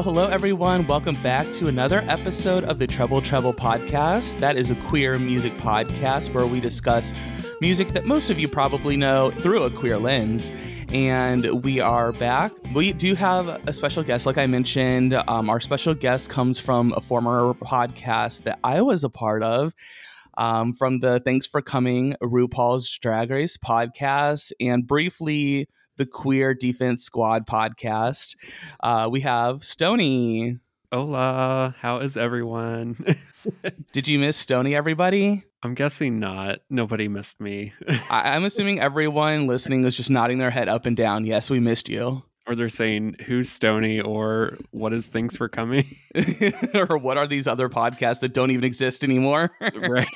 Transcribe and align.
Well, 0.00 0.14
hello, 0.14 0.28
everyone. 0.28 0.86
Welcome 0.86 1.22
back 1.22 1.52
to 1.52 1.68
another 1.68 1.98
episode 2.08 2.64
of 2.64 2.78
the 2.78 2.86
Treble 2.86 3.20
Treble 3.20 3.52
podcast. 3.52 4.38
That 4.38 4.56
is 4.56 4.70
a 4.70 4.74
queer 4.74 5.18
music 5.18 5.52
podcast 5.58 6.32
where 6.32 6.46
we 6.46 6.58
discuss 6.58 7.12
music 7.60 7.88
that 7.88 8.06
most 8.06 8.30
of 8.30 8.40
you 8.40 8.48
probably 8.48 8.96
know 8.96 9.30
through 9.30 9.64
a 9.64 9.70
queer 9.70 9.98
lens. 9.98 10.50
And 10.88 11.62
we 11.62 11.80
are 11.80 12.12
back. 12.12 12.50
We 12.74 12.94
do 12.94 13.14
have 13.14 13.48
a 13.68 13.74
special 13.74 14.02
guest, 14.02 14.24
like 14.24 14.38
I 14.38 14.46
mentioned. 14.46 15.12
Um, 15.28 15.50
our 15.50 15.60
special 15.60 15.92
guest 15.92 16.30
comes 16.30 16.58
from 16.58 16.94
a 16.96 17.02
former 17.02 17.52
podcast 17.52 18.44
that 18.44 18.58
I 18.64 18.80
was 18.80 19.04
a 19.04 19.10
part 19.10 19.42
of. 19.42 19.74
Um, 20.38 20.72
from 20.72 21.00
the 21.00 21.20
Thanks 21.20 21.46
for 21.46 21.60
Coming 21.60 22.16
RuPaul's 22.22 22.88
Drag 23.00 23.28
Race 23.28 23.58
podcast, 23.58 24.52
and 24.60 24.86
briefly 24.86 25.68
the 26.00 26.06
Queer 26.06 26.54
Defense 26.54 27.04
Squad 27.04 27.46
podcast. 27.46 28.34
Uh, 28.82 29.06
we 29.12 29.20
have 29.20 29.62
Stony. 29.62 30.56
Hola, 30.90 31.74
how 31.78 31.98
is 31.98 32.16
everyone? 32.16 32.96
Did 33.92 34.08
you 34.08 34.18
miss 34.18 34.38
Stony, 34.38 34.74
everybody? 34.74 35.44
I'm 35.62 35.74
guessing 35.74 36.18
not. 36.18 36.60
Nobody 36.70 37.06
missed 37.06 37.38
me. 37.38 37.74
I- 38.08 38.34
I'm 38.34 38.44
assuming 38.46 38.80
everyone 38.80 39.46
listening 39.46 39.84
is 39.84 39.94
just 39.94 40.08
nodding 40.08 40.38
their 40.38 40.48
head 40.50 40.70
up 40.70 40.86
and 40.86 40.96
down. 40.96 41.26
Yes, 41.26 41.50
we 41.50 41.60
missed 41.60 41.90
you. 41.90 42.22
or 42.46 42.54
they're 42.56 42.70
saying, 42.70 43.16
Who's 43.26 43.50
Stony? 43.50 44.00
or 44.00 44.56
What 44.70 44.94
is 44.94 45.08
Things 45.08 45.36
for 45.36 45.50
Coming? 45.50 45.98
or 46.74 46.96
what 46.96 47.18
are 47.18 47.26
these 47.26 47.46
other 47.46 47.68
podcasts 47.68 48.20
that 48.20 48.32
don't 48.32 48.50
even 48.52 48.64
exist 48.64 49.04
anymore? 49.04 49.50
right. 49.60 50.08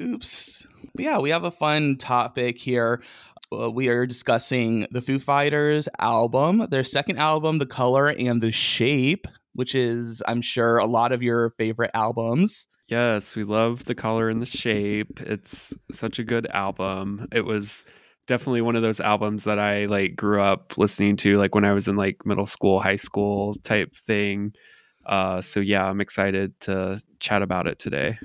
Oops. 0.00 0.66
But 0.94 1.04
yeah, 1.04 1.18
we 1.18 1.30
have 1.30 1.44
a 1.44 1.50
fun 1.50 1.96
topic 1.96 2.58
here. 2.58 3.02
Uh, 3.50 3.70
we 3.70 3.88
are 3.88 4.06
discussing 4.06 4.86
the 4.90 5.00
Foo 5.00 5.18
Fighters 5.18 5.88
album, 5.98 6.66
their 6.70 6.84
second 6.84 7.18
album, 7.18 7.58
The 7.58 7.66
Color 7.66 8.08
and 8.10 8.42
the 8.42 8.52
Shape, 8.52 9.26
which 9.54 9.74
is, 9.74 10.22
I'm 10.28 10.42
sure, 10.42 10.76
a 10.76 10.86
lot 10.86 11.12
of 11.12 11.22
your 11.22 11.50
favorite 11.50 11.90
albums. 11.94 12.66
yes, 12.88 13.34
we 13.36 13.44
love 13.44 13.84
the 13.84 13.94
color 13.94 14.28
and 14.28 14.40
the 14.42 14.46
shape. 14.46 15.20
It's 15.20 15.74
such 15.92 16.18
a 16.18 16.24
good 16.24 16.46
album. 16.48 17.26
It 17.32 17.42
was 17.44 17.84
definitely 18.26 18.60
one 18.60 18.76
of 18.76 18.82
those 18.82 19.00
albums 19.00 19.44
that 19.44 19.58
I 19.58 19.86
like 19.86 20.14
grew 20.14 20.42
up 20.42 20.76
listening 20.76 21.16
to 21.18 21.38
like 21.38 21.54
when 21.54 21.64
I 21.64 21.72
was 21.72 21.88
in 21.88 21.96
like 21.96 22.26
middle 22.26 22.46
school, 22.46 22.80
high 22.80 22.96
school 22.96 23.54
type 23.64 23.96
thing. 23.96 24.52
Uh, 25.06 25.40
so 25.40 25.60
yeah, 25.60 25.84
I'm 25.84 26.00
excited 26.02 26.58
to 26.60 27.00
chat 27.20 27.40
about 27.42 27.66
it 27.66 27.78
today. 27.78 28.18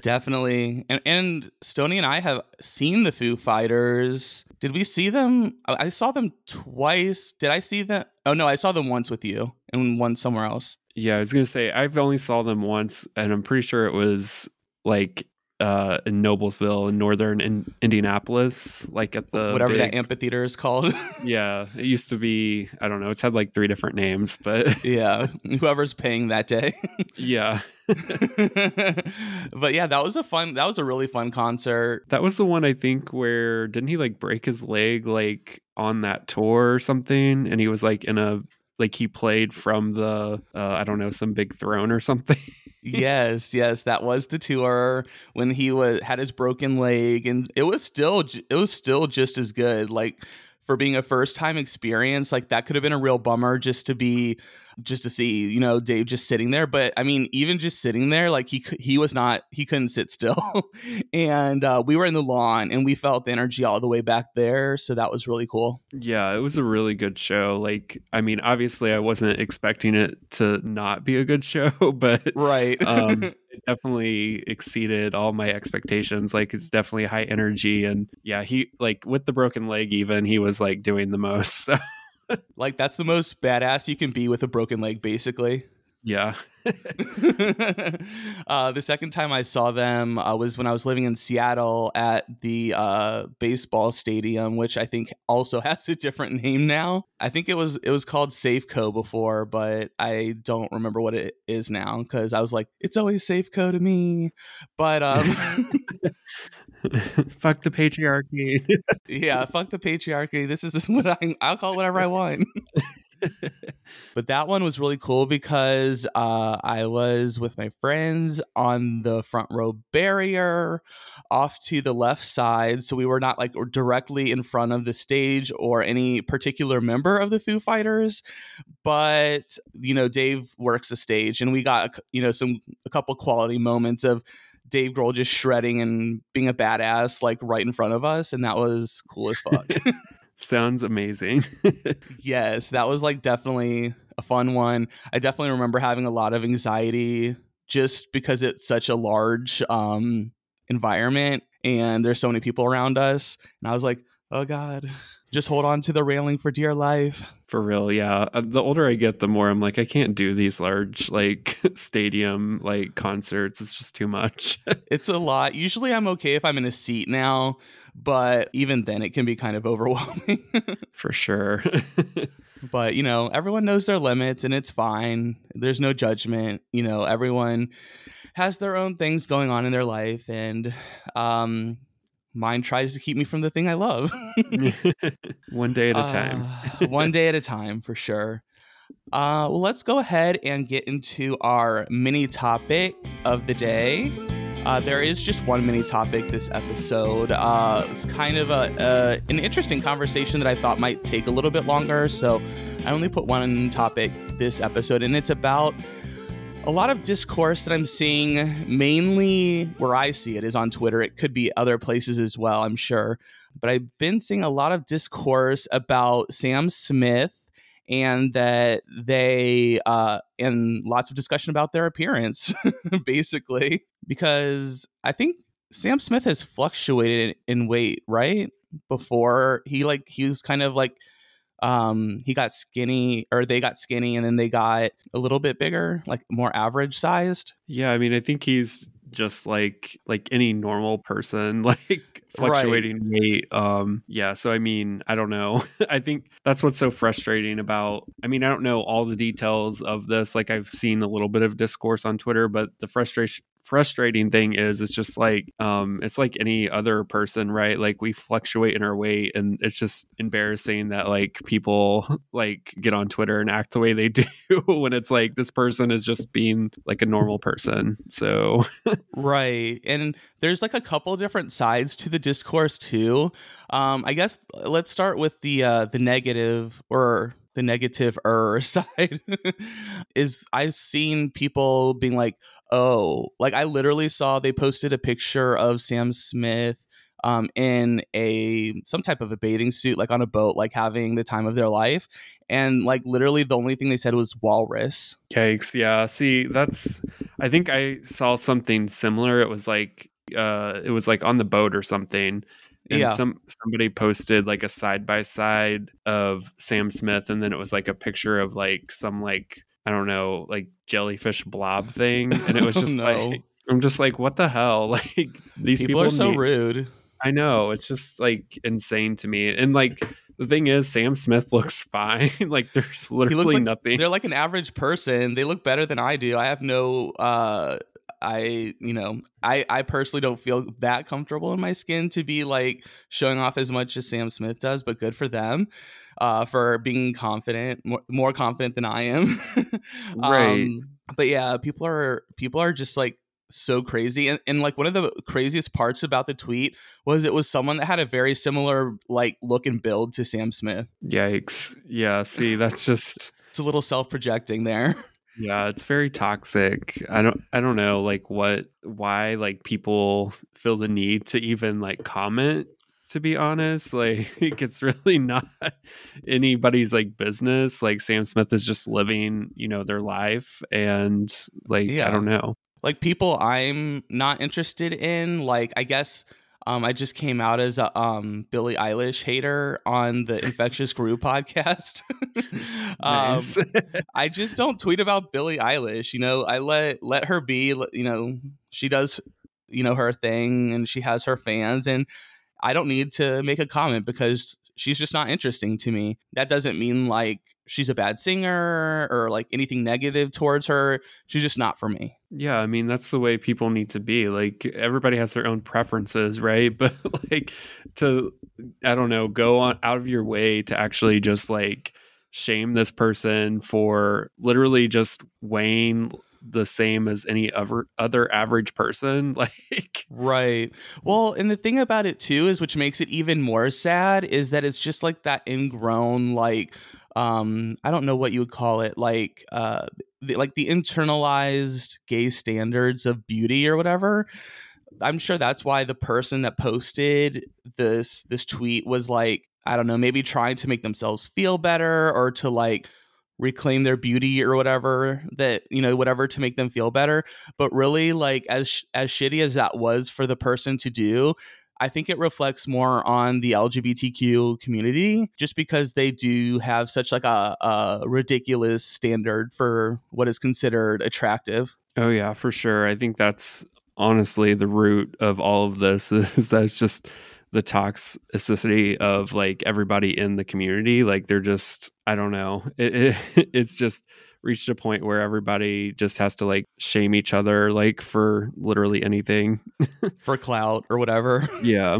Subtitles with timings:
[0.00, 0.86] Definitely.
[0.88, 4.44] And, and Stony and I have seen the Foo Fighters.
[4.58, 5.58] Did we see them?
[5.66, 7.32] I saw them twice.
[7.38, 8.04] Did I see them?
[8.24, 10.78] Oh, no, I saw them once with you and one somewhere else.
[10.94, 13.94] Yeah, I was gonna say I've only saw them once, and I'm pretty sure it
[13.94, 14.48] was
[14.84, 15.26] like
[15.60, 20.94] uh, in Noblesville in northern in Indianapolis, like at the Whatever that amphitheater is called.
[21.24, 22.68] yeah, it used to be.
[22.80, 23.10] I don't know.
[23.10, 25.26] It's had like three different names, but yeah.
[25.60, 26.72] Whoever's paying that day.
[27.14, 32.06] yeah, but yeah, that was a fun, that was a really fun concert.
[32.08, 36.00] that was the one I think where didn't he like break his leg like on
[36.02, 38.40] that tour or something, and he was like in a
[38.78, 42.38] like he played from the uh, I don't know some big throne or something.
[42.82, 47.62] Yes, yes, that was the tour when he was had his broken leg, and it
[47.62, 49.90] was still it was still just as good.
[49.90, 50.24] Like
[50.70, 53.86] for being a first time experience, like that could have been a real bummer just
[53.86, 54.38] to be
[54.80, 56.64] just to see you know Dave just sitting there.
[56.68, 60.12] But I mean, even just sitting there, like he he was not he couldn't sit
[60.12, 60.70] still,
[61.12, 64.00] and uh, we were in the lawn and we felt the energy all the way
[64.00, 64.76] back there.
[64.76, 65.82] So that was really cool.
[65.90, 67.58] Yeah, it was a really good show.
[67.60, 72.30] Like, I mean, obviously, I wasn't expecting it to not be a good show, but
[72.36, 72.80] Right.
[72.86, 76.32] um, it definitely exceeded all my expectations.
[76.34, 80.38] Like, it's definitely high energy, and yeah, he like with the broken leg, even he
[80.38, 81.68] was like doing the most.
[82.30, 85.64] So, like that's the most badass you can be with a broken leg, basically.
[86.02, 86.34] Yeah,
[88.46, 91.90] uh, the second time I saw them uh, was when I was living in Seattle
[91.94, 97.04] at the uh, baseball stadium, which I think also has a different name now.
[97.18, 101.34] I think it was it was called Safeco before, but I don't remember what it
[101.46, 104.30] is now because I was like, it's always Safeco to me.
[104.76, 105.24] But um,
[107.38, 108.66] fuck the patriarchy.
[109.08, 110.46] yeah, fuck the patriarchy.
[110.46, 112.46] This is what I I'll call it whatever I want.
[114.14, 119.22] But that one was really cool because uh, I was with my friends on the
[119.22, 120.82] front row barrier
[121.30, 122.82] off to the left side.
[122.84, 127.18] So we were not like directly in front of the stage or any particular member
[127.18, 128.22] of the Foo Fighters.
[128.82, 133.14] But, you know, Dave works the stage and we got, you know, some, a couple
[133.14, 134.22] quality moments of
[134.68, 138.32] Dave Grohl just shredding and being a badass like right in front of us.
[138.32, 139.66] And that was cool as fuck.
[140.40, 141.44] Sounds amazing.
[142.18, 144.88] yes, that was like definitely a fun one.
[145.12, 147.36] I definitely remember having a lot of anxiety
[147.66, 150.32] just because it's such a large um
[150.68, 153.98] environment and there's so many people around us and I was like,
[154.30, 154.90] "Oh god,
[155.30, 158.28] just hold on to the railing for dear life." For real, yeah.
[158.32, 161.58] Uh, The older I get, the more I'm like, I can't do these large like
[161.74, 163.60] stadium like concerts.
[163.60, 164.58] It's just too much.
[164.90, 165.54] It's a lot.
[165.54, 167.58] Usually I'm okay if I'm in a seat now,
[167.94, 170.44] but even then it can be kind of overwhelming.
[170.92, 171.62] For sure.
[172.70, 177.04] but you know everyone knows their limits and it's fine there's no judgment you know
[177.04, 177.68] everyone
[178.34, 180.74] has their own things going on in their life and
[181.16, 181.78] um
[182.34, 184.12] mine tries to keep me from the thing i love
[185.50, 186.46] One day at a time.
[186.80, 188.42] Uh, one day at a time for sure
[189.12, 192.94] uh well let's go ahead and get into our mini topic
[193.24, 194.12] of the day
[194.66, 197.32] uh, there is just one mini topic this episode.
[197.32, 201.50] Uh, it's kind of a, an interesting conversation that I thought might take a little
[201.50, 202.08] bit longer.
[202.08, 202.42] So
[202.84, 205.74] I only put one topic this episode, and it's about
[206.64, 211.00] a lot of discourse that I'm seeing, mainly where I see it is on Twitter.
[211.00, 213.18] It could be other places as well, I'm sure.
[213.58, 217.39] But I've been seeing a lot of discourse about Sam Smith
[217.90, 222.54] and that they uh and lots of discussion about their appearance
[223.04, 225.36] basically because i think
[225.72, 228.50] sam smith has fluctuated in weight right?
[228.88, 230.96] Before he like he was kind of like
[231.60, 235.58] um he got skinny or they got skinny and then they got a little bit
[235.58, 237.54] bigger like more average sized.
[237.66, 243.20] Yeah i mean i think he's just like like any normal person like fluctuating right.
[243.20, 247.58] weight um yeah so i mean i don't know i think that's what's so frustrating
[247.58, 251.08] about i mean i don't know all the details of this like i've seen a
[251.08, 255.54] little bit of discourse on twitter but the frustration frustrating thing is it's just like
[255.60, 257.78] um it's like any other person right?
[257.78, 262.92] Like we fluctuate in our weight and it's just embarrassing that like people like get
[262.92, 264.24] on twitter and act the way they do
[264.66, 268.64] when it's like this person is just being like a normal person so.
[269.14, 273.30] Right and there's like a couple different sides to the discourse too.
[273.70, 279.20] Um i guess let's start with the uh the negative or the negative er side
[280.14, 282.36] is I've seen people being like,
[282.70, 286.86] oh, like I literally saw they posted a picture of Sam Smith
[287.24, 291.14] um, in a some type of a bathing suit, like on a boat, like having
[291.14, 292.08] the time of their life.
[292.48, 295.16] And like literally the only thing they said was walrus.
[295.32, 296.06] Cakes, yeah.
[296.06, 297.02] See, that's
[297.40, 299.40] I think I saw something similar.
[299.40, 302.44] It was like uh it was like on the boat or something
[302.90, 303.14] and yeah.
[303.14, 307.72] some somebody posted like a side by side of Sam Smith and then it was
[307.72, 312.56] like a picture of like some like I don't know like jellyfish blob thing and
[312.56, 313.04] it was just no.
[313.04, 316.88] like I'm just like what the hell like these people, people are so need, rude.
[317.22, 320.00] I know it's just like insane to me and like
[320.38, 324.32] the thing is Sam Smith looks fine like there's literally like, nothing they're like an
[324.32, 327.78] average person they look better than I do I have no uh
[328.22, 332.44] I, you know, I I personally don't feel that comfortable in my skin to be
[332.44, 335.68] like showing off as much as Sam Smith does, but good for them
[336.20, 339.40] uh, for being confident, more, more confident than I am.
[340.16, 340.52] right.
[340.52, 343.18] Um, but yeah, people are people are just like
[343.52, 347.34] so crazy and, and like one of the craziest parts about the tweet was it
[347.34, 350.86] was someone that had a very similar like look and build to Sam Smith.
[351.04, 351.76] Yikes.
[351.88, 354.94] Yeah, see, that's just it's a little self-projecting there.
[355.40, 357.02] Yeah, it's very toxic.
[357.08, 361.80] I don't I don't know like what why like people feel the need to even
[361.80, 362.68] like comment
[363.10, 363.92] to be honest.
[364.00, 364.28] Like
[364.62, 365.46] it's really not
[366.28, 367.82] anybody's like business.
[367.82, 371.34] Like Sam Smith is just living, you know, their life and
[371.66, 372.06] like yeah.
[372.06, 372.54] I don't know.
[372.82, 376.24] Like people I'm not interested in, like I guess
[376.66, 381.16] um, I just came out as a um, Billie Eilish hater on the Infectious Guru
[381.18, 382.02] podcast.
[383.00, 383.40] um,
[384.14, 386.12] I just don't tweet about Billie Eilish.
[386.12, 387.74] You know, I let let her be.
[387.92, 388.38] You know,
[388.70, 389.20] she does
[389.68, 392.06] you know her thing, and she has her fans, and
[392.60, 396.18] I don't need to make a comment because she's just not interesting to me.
[396.34, 400.98] That doesn't mean like she's a bad singer or like anything negative towards her.
[401.28, 402.16] She's just not for me.
[402.30, 404.28] Yeah, I mean that's the way people need to be.
[404.28, 406.76] Like everybody has their own preferences, right?
[406.80, 406.94] But
[407.30, 407.52] like
[407.96, 408.32] to
[408.84, 411.92] I don't know, go on out of your way to actually just like
[412.30, 416.10] shame this person for literally just weighing
[416.42, 420.72] the same as any other other average person like right
[421.04, 424.48] well and the thing about it too is which makes it even more sad is
[424.48, 426.74] that it's just like that ingrown like
[427.16, 429.86] um i don't know what you would call it like uh
[430.22, 434.26] the, like the internalized gay standards of beauty or whatever.
[435.00, 439.86] I'm sure that's why the person that posted this this tweet was like i don't
[439.86, 442.88] know maybe trying to make themselves feel better or to like
[443.38, 447.24] reclaim their beauty or whatever that you know whatever to make them feel better.
[447.56, 451.34] But really like as as shitty as that was for the person to do
[451.80, 457.10] I think it reflects more on the LGBTQ community just because they do have such
[457.10, 461.74] like a, a ridiculous standard for what is considered attractive.
[461.96, 462.86] Oh yeah, for sure.
[462.86, 463.64] I think that's
[463.96, 467.08] honestly the root of all of this is that it's just
[467.52, 472.94] the toxicity of like everybody in the community like they're just i don't know it,
[472.94, 473.16] it,
[473.52, 474.04] it's just
[474.42, 479.02] reached a point where everybody just has to like shame each other like for literally
[479.02, 479.60] anything
[480.18, 481.98] for clout or whatever yeah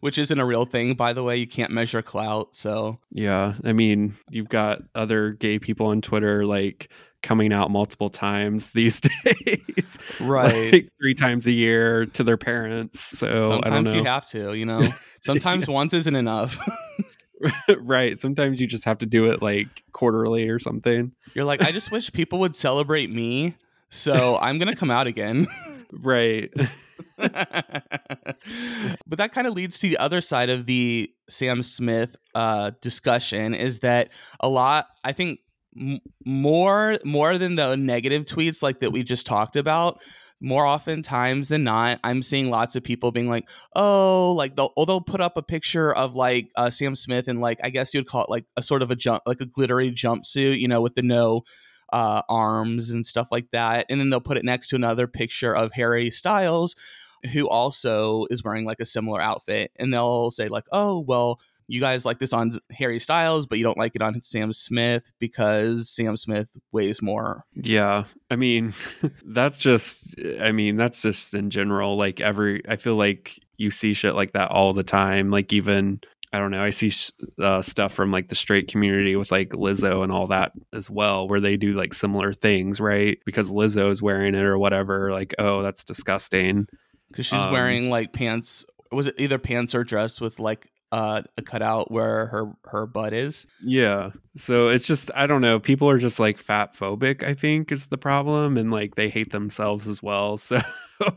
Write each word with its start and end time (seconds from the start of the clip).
which 0.00 0.16
isn't 0.16 0.38
a 0.38 0.44
real 0.44 0.64
thing 0.64 0.94
by 0.94 1.12
the 1.12 1.22
way 1.22 1.36
you 1.36 1.46
can't 1.46 1.70
measure 1.70 2.00
clout 2.00 2.56
so 2.56 2.98
yeah 3.10 3.54
i 3.64 3.72
mean 3.72 4.14
you've 4.30 4.48
got 4.48 4.80
other 4.94 5.32
gay 5.32 5.58
people 5.58 5.86
on 5.86 6.00
twitter 6.00 6.46
like 6.46 6.90
coming 7.22 7.52
out 7.52 7.70
multiple 7.70 8.10
times 8.10 8.70
these 8.74 9.00
days. 9.00 9.98
Right. 10.20 10.72
like 10.72 10.88
three 11.00 11.14
times 11.14 11.46
a 11.46 11.52
year 11.52 12.06
to 12.06 12.24
their 12.24 12.36
parents. 12.36 13.00
So 13.00 13.46
sometimes 13.46 13.94
you 13.94 14.04
have 14.04 14.26
to, 14.26 14.54
you 14.54 14.66
know, 14.66 14.92
sometimes 15.22 15.68
yeah. 15.68 15.74
once 15.74 15.92
isn't 15.92 16.16
enough. 16.16 16.58
right. 17.78 18.16
Sometimes 18.16 18.60
you 18.60 18.66
just 18.66 18.84
have 18.84 18.98
to 18.98 19.06
do 19.06 19.30
it 19.30 19.42
like 19.42 19.82
quarterly 19.92 20.48
or 20.48 20.58
something. 20.58 21.12
You're 21.34 21.44
like, 21.44 21.62
I 21.62 21.72
just 21.72 21.90
wish 21.90 22.12
people 22.12 22.38
would 22.40 22.56
celebrate 22.56 23.10
me. 23.10 23.56
So 23.90 24.38
I'm 24.40 24.58
going 24.58 24.72
to 24.72 24.76
come 24.76 24.90
out 24.90 25.06
again. 25.06 25.46
right. 25.92 26.52
but 27.16 27.32
that 29.08 29.32
kind 29.32 29.46
of 29.46 29.54
leads 29.54 29.78
to 29.80 29.88
the 29.88 29.98
other 29.98 30.20
side 30.20 30.50
of 30.50 30.66
the 30.66 31.10
Sam 31.28 31.62
Smith 31.62 32.16
uh, 32.34 32.72
discussion 32.80 33.54
is 33.54 33.80
that 33.80 34.10
a 34.40 34.48
lot, 34.48 34.86
I 35.04 35.12
think, 35.12 35.40
m- 35.78 36.00
more 36.24 36.98
more 37.04 37.38
than 37.38 37.56
the 37.56 37.76
negative 37.76 38.24
tweets 38.24 38.62
like 38.62 38.80
that 38.80 38.92
we 38.92 39.02
just 39.02 39.26
talked 39.26 39.56
about. 39.56 40.00
More 40.40 40.64
often 40.64 41.02
times 41.02 41.48
than 41.48 41.64
not, 41.64 42.00
I'm 42.02 42.22
seeing 42.22 42.48
lots 42.48 42.74
of 42.74 42.82
people 42.82 43.12
being 43.12 43.28
like, 43.28 43.48
"Oh, 43.76 44.32
like 44.36 44.56
they'll 44.56 44.72
or 44.76 44.86
they'll 44.86 45.00
put 45.02 45.20
up 45.20 45.36
a 45.36 45.42
picture 45.42 45.94
of 45.94 46.14
like 46.14 46.48
uh, 46.56 46.70
Sam 46.70 46.94
Smith 46.96 47.28
and 47.28 47.40
like 47.40 47.58
I 47.62 47.70
guess 47.70 47.92
you'd 47.92 48.06
call 48.06 48.24
it 48.24 48.30
like 48.30 48.46
a 48.56 48.62
sort 48.62 48.82
of 48.82 48.90
a 48.90 48.96
jump, 48.96 49.22
like 49.26 49.40
a 49.40 49.46
glittery 49.46 49.90
jumpsuit, 49.92 50.58
you 50.58 50.68
know, 50.68 50.80
with 50.80 50.94
the 50.94 51.02
no 51.02 51.42
uh, 51.92 52.22
arms 52.28 52.90
and 52.90 53.04
stuff 53.04 53.28
like 53.30 53.50
that. 53.52 53.86
And 53.88 54.00
then 54.00 54.10
they'll 54.10 54.20
put 54.20 54.36
it 54.36 54.44
next 54.44 54.68
to 54.68 54.76
another 54.76 55.06
picture 55.06 55.54
of 55.54 55.72
Harry 55.72 56.10
Styles, 56.10 56.74
who 57.32 57.48
also 57.48 58.26
is 58.30 58.42
wearing 58.42 58.64
like 58.64 58.80
a 58.80 58.86
similar 58.86 59.20
outfit. 59.20 59.72
And 59.76 59.92
they'll 59.92 60.30
say, 60.30 60.48
like, 60.48 60.64
oh, 60.72 61.00
well, 61.00 61.40
you 61.70 61.80
guys 61.80 62.04
like 62.04 62.18
this 62.18 62.32
on 62.32 62.50
Harry 62.72 62.98
Styles, 62.98 63.46
but 63.46 63.56
you 63.56 63.62
don't 63.62 63.78
like 63.78 63.94
it 63.94 64.02
on 64.02 64.20
Sam 64.22 64.52
Smith 64.52 65.04
because 65.20 65.88
Sam 65.88 66.16
Smith 66.16 66.48
weighs 66.72 67.00
more. 67.00 67.44
Yeah. 67.54 68.04
I 68.28 68.34
mean, 68.34 68.74
that's 69.24 69.56
just, 69.56 70.04
I 70.40 70.50
mean, 70.50 70.76
that's 70.76 71.00
just 71.00 71.32
in 71.32 71.48
general. 71.48 71.96
Like, 71.96 72.20
every, 72.20 72.68
I 72.68 72.74
feel 72.74 72.96
like 72.96 73.38
you 73.56 73.70
see 73.70 73.92
shit 73.92 74.16
like 74.16 74.32
that 74.32 74.50
all 74.50 74.72
the 74.72 74.82
time. 74.82 75.30
Like, 75.30 75.52
even, 75.52 76.00
I 76.32 76.40
don't 76.40 76.50
know, 76.50 76.60
I 76.60 76.70
see 76.70 76.90
uh, 77.40 77.62
stuff 77.62 77.92
from 77.92 78.10
like 78.10 78.26
the 78.26 78.34
straight 78.34 78.66
community 78.66 79.14
with 79.14 79.30
like 79.30 79.50
Lizzo 79.50 80.02
and 80.02 80.10
all 80.10 80.26
that 80.26 80.50
as 80.72 80.90
well, 80.90 81.28
where 81.28 81.40
they 81.40 81.56
do 81.56 81.74
like 81.74 81.94
similar 81.94 82.32
things, 82.32 82.80
right? 82.80 83.20
Because 83.24 83.52
Lizzo 83.52 83.90
is 83.90 84.02
wearing 84.02 84.34
it 84.34 84.42
or 84.42 84.58
whatever. 84.58 85.12
Like, 85.12 85.36
oh, 85.38 85.62
that's 85.62 85.84
disgusting. 85.84 86.66
Because 87.12 87.26
she's 87.26 87.40
um, 87.40 87.52
wearing 87.52 87.90
like 87.90 88.12
pants. 88.12 88.64
Was 88.90 89.06
it 89.06 89.14
either 89.18 89.38
pants 89.38 89.76
or 89.76 89.84
dress 89.84 90.20
with 90.20 90.40
like 90.40 90.68
uh, 90.92 91.22
a 91.36 91.42
cutout 91.42 91.90
where 91.90 92.26
her 92.26 92.52
her 92.64 92.86
butt 92.86 93.12
is. 93.12 93.46
Yeah. 93.62 94.10
So 94.36 94.68
it's 94.68 94.86
just 94.86 95.10
I 95.14 95.26
don't 95.26 95.40
know. 95.40 95.60
People 95.60 95.88
are 95.88 95.98
just 95.98 96.18
like 96.18 96.38
fat 96.38 96.74
phobic. 96.74 97.22
I 97.22 97.34
think 97.34 97.70
is 97.70 97.88
the 97.88 97.98
problem, 97.98 98.56
and 98.56 98.70
like 98.70 98.96
they 98.96 99.08
hate 99.08 99.32
themselves 99.32 99.86
as 99.86 100.02
well. 100.02 100.38
So 101.00 101.12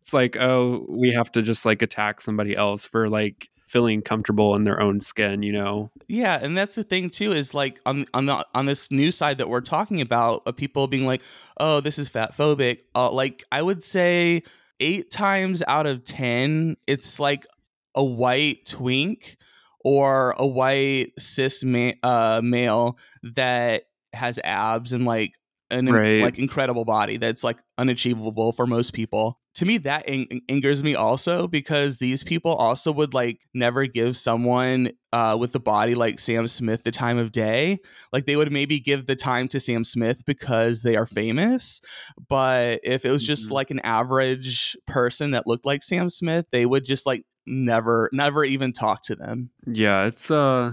it's 0.00 0.12
like 0.12 0.36
oh, 0.36 0.84
we 0.88 1.12
have 1.12 1.30
to 1.32 1.42
just 1.42 1.64
like 1.64 1.82
attack 1.82 2.20
somebody 2.20 2.56
else 2.56 2.86
for 2.86 3.08
like 3.08 3.50
feeling 3.68 4.00
comfortable 4.00 4.56
in 4.56 4.64
their 4.64 4.80
own 4.80 5.00
skin. 5.00 5.42
You 5.42 5.52
know. 5.52 5.90
Yeah, 6.08 6.38
and 6.40 6.56
that's 6.56 6.74
the 6.74 6.84
thing 6.84 7.10
too. 7.10 7.32
Is 7.32 7.54
like 7.54 7.80
on 7.86 8.06
on 8.14 8.26
the 8.26 8.44
on 8.54 8.66
this 8.66 8.90
new 8.90 9.10
side 9.10 9.38
that 9.38 9.48
we're 9.48 9.60
talking 9.60 10.00
about 10.00 10.42
of 10.46 10.56
people 10.56 10.88
being 10.88 11.06
like, 11.06 11.22
oh, 11.58 11.80
this 11.80 11.98
is 11.98 12.08
fat 12.08 12.36
phobic. 12.36 12.80
Uh, 12.94 13.10
like 13.10 13.44
I 13.52 13.62
would 13.62 13.84
say 13.84 14.42
eight 14.80 15.10
times 15.10 15.62
out 15.68 15.86
of 15.86 16.04
ten, 16.04 16.76
it's 16.86 17.20
like 17.20 17.46
a 17.94 18.04
white 18.04 18.66
twink 18.66 19.36
or 19.84 20.34
a 20.38 20.46
white 20.46 21.12
cis 21.18 21.64
ma- 21.64 21.92
uh, 22.02 22.40
male 22.42 22.98
that 23.34 23.84
has 24.12 24.38
abs 24.42 24.92
and 24.92 25.04
like 25.04 25.32
an 25.70 25.86
right. 25.86 26.22
like 26.22 26.38
incredible 26.38 26.84
body 26.84 27.18
that's 27.18 27.44
like 27.44 27.58
unachievable 27.76 28.52
for 28.52 28.66
most 28.66 28.92
people. 28.92 29.38
To 29.56 29.66
me, 29.66 29.78
that 29.78 30.08
ang- 30.08 30.40
angers 30.48 30.82
me 30.84 30.94
also 30.94 31.48
because 31.48 31.96
these 31.96 32.22
people 32.22 32.52
also 32.52 32.92
would 32.92 33.12
like 33.12 33.40
never 33.54 33.86
give 33.86 34.16
someone 34.16 34.92
uh, 35.12 35.36
with 35.38 35.52
the 35.52 35.60
body 35.60 35.94
like 35.94 36.20
Sam 36.20 36.46
Smith 36.46 36.84
the 36.84 36.90
time 36.90 37.18
of 37.18 37.32
day. 37.32 37.78
Like 38.12 38.24
they 38.24 38.36
would 38.36 38.52
maybe 38.52 38.78
give 38.78 39.06
the 39.06 39.16
time 39.16 39.48
to 39.48 39.60
Sam 39.60 39.84
Smith 39.84 40.22
because 40.24 40.82
they 40.82 40.96
are 40.96 41.06
famous, 41.06 41.80
but 42.28 42.80
if 42.84 43.04
it 43.04 43.10
was 43.10 43.24
just 43.24 43.46
mm-hmm. 43.46 43.54
like 43.54 43.70
an 43.70 43.80
average 43.80 44.76
person 44.86 45.32
that 45.32 45.46
looked 45.46 45.66
like 45.66 45.82
Sam 45.82 46.08
Smith, 46.08 46.46
they 46.52 46.64
would 46.64 46.84
just 46.84 47.04
like 47.04 47.24
never 47.48 48.08
never 48.12 48.44
even 48.44 48.72
talk 48.72 49.02
to 49.04 49.16
them. 49.16 49.50
Yeah, 49.66 50.04
it's 50.04 50.30
uh 50.30 50.72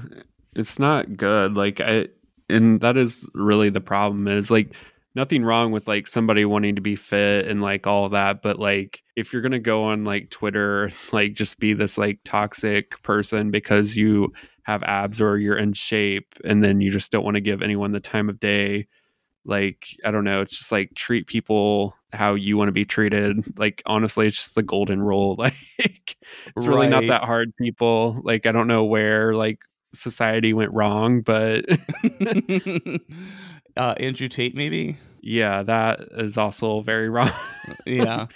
it's 0.56 0.80
not 0.80 1.18
good. 1.18 1.56
Like 1.56 1.82
I 1.82 2.08
and 2.50 2.82
that 2.82 2.98
is 2.98 3.30
really 3.34 3.70
the 3.70 3.82
problem 3.82 4.28
is 4.28 4.52
like 4.52 4.74
nothing 5.16 5.44
wrong 5.44 5.72
with 5.72 5.88
like 5.88 6.08
somebody 6.08 6.46
wanting 6.46 6.76
to 6.76 6.82
be 6.82 6.96
fit 6.96 7.48
and 7.48 7.62
like 7.62 7.88
all 7.88 8.10
that 8.10 8.42
but 8.42 8.60
like 8.60 9.02
if 9.16 9.32
you're 9.32 9.42
going 9.42 9.52
to 9.52 9.60
go 9.60 9.86
on 9.86 10.04
like 10.04 10.30
twitter 10.30 10.92
like 11.12 11.34
just 11.34 11.58
be 11.60 11.74
this 11.74 11.98
like 11.98 12.20
toxic 12.24 13.02
person 13.02 13.50
because 13.50 13.96
you 13.96 14.32
have 14.64 14.84
abs 14.84 15.22
or 15.22 15.38
you're 15.38 15.58
in 15.58 15.74
shape 15.74 16.34
and 16.44 16.64
then 16.64 16.82
you 16.82 16.92
just 16.92 17.12
don't 17.12 17.24
want 17.24 17.36
to 17.36 17.42
give 17.42 17.62
anyone 17.62 17.92
the 17.92 18.00
time 18.00 18.30
of 18.30 18.40
day 18.40 18.86
like 19.46 19.98
i 20.04 20.12
don't 20.12 20.24
know 20.24 20.42
it's 20.42 20.58
just 20.58 20.72
like 20.72 20.94
treat 20.96 21.28
people 21.28 21.96
how 22.16 22.34
you 22.34 22.58
want 22.58 22.70
to 22.70 22.74
be 22.74 22.86
treated. 22.86 23.58
Like 23.60 23.84
honestly 23.86 24.28
it's 24.28 24.38
just 24.38 24.56
the 24.56 24.64
golden 24.64 25.02
rule. 25.02 25.36
Like 25.78 26.18
it's 26.56 26.66
really 26.66 26.88
not 26.88 27.06
that 27.08 27.24
hard 27.24 27.56
people. 27.58 28.20
Like 28.24 28.46
i 28.46 28.52
don't 28.52 28.68
know 28.68 28.86
where 28.86 29.36
like 29.36 29.60
society 29.94 30.54
went 30.54 30.74
wrong 30.74 31.22
but 31.22 31.64
uh 33.78 33.94
andrew 33.98 34.28
tate 34.28 34.56
maybe? 34.56 34.98
Yeah 35.22 35.64
that 35.64 36.00
is 36.18 36.38
also 36.38 36.82
very 36.82 37.10
wrong. 37.16 37.32
Yeah. 37.86 38.28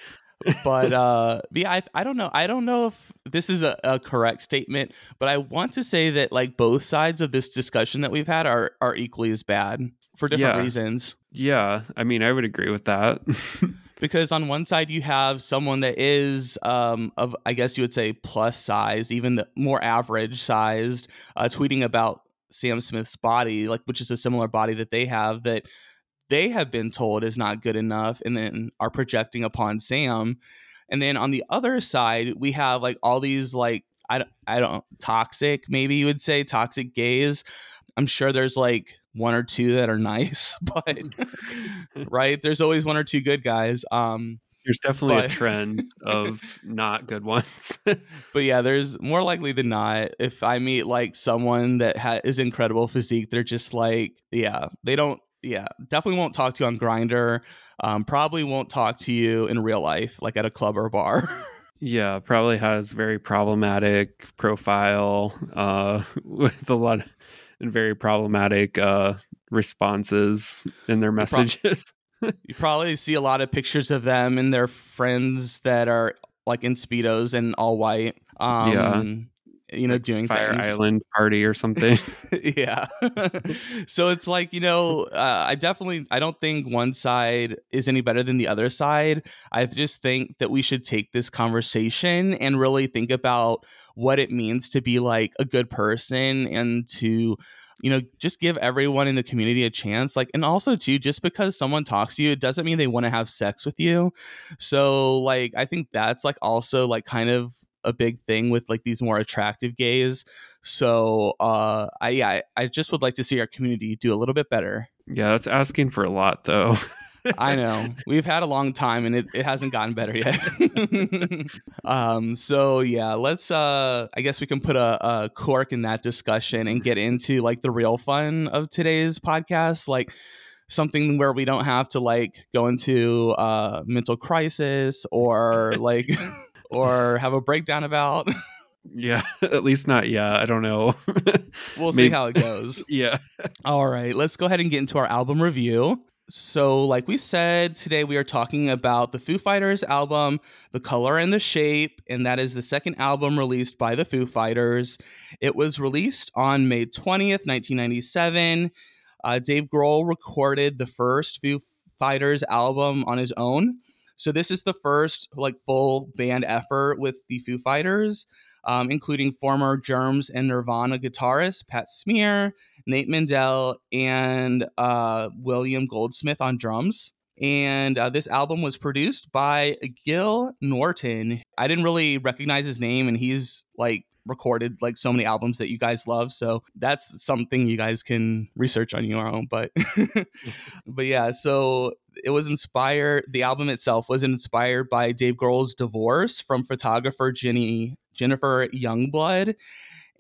But 0.64 0.94
uh 0.94 1.42
yeah 1.54 1.72
I, 1.72 1.82
I 1.94 2.04
don't 2.04 2.18
know. 2.18 2.30
I 2.34 2.48
don't 2.48 2.66
know 2.66 2.88
if 2.88 3.12
this 3.26 3.50
is 3.50 3.64
a, 3.64 3.78
a, 3.84 4.00
correct 4.00 4.42
statement 4.42 4.92
but 5.18 5.30
i 5.30 5.38
want 5.38 5.74
to 5.74 5.84
say 5.84 6.12
that 6.12 6.32
like 6.32 6.58
both 6.58 6.84
sides 6.84 7.22
of 7.22 7.32
this 7.32 7.50
discussion 7.50 8.02
that 8.02 8.12
we've 8.12 8.28
had 8.28 8.46
are 8.46 8.72
are 8.82 8.96
equally 8.96 9.32
as 9.32 9.44
bad 9.44 9.92
for 10.20 10.28
different 10.28 10.56
yeah. 10.56 10.62
reasons 10.62 11.16
yeah 11.32 11.82
i 11.96 12.04
mean 12.04 12.22
i 12.22 12.32
would 12.32 12.44
agree 12.44 12.70
with 12.70 12.86
that 12.86 13.22
because 14.00 14.32
on 14.32 14.48
one 14.48 14.66
side 14.66 14.90
you 14.90 15.02
have 15.02 15.42
someone 15.42 15.80
that 15.80 15.98
is 15.98 16.58
um 16.64 17.12
of 17.18 17.36
i 17.46 17.54
guess 17.54 17.78
you 17.78 17.84
would 17.84 17.94
say 17.94 18.14
plus 18.14 18.58
size 18.58 19.12
even 19.12 19.36
the 19.36 19.48
more 19.56 19.84
average 19.84 20.40
sized 20.40 21.08
uh 21.36 21.46
tweeting 21.46 21.84
about 21.84 22.22
sam 22.52 22.82
smith's 22.82 23.16
body 23.16 23.68
like 23.68 23.82
which 23.86 24.02
is 24.02 24.12
a 24.12 24.18
similar 24.18 24.48
body 24.48 24.74
that 24.74 24.92
they 24.92 25.06
have 25.06 25.44
that 25.44 25.66
they 26.30 26.50
have 26.50 26.72
been 26.72 26.92
told 26.92 27.24
is 27.24 27.38
not 27.38 27.62
good 27.62 27.76
enough 27.76 28.22
and 28.26 28.38
then 28.38 28.70
are 28.80 28.92
projecting 28.92 29.44
upon 29.44 29.80
Sam. 29.80 30.38
And 30.90 31.02
then 31.02 31.18
on 31.18 31.32
the 31.32 31.44
other 31.50 31.80
side, 31.80 32.34
we 32.38 32.52
have 32.54 32.82
like 32.82 32.98
all 33.04 33.20
these 33.20 33.54
like 33.54 33.84
I 34.10 34.20
don't, 34.20 34.30
I 34.48 34.60
don't 34.60 34.84
toxic 35.00 35.66
maybe 35.70 35.96
you 35.96 36.06
would 36.06 36.22
say 36.22 36.44
toxic 36.44 36.96
gays. 36.96 37.44
I'm 37.98 38.08
sure 38.08 38.32
there's 38.32 38.58
like 38.58 38.96
one 39.14 39.34
or 39.34 39.44
two 39.44 39.76
that 39.76 39.90
are 39.90 40.00
nice, 40.00 40.58
but 40.62 40.98
right, 42.10 42.42
there's 42.42 42.62
always 42.62 42.86
one 42.86 42.98
or 42.98 43.04
two 43.04 43.22
good 43.22 43.44
guys. 43.44 43.86
Um 43.92 44.40
there's 44.66 44.80
definitely 44.80 45.16
but, 45.16 45.26
a 45.26 45.30
trend 45.30 45.84
of 46.06 46.42
not 46.64 47.08
good 47.08 47.24
ones. 47.24 47.80
but 47.86 48.44
yeah, 48.44 48.62
there's 48.62 49.00
more 49.02 49.24
likely 49.24 49.52
than 49.52 49.70
not 49.70 50.10
if 50.20 50.44
I 50.44 50.60
meet 50.60 50.86
like 50.86 51.16
someone 51.16 51.80
that 51.80 51.98
ha- 51.98 52.20
is 52.24 52.40
incredible 52.40 52.88
physique, 52.88 53.32
they're 53.32 53.44
just 53.44 53.74
like, 53.74 54.14
yeah, 54.32 54.68
they 54.84 54.96
don't 54.96 55.20
yeah, 55.42 55.68
definitely 55.88 56.20
won't 56.20 56.34
talk 56.34 56.56
to 56.56 56.64
you 56.64 56.68
on 56.68 56.78
Grindr. 56.78 57.40
Um, 57.82 58.04
probably 58.04 58.44
won't 58.44 58.70
talk 58.70 58.98
to 59.00 59.14
you 59.14 59.48
in 59.48 59.60
real 59.60 59.82
life, 59.82 60.22
like 60.22 60.36
at 60.36 60.46
a 60.46 60.50
club 60.50 60.78
or 60.78 60.86
a 60.86 60.90
bar. 60.90 61.30
yeah, 61.80 62.20
probably 62.20 62.58
has 62.58 62.92
very 62.92 63.20
problematic 63.20 64.26
profile 64.38 65.34
uh, 65.54 66.04
with 66.24 66.70
a 66.70 66.76
lot 66.76 67.00
of, 67.00 67.06
and 67.60 67.72
very 67.72 67.96
problematic 67.96 68.78
uh, 68.78 69.14
responses 69.52 70.66
in 70.88 71.00
their 71.00 71.12
messages. 71.12 71.94
you 72.22 72.56
probably 72.56 72.96
see 72.96 73.14
a 73.14 73.22
lot 73.22 73.42
of 73.42 73.52
pictures 73.52 73.92
of 73.92 74.04
them 74.04 74.38
and 74.38 74.54
their 74.54 74.68
friends 74.68 75.60
that 75.60 75.88
are 75.88 76.16
like 76.46 76.64
in 76.64 76.76
speedos 76.76 77.34
and 77.34 77.56
all 77.56 77.78
white. 77.78 78.18
Um, 78.40 78.72
yeah 78.72 79.04
you 79.74 79.88
know, 79.88 79.96
like 79.96 80.04
doing 80.04 80.28
Fire 80.28 80.52
things. 80.52 80.66
Island 80.66 81.02
party 81.16 81.44
or 81.44 81.54
something. 81.54 81.98
yeah. 82.32 82.88
so 83.88 84.10
it's 84.10 84.28
like, 84.28 84.54
you 84.54 84.60
know, 84.60 85.02
uh, 85.04 85.46
I 85.48 85.56
definitely 85.56 86.06
I 86.12 86.20
don't 86.20 86.40
think 86.40 86.72
one 86.72 86.94
side 86.94 87.58
is 87.72 87.88
any 87.88 88.02
better 88.02 88.24
than 88.24 88.38
the 88.38 88.48
other 88.48 88.70
side. 88.70 89.28
I 89.52 89.66
just 89.66 90.02
think 90.02 90.38
that 90.40 90.52
we 90.52 90.62
should 90.62 90.84
take 90.84 91.12
this 91.12 91.30
conversation 91.30 92.34
and 92.36 92.60
really 92.60 92.88
think 92.88 93.12
about 93.12 93.66
what 93.96 94.20
it 94.20 94.32
means 94.32 94.70
to 94.70 94.82
be 94.82 95.00
like 95.00 95.34
a 95.40 95.46
good 95.46 95.70
person 95.70 96.48
and 96.48 96.88
to 96.88 97.36
you 97.82 97.90
know 97.90 98.02
just 98.18 98.40
give 98.40 98.58
everyone 98.58 99.08
in 99.08 99.16
the 99.16 99.24
community 99.24 99.64
a 99.64 99.70
chance 99.70 100.16
like 100.16 100.30
and 100.34 100.44
also 100.44 100.76
too 100.76 101.00
just 101.00 101.22
because 101.22 101.58
someone 101.58 101.84
talks 101.84 102.16
to 102.16 102.24
you 102.24 102.32
it 102.32 102.40
doesn't 102.40 102.66
mean 102.66 102.78
they 102.78 102.88
want 102.88 103.06
to 103.06 103.10
have 103.10 103.30
sex 103.30 103.66
with 103.66 103.80
you 103.80 104.12
so 104.58 105.20
like 105.20 105.54
i 105.56 105.66
think 105.66 105.88
that's 105.92 106.24
like 106.24 106.38
also 106.42 106.88
like 106.88 107.06
kind 107.06 107.30
of 107.30 107.56
a 107.90 107.94
big 107.94 108.20
thing 108.22 108.50
with 108.50 108.70
like 108.70 108.84
these 108.84 109.02
more 109.02 109.18
attractive 109.18 109.76
gays. 109.76 110.26
So 110.64 111.34
uh 111.40 111.88
I 112.02 112.10
yeah, 112.10 112.30
I, 112.30 112.44
I 112.56 112.68
just 112.68 112.92
would 112.92 113.02
like 113.02 113.16
to 113.16 113.24
see 113.24 113.40
our 113.40 113.48
community 113.48 113.96
do 113.96 114.14
a 114.14 114.18
little 114.18 114.34
bit 114.34 114.50
better. 114.50 114.88
Yeah, 115.08 115.32
that's 115.32 115.48
asking 115.48 115.90
for 115.90 116.04
a 116.04 116.10
lot 116.10 116.46
though. 116.46 116.78
I 117.38 117.56
know. 117.56 117.94
We've 118.08 118.26
had 118.26 118.44
a 118.44 118.46
long 118.46 118.74
time 118.74 119.06
and 119.06 119.16
it, 119.16 119.28
it 119.34 119.46
hasn't 119.46 119.72
gotten 119.72 119.94
better 119.94 120.18
yet. 120.18 120.40
um 121.84 122.36
so 122.36 122.80
yeah, 122.80 123.14
let's 123.14 123.52
uh 123.52 124.08
I 124.16 124.22
guess 124.22 124.42
we 124.42 124.48
can 124.48 124.62
put 124.62 124.76
a, 124.76 125.24
a 125.24 125.30
cork 125.30 125.74
in 125.74 125.84
that 125.84 126.02
discussion 126.02 126.68
and 126.68 126.84
get 126.84 126.98
into 126.98 127.42
like 127.42 127.62
the 127.62 127.72
real 127.72 127.98
fun 127.98 128.48
of 128.48 128.70
today's 128.70 129.20
podcast. 129.20 129.88
Like 129.88 130.14
something 130.70 131.18
where 131.18 131.34
we 131.34 131.46
don't 131.46 131.66
have 131.66 131.90
to 131.90 132.00
like 132.00 132.46
go 132.54 132.68
into 132.68 133.32
uh 133.32 133.84
mental 133.86 134.16
crisis 134.16 135.06
or 135.12 135.74
like 135.78 136.10
or 136.70 137.18
have 137.22 137.34
a 137.34 137.42
breakdown 137.42 137.84
about. 137.84 138.28
Yeah, 138.96 139.24
at 139.42 139.66
least 139.66 139.88
not 139.90 140.08
yeah. 140.08 140.40
I 140.40 140.46
don't 140.46 140.62
know. 140.62 140.96
we'll 141.78 141.92
see 141.92 142.10
how 142.10 142.28
it 142.28 142.34
goes. 142.34 142.82
yeah. 142.88 143.18
All 143.66 143.86
right, 143.86 144.16
let's 144.16 144.38
go 144.38 144.46
ahead 144.46 144.62
and 144.62 144.72
get 144.72 144.80
into 144.80 144.98
our 144.98 145.06
album 145.06 145.44
review. 145.44 146.02
So, 146.30 146.86
like 146.86 147.08
we 147.08 147.18
said, 147.18 147.76
today 147.76 148.04
we 148.06 148.16
are 148.16 148.24
talking 148.24 148.70
about 148.70 149.12
the 149.12 149.20
Foo 149.20 149.38
Fighters 149.38 149.84
album, 149.84 150.40
The 150.72 150.80
Color 150.80 151.18
and 151.18 151.34
the 151.34 151.40
Shape, 151.40 152.02
and 152.10 152.26
that 152.26 152.40
is 152.40 152.54
the 152.54 152.62
second 152.62 152.96
album 153.00 153.38
released 153.38 153.78
by 153.78 153.96
the 153.96 154.06
Foo 154.06 154.26
Fighters. 154.26 154.98
It 155.42 155.56
was 155.56 155.78
released 155.78 156.32
on 156.36 156.70
May 156.70 156.86
20th, 156.86 157.46
1997. 157.48 158.72
Uh, 159.24 159.40
Dave 159.40 159.66
Grohl 159.66 160.08
recorded 160.08 160.78
the 160.78 160.88
first 160.88 161.42
Foo 161.42 161.60
Fighters 162.00 162.44
album 162.44 163.04
on 163.08 163.18
his 163.18 163.34
own. 163.34 163.80
So, 164.20 164.32
this 164.32 164.52
is 164.52 164.64
the 164.64 164.74
first 164.74 165.28
like 165.36 165.56
full 165.66 166.10
band 166.16 166.46
effort 166.46 167.00
with 167.00 167.24
the 167.28 167.40
Foo 167.40 167.58
Fighters 167.58 168.28
um, 168.64 168.92
including 168.92 169.32
former 169.32 169.78
Germs 169.78 170.30
and 170.30 170.48
Nirvana 170.48 171.00
guitarist 171.00 171.68
Pat 171.68 171.90
Smear, 171.90 172.54
Nate 172.86 173.10
Mendel, 173.10 173.78
and 173.92 174.66
uh, 174.78 175.30
William 175.36 175.86
Goldsmith 175.88 176.42
on 176.42 176.58
drums. 176.58 177.14
And 177.42 177.98
uh, 177.98 178.10
this 178.10 178.28
album 178.28 178.62
was 178.62 178.76
produced 178.76 179.32
by 179.32 179.78
Gil 180.06 180.52
Norton. 180.60 181.42
I 181.58 181.68
didn't 181.70 181.86
really 181.86 182.18
recognize 182.18 182.66
his 182.66 182.82
name, 182.82 183.08
and 183.08 183.18
he's 183.18 183.64
like 183.78 184.06
recorded 184.30 184.82
like 184.82 184.98
so 184.98 185.12
many 185.12 185.26
albums 185.26 185.58
that 185.58 185.70
you 185.70 185.78
guys 185.78 186.08
love. 186.08 186.32
So 186.32 186.64
that's 186.76 187.24
something 187.24 187.68
you 187.68 187.78
guys 187.78 188.04
can 188.04 188.48
research 188.56 188.94
on 188.94 189.06
your 189.06 189.28
own. 189.28 189.48
But 189.50 189.72
but 190.88 191.06
yeah, 191.06 191.32
so 191.32 191.94
it 192.24 192.30
was 192.30 192.48
inspired. 192.48 193.26
The 193.30 193.44
album 193.44 193.70
itself 193.70 194.10
was 194.10 194.24
inspired 194.24 194.90
by 194.90 195.12
Dave 195.12 195.36
Grohl's 195.36 195.74
divorce 195.74 196.40
from 196.40 196.64
photographer 196.64 197.32
Jenny 197.32 197.98
Jennifer 198.14 198.68
Youngblood. 198.74 199.56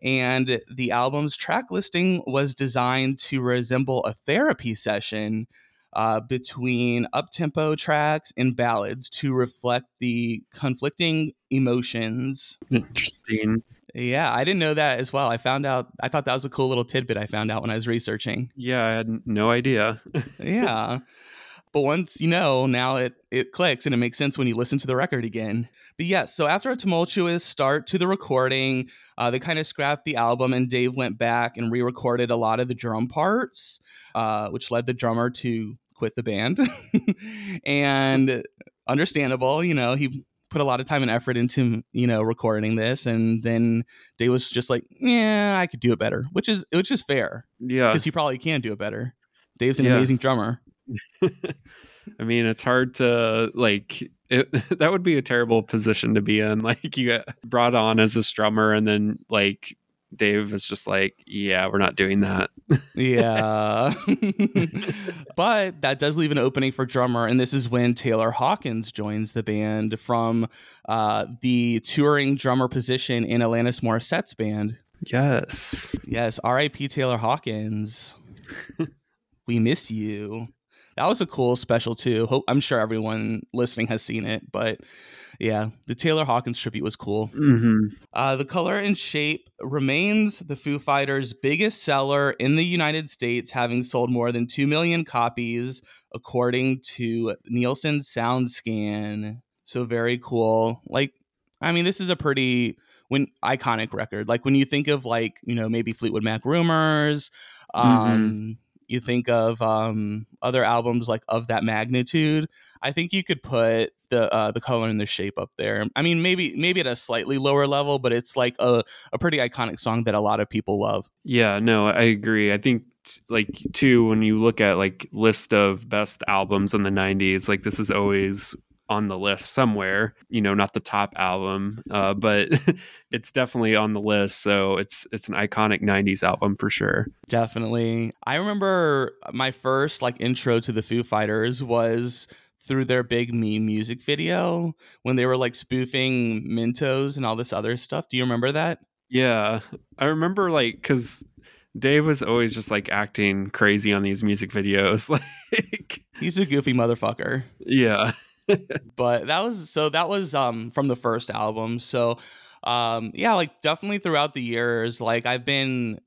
And 0.01 0.61
the 0.73 0.91
album's 0.91 1.35
track 1.35 1.65
listing 1.71 2.23
was 2.25 2.55
designed 2.55 3.19
to 3.19 3.41
resemble 3.41 4.01
a 4.05 4.13
therapy 4.13 4.73
session 4.73 5.47
uh, 5.93 6.19
between 6.19 7.07
up-tempo 7.13 7.75
tracks 7.75 8.31
and 8.37 8.55
ballads 8.55 9.09
to 9.09 9.33
reflect 9.33 9.87
the 9.99 10.43
conflicting 10.53 11.33
emotions. 11.49 12.57
Interesting. 12.69 13.63
Yeah, 13.93 14.33
I 14.33 14.43
didn't 14.43 14.59
know 14.59 14.73
that 14.73 14.99
as 14.99 15.11
well. 15.11 15.29
I 15.29 15.37
found 15.37 15.65
out. 15.65 15.87
I 16.01 16.07
thought 16.07 16.25
that 16.25 16.33
was 16.33 16.45
a 16.45 16.49
cool 16.49 16.69
little 16.69 16.85
tidbit 16.85 17.17
I 17.17 17.25
found 17.25 17.51
out 17.51 17.61
when 17.61 17.71
I 17.71 17.75
was 17.75 17.87
researching. 17.87 18.51
Yeah, 18.55 18.85
I 18.85 18.91
had 18.91 19.25
no 19.25 19.49
idea. 19.49 20.01
yeah. 20.39 20.99
But 21.71 21.81
once 21.81 22.19
you 22.19 22.27
know, 22.27 22.65
now 22.65 22.97
it 22.97 23.13
it 23.31 23.51
clicks 23.51 23.85
and 23.85 23.93
it 23.93 23.97
makes 23.97 24.17
sense 24.17 24.37
when 24.37 24.47
you 24.47 24.55
listen 24.55 24.79
to 24.79 24.87
the 24.87 24.95
record 24.95 25.23
again. 25.25 25.69
But 25.97 26.07
yes, 26.07 26.21
yeah, 26.21 26.25
so 26.25 26.47
after 26.47 26.71
a 26.71 26.75
tumultuous 26.75 27.43
start 27.43 27.87
to 27.87 27.97
the 27.97 28.07
recording, 28.07 28.89
uh, 29.17 29.31
they 29.31 29.39
kind 29.39 29.59
of 29.59 29.67
scrapped 29.67 30.05
the 30.05 30.15
album, 30.15 30.53
and 30.53 30.69
Dave 30.69 30.95
went 30.95 31.17
back 31.17 31.57
and 31.57 31.71
re-recorded 31.71 32.31
a 32.31 32.35
lot 32.35 32.59
of 32.59 32.67
the 32.67 32.75
drum 32.75 33.07
parts, 33.07 33.79
uh, 34.15 34.49
which 34.49 34.71
led 34.71 34.85
the 34.85 34.93
drummer 34.93 35.29
to 35.29 35.77
quit 35.93 36.15
the 36.15 36.23
band. 36.23 36.59
and 37.65 38.43
understandable, 38.87 39.63
you 39.63 39.73
know, 39.73 39.93
he 39.93 40.23
put 40.49 40.61
a 40.61 40.63
lot 40.63 40.79
of 40.79 40.85
time 40.85 41.01
and 41.01 41.11
effort 41.11 41.37
into 41.37 41.83
you 41.91 42.07
know 42.07 42.21
recording 42.21 42.75
this, 42.75 43.05
and 43.05 43.41
then 43.41 43.83
Dave 44.17 44.31
was 44.31 44.49
just 44.49 44.69
like, 44.69 44.83
"Yeah, 44.89 45.57
I 45.59 45.67
could 45.67 45.79
do 45.79 45.93
it 45.93 45.99
better," 45.99 46.25
which 46.33 46.49
is 46.49 46.65
which 46.71 46.91
is 46.91 47.01
fair. 47.01 47.45
Yeah, 47.59 47.89
because 47.89 48.03
he 48.03 48.11
probably 48.11 48.37
can 48.37 48.61
do 48.61 48.73
it 48.73 48.79
better. 48.79 49.15
Dave's 49.57 49.79
an 49.79 49.85
yeah. 49.85 49.95
amazing 49.95 50.17
drummer. 50.17 50.61
I 52.19 52.23
mean, 52.23 52.45
it's 52.45 52.63
hard 52.63 52.95
to 52.95 53.51
like. 53.53 54.01
It, 54.29 54.51
that 54.79 54.91
would 54.91 55.03
be 55.03 55.17
a 55.17 55.21
terrible 55.21 55.63
position 55.63 56.15
to 56.15 56.21
be 56.21 56.39
in. 56.39 56.59
Like 56.59 56.97
you 56.97 57.05
get 57.05 57.27
brought 57.45 57.75
on 57.75 57.99
as 57.99 58.15
a 58.15 58.23
drummer, 58.23 58.73
and 58.73 58.87
then 58.87 59.17
like 59.29 59.77
Dave 60.15 60.53
is 60.53 60.65
just 60.65 60.87
like, 60.87 61.15
yeah, 61.25 61.67
we're 61.67 61.77
not 61.77 61.95
doing 61.95 62.21
that. 62.21 62.49
yeah. 62.95 63.93
but 65.35 65.81
that 65.81 65.99
does 65.99 66.17
leave 66.17 66.31
an 66.31 66.37
opening 66.37 66.71
for 66.71 66.85
drummer. 66.85 67.25
And 67.25 67.39
this 67.39 67.53
is 67.53 67.69
when 67.69 67.93
Taylor 67.93 68.31
Hawkins 68.31 68.91
joins 68.91 69.33
the 69.33 69.43
band 69.43 69.99
from 69.99 70.47
uh, 70.87 71.25
the 71.41 71.79
touring 71.81 72.35
drummer 72.35 72.67
position 72.67 73.23
in 73.23 73.41
Alanis 73.41 73.81
Morissette's 73.81 74.33
band. 74.33 74.77
Yes. 75.05 75.95
Yes. 76.05 76.39
R.I.P. 76.39 76.87
Taylor 76.87 77.17
Hawkins. 77.17 78.15
we 79.47 79.59
miss 79.59 79.89
you 79.91 80.47
that 80.99 81.07
was 81.07 81.21
a 81.21 81.25
cool 81.25 81.55
special 81.55 81.95
too. 81.95 82.25
Hope 82.25 82.43
I'm 82.49 82.59
sure 82.59 82.77
everyone 82.77 83.43
listening 83.53 83.87
has 83.87 84.01
seen 84.01 84.25
it, 84.25 84.51
but 84.51 84.81
yeah, 85.39 85.69
the 85.87 85.95
Taylor 85.95 86.25
Hawkins 86.25 86.59
tribute 86.59 86.83
was 86.83 86.97
cool. 86.97 87.29
Mm-hmm. 87.29 87.95
Uh, 88.11 88.35
the 88.35 88.43
color 88.43 88.77
and 88.77 88.97
shape 88.97 89.49
remains 89.61 90.39
the 90.39 90.57
Foo 90.57 90.79
Fighters' 90.79 91.33
biggest 91.33 91.81
seller 91.81 92.31
in 92.31 92.57
the 92.57 92.65
United 92.65 93.09
States, 93.09 93.49
having 93.49 93.81
sold 93.81 94.11
more 94.11 94.33
than 94.33 94.47
two 94.47 94.67
million 94.67 95.05
copies, 95.05 95.81
according 96.13 96.81
to 96.81 97.35
Nielsen 97.45 97.99
SoundScan. 97.99 99.41
So 99.63 99.85
very 99.85 100.19
cool. 100.21 100.81
Like, 100.85 101.13
I 101.61 101.71
mean, 101.71 101.85
this 101.85 102.01
is 102.01 102.09
a 102.09 102.17
pretty 102.17 102.77
when 103.07 103.27
iconic 103.41 103.93
record. 103.93 104.27
Like 104.27 104.43
when 104.43 104.55
you 104.55 104.65
think 104.65 104.89
of 104.89 105.05
like 105.05 105.39
you 105.43 105.55
know 105.55 105.69
maybe 105.69 105.93
Fleetwood 105.93 106.23
Mac 106.23 106.43
Rumours. 106.43 107.31
Mm-hmm. 107.73 107.87
Um, 107.87 108.09
mm-hmm 108.09 108.51
you 108.89 108.99
think 108.99 109.29
of 109.29 109.61
um, 109.61 110.25
other 110.41 110.63
albums 110.63 111.07
like 111.07 111.21
of 111.29 111.47
that 111.47 111.63
magnitude, 111.63 112.49
I 112.81 112.91
think 112.91 113.13
you 113.13 113.23
could 113.23 113.43
put 113.43 113.91
the 114.09 114.31
uh, 114.33 114.51
the 114.51 114.61
color 114.61 114.87
and 114.87 114.99
the 114.99 115.05
shape 115.05 115.37
up 115.37 115.51
there. 115.57 115.85
I 115.95 116.01
mean, 116.01 116.21
maybe 116.21 116.55
maybe 116.55 116.79
at 116.79 116.87
a 116.87 116.95
slightly 116.95 117.37
lower 117.37 117.67
level, 117.67 117.99
but 117.99 118.13
it's 118.13 118.35
like 118.35 118.55
a 118.59 118.83
a 119.13 119.19
pretty 119.19 119.37
iconic 119.37 119.79
song 119.79 120.03
that 120.05 120.15
a 120.15 120.19
lot 120.19 120.39
of 120.39 120.49
people 120.49 120.79
love. 120.79 121.09
Yeah, 121.23 121.59
no, 121.59 121.87
I 121.87 122.03
agree. 122.03 122.53
I 122.53 122.57
think 122.57 122.83
like 123.29 123.49
too 123.73 124.07
when 124.07 124.21
you 124.21 124.39
look 124.41 124.61
at 124.61 124.77
like 124.77 125.07
list 125.11 125.53
of 125.53 125.89
best 125.89 126.21
albums 126.27 126.75
in 126.75 126.83
the 126.83 126.91
90s 126.91 127.47
like 127.49 127.63
this 127.63 127.79
is 127.79 127.89
always 127.89 128.55
on 128.89 129.07
the 129.07 129.17
list 129.17 129.53
somewhere. 129.53 130.15
You 130.29 130.41
know, 130.41 130.53
not 130.53 130.73
the 130.73 130.79
top 130.79 131.13
album, 131.15 131.83
uh, 131.91 132.13
but 132.15 132.49
it's 133.11 133.31
definitely 133.31 133.75
on 133.75 133.93
the 133.93 134.01
list. 134.01 134.41
So 134.41 134.77
it's 134.77 135.07
it's 135.11 135.29
an 135.29 135.35
iconic 135.35 135.81
'90s 135.81 136.23
album 136.23 136.55
for 136.55 136.69
sure. 136.69 137.07
Definitely. 137.27 138.13
I 138.25 138.35
remember 138.35 139.13
my 139.31 139.51
first 139.51 140.01
like 140.01 140.15
intro 140.19 140.59
to 140.59 140.71
the 140.71 140.81
Foo 140.81 141.03
Fighters 141.03 141.63
was 141.63 142.27
through 142.69 142.85
their 142.85 143.03
big 143.03 143.33
meme 143.33 143.65
music 143.65 144.01
video 144.03 144.73
when 145.01 145.17
they 145.17 145.25
were 145.25 145.35
like 145.35 145.55
spoofing 145.55 146.47
Mentos 146.47 147.17
and 147.17 147.25
all 147.25 147.35
this 147.35 147.51
other 147.51 147.75
stuff. 147.75 148.07
Do 148.07 148.15
you 148.15 148.23
remember 148.23 148.51
that? 148.53 148.79
Yeah, 149.09 149.61
I 149.97 150.05
remember 150.05 150.51
like 150.51 150.75
because 150.75 151.25
Dave 151.77 152.05
was 152.05 152.21
always 152.21 152.53
just 152.53 152.69
like 152.69 152.87
acting 152.89 153.49
crazy 153.49 153.91
on 153.91 154.03
these 154.03 154.23
music 154.23 154.51
videos. 154.51 155.09
like 155.51 156.05
he's 156.19 156.37
a 156.37 156.45
goofy 156.45 156.73
motherfucker. 156.73 157.43
Yeah. 157.59 158.11
but 158.95 159.27
that 159.27 159.39
was 159.39 159.69
so 159.69 159.89
that 159.89 160.07
was 160.07 160.35
um 160.35 160.69
from 160.69 160.87
the 160.87 160.95
first 160.95 161.31
album. 161.31 161.79
So 161.79 162.19
um 162.63 163.11
yeah, 163.15 163.33
like 163.33 163.61
definitely 163.61 163.97
throughout 163.97 164.35
the 164.35 164.43
years, 164.43 165.01
like 165.01 165.25
I've 165.25 165.43
been 165.43 165.99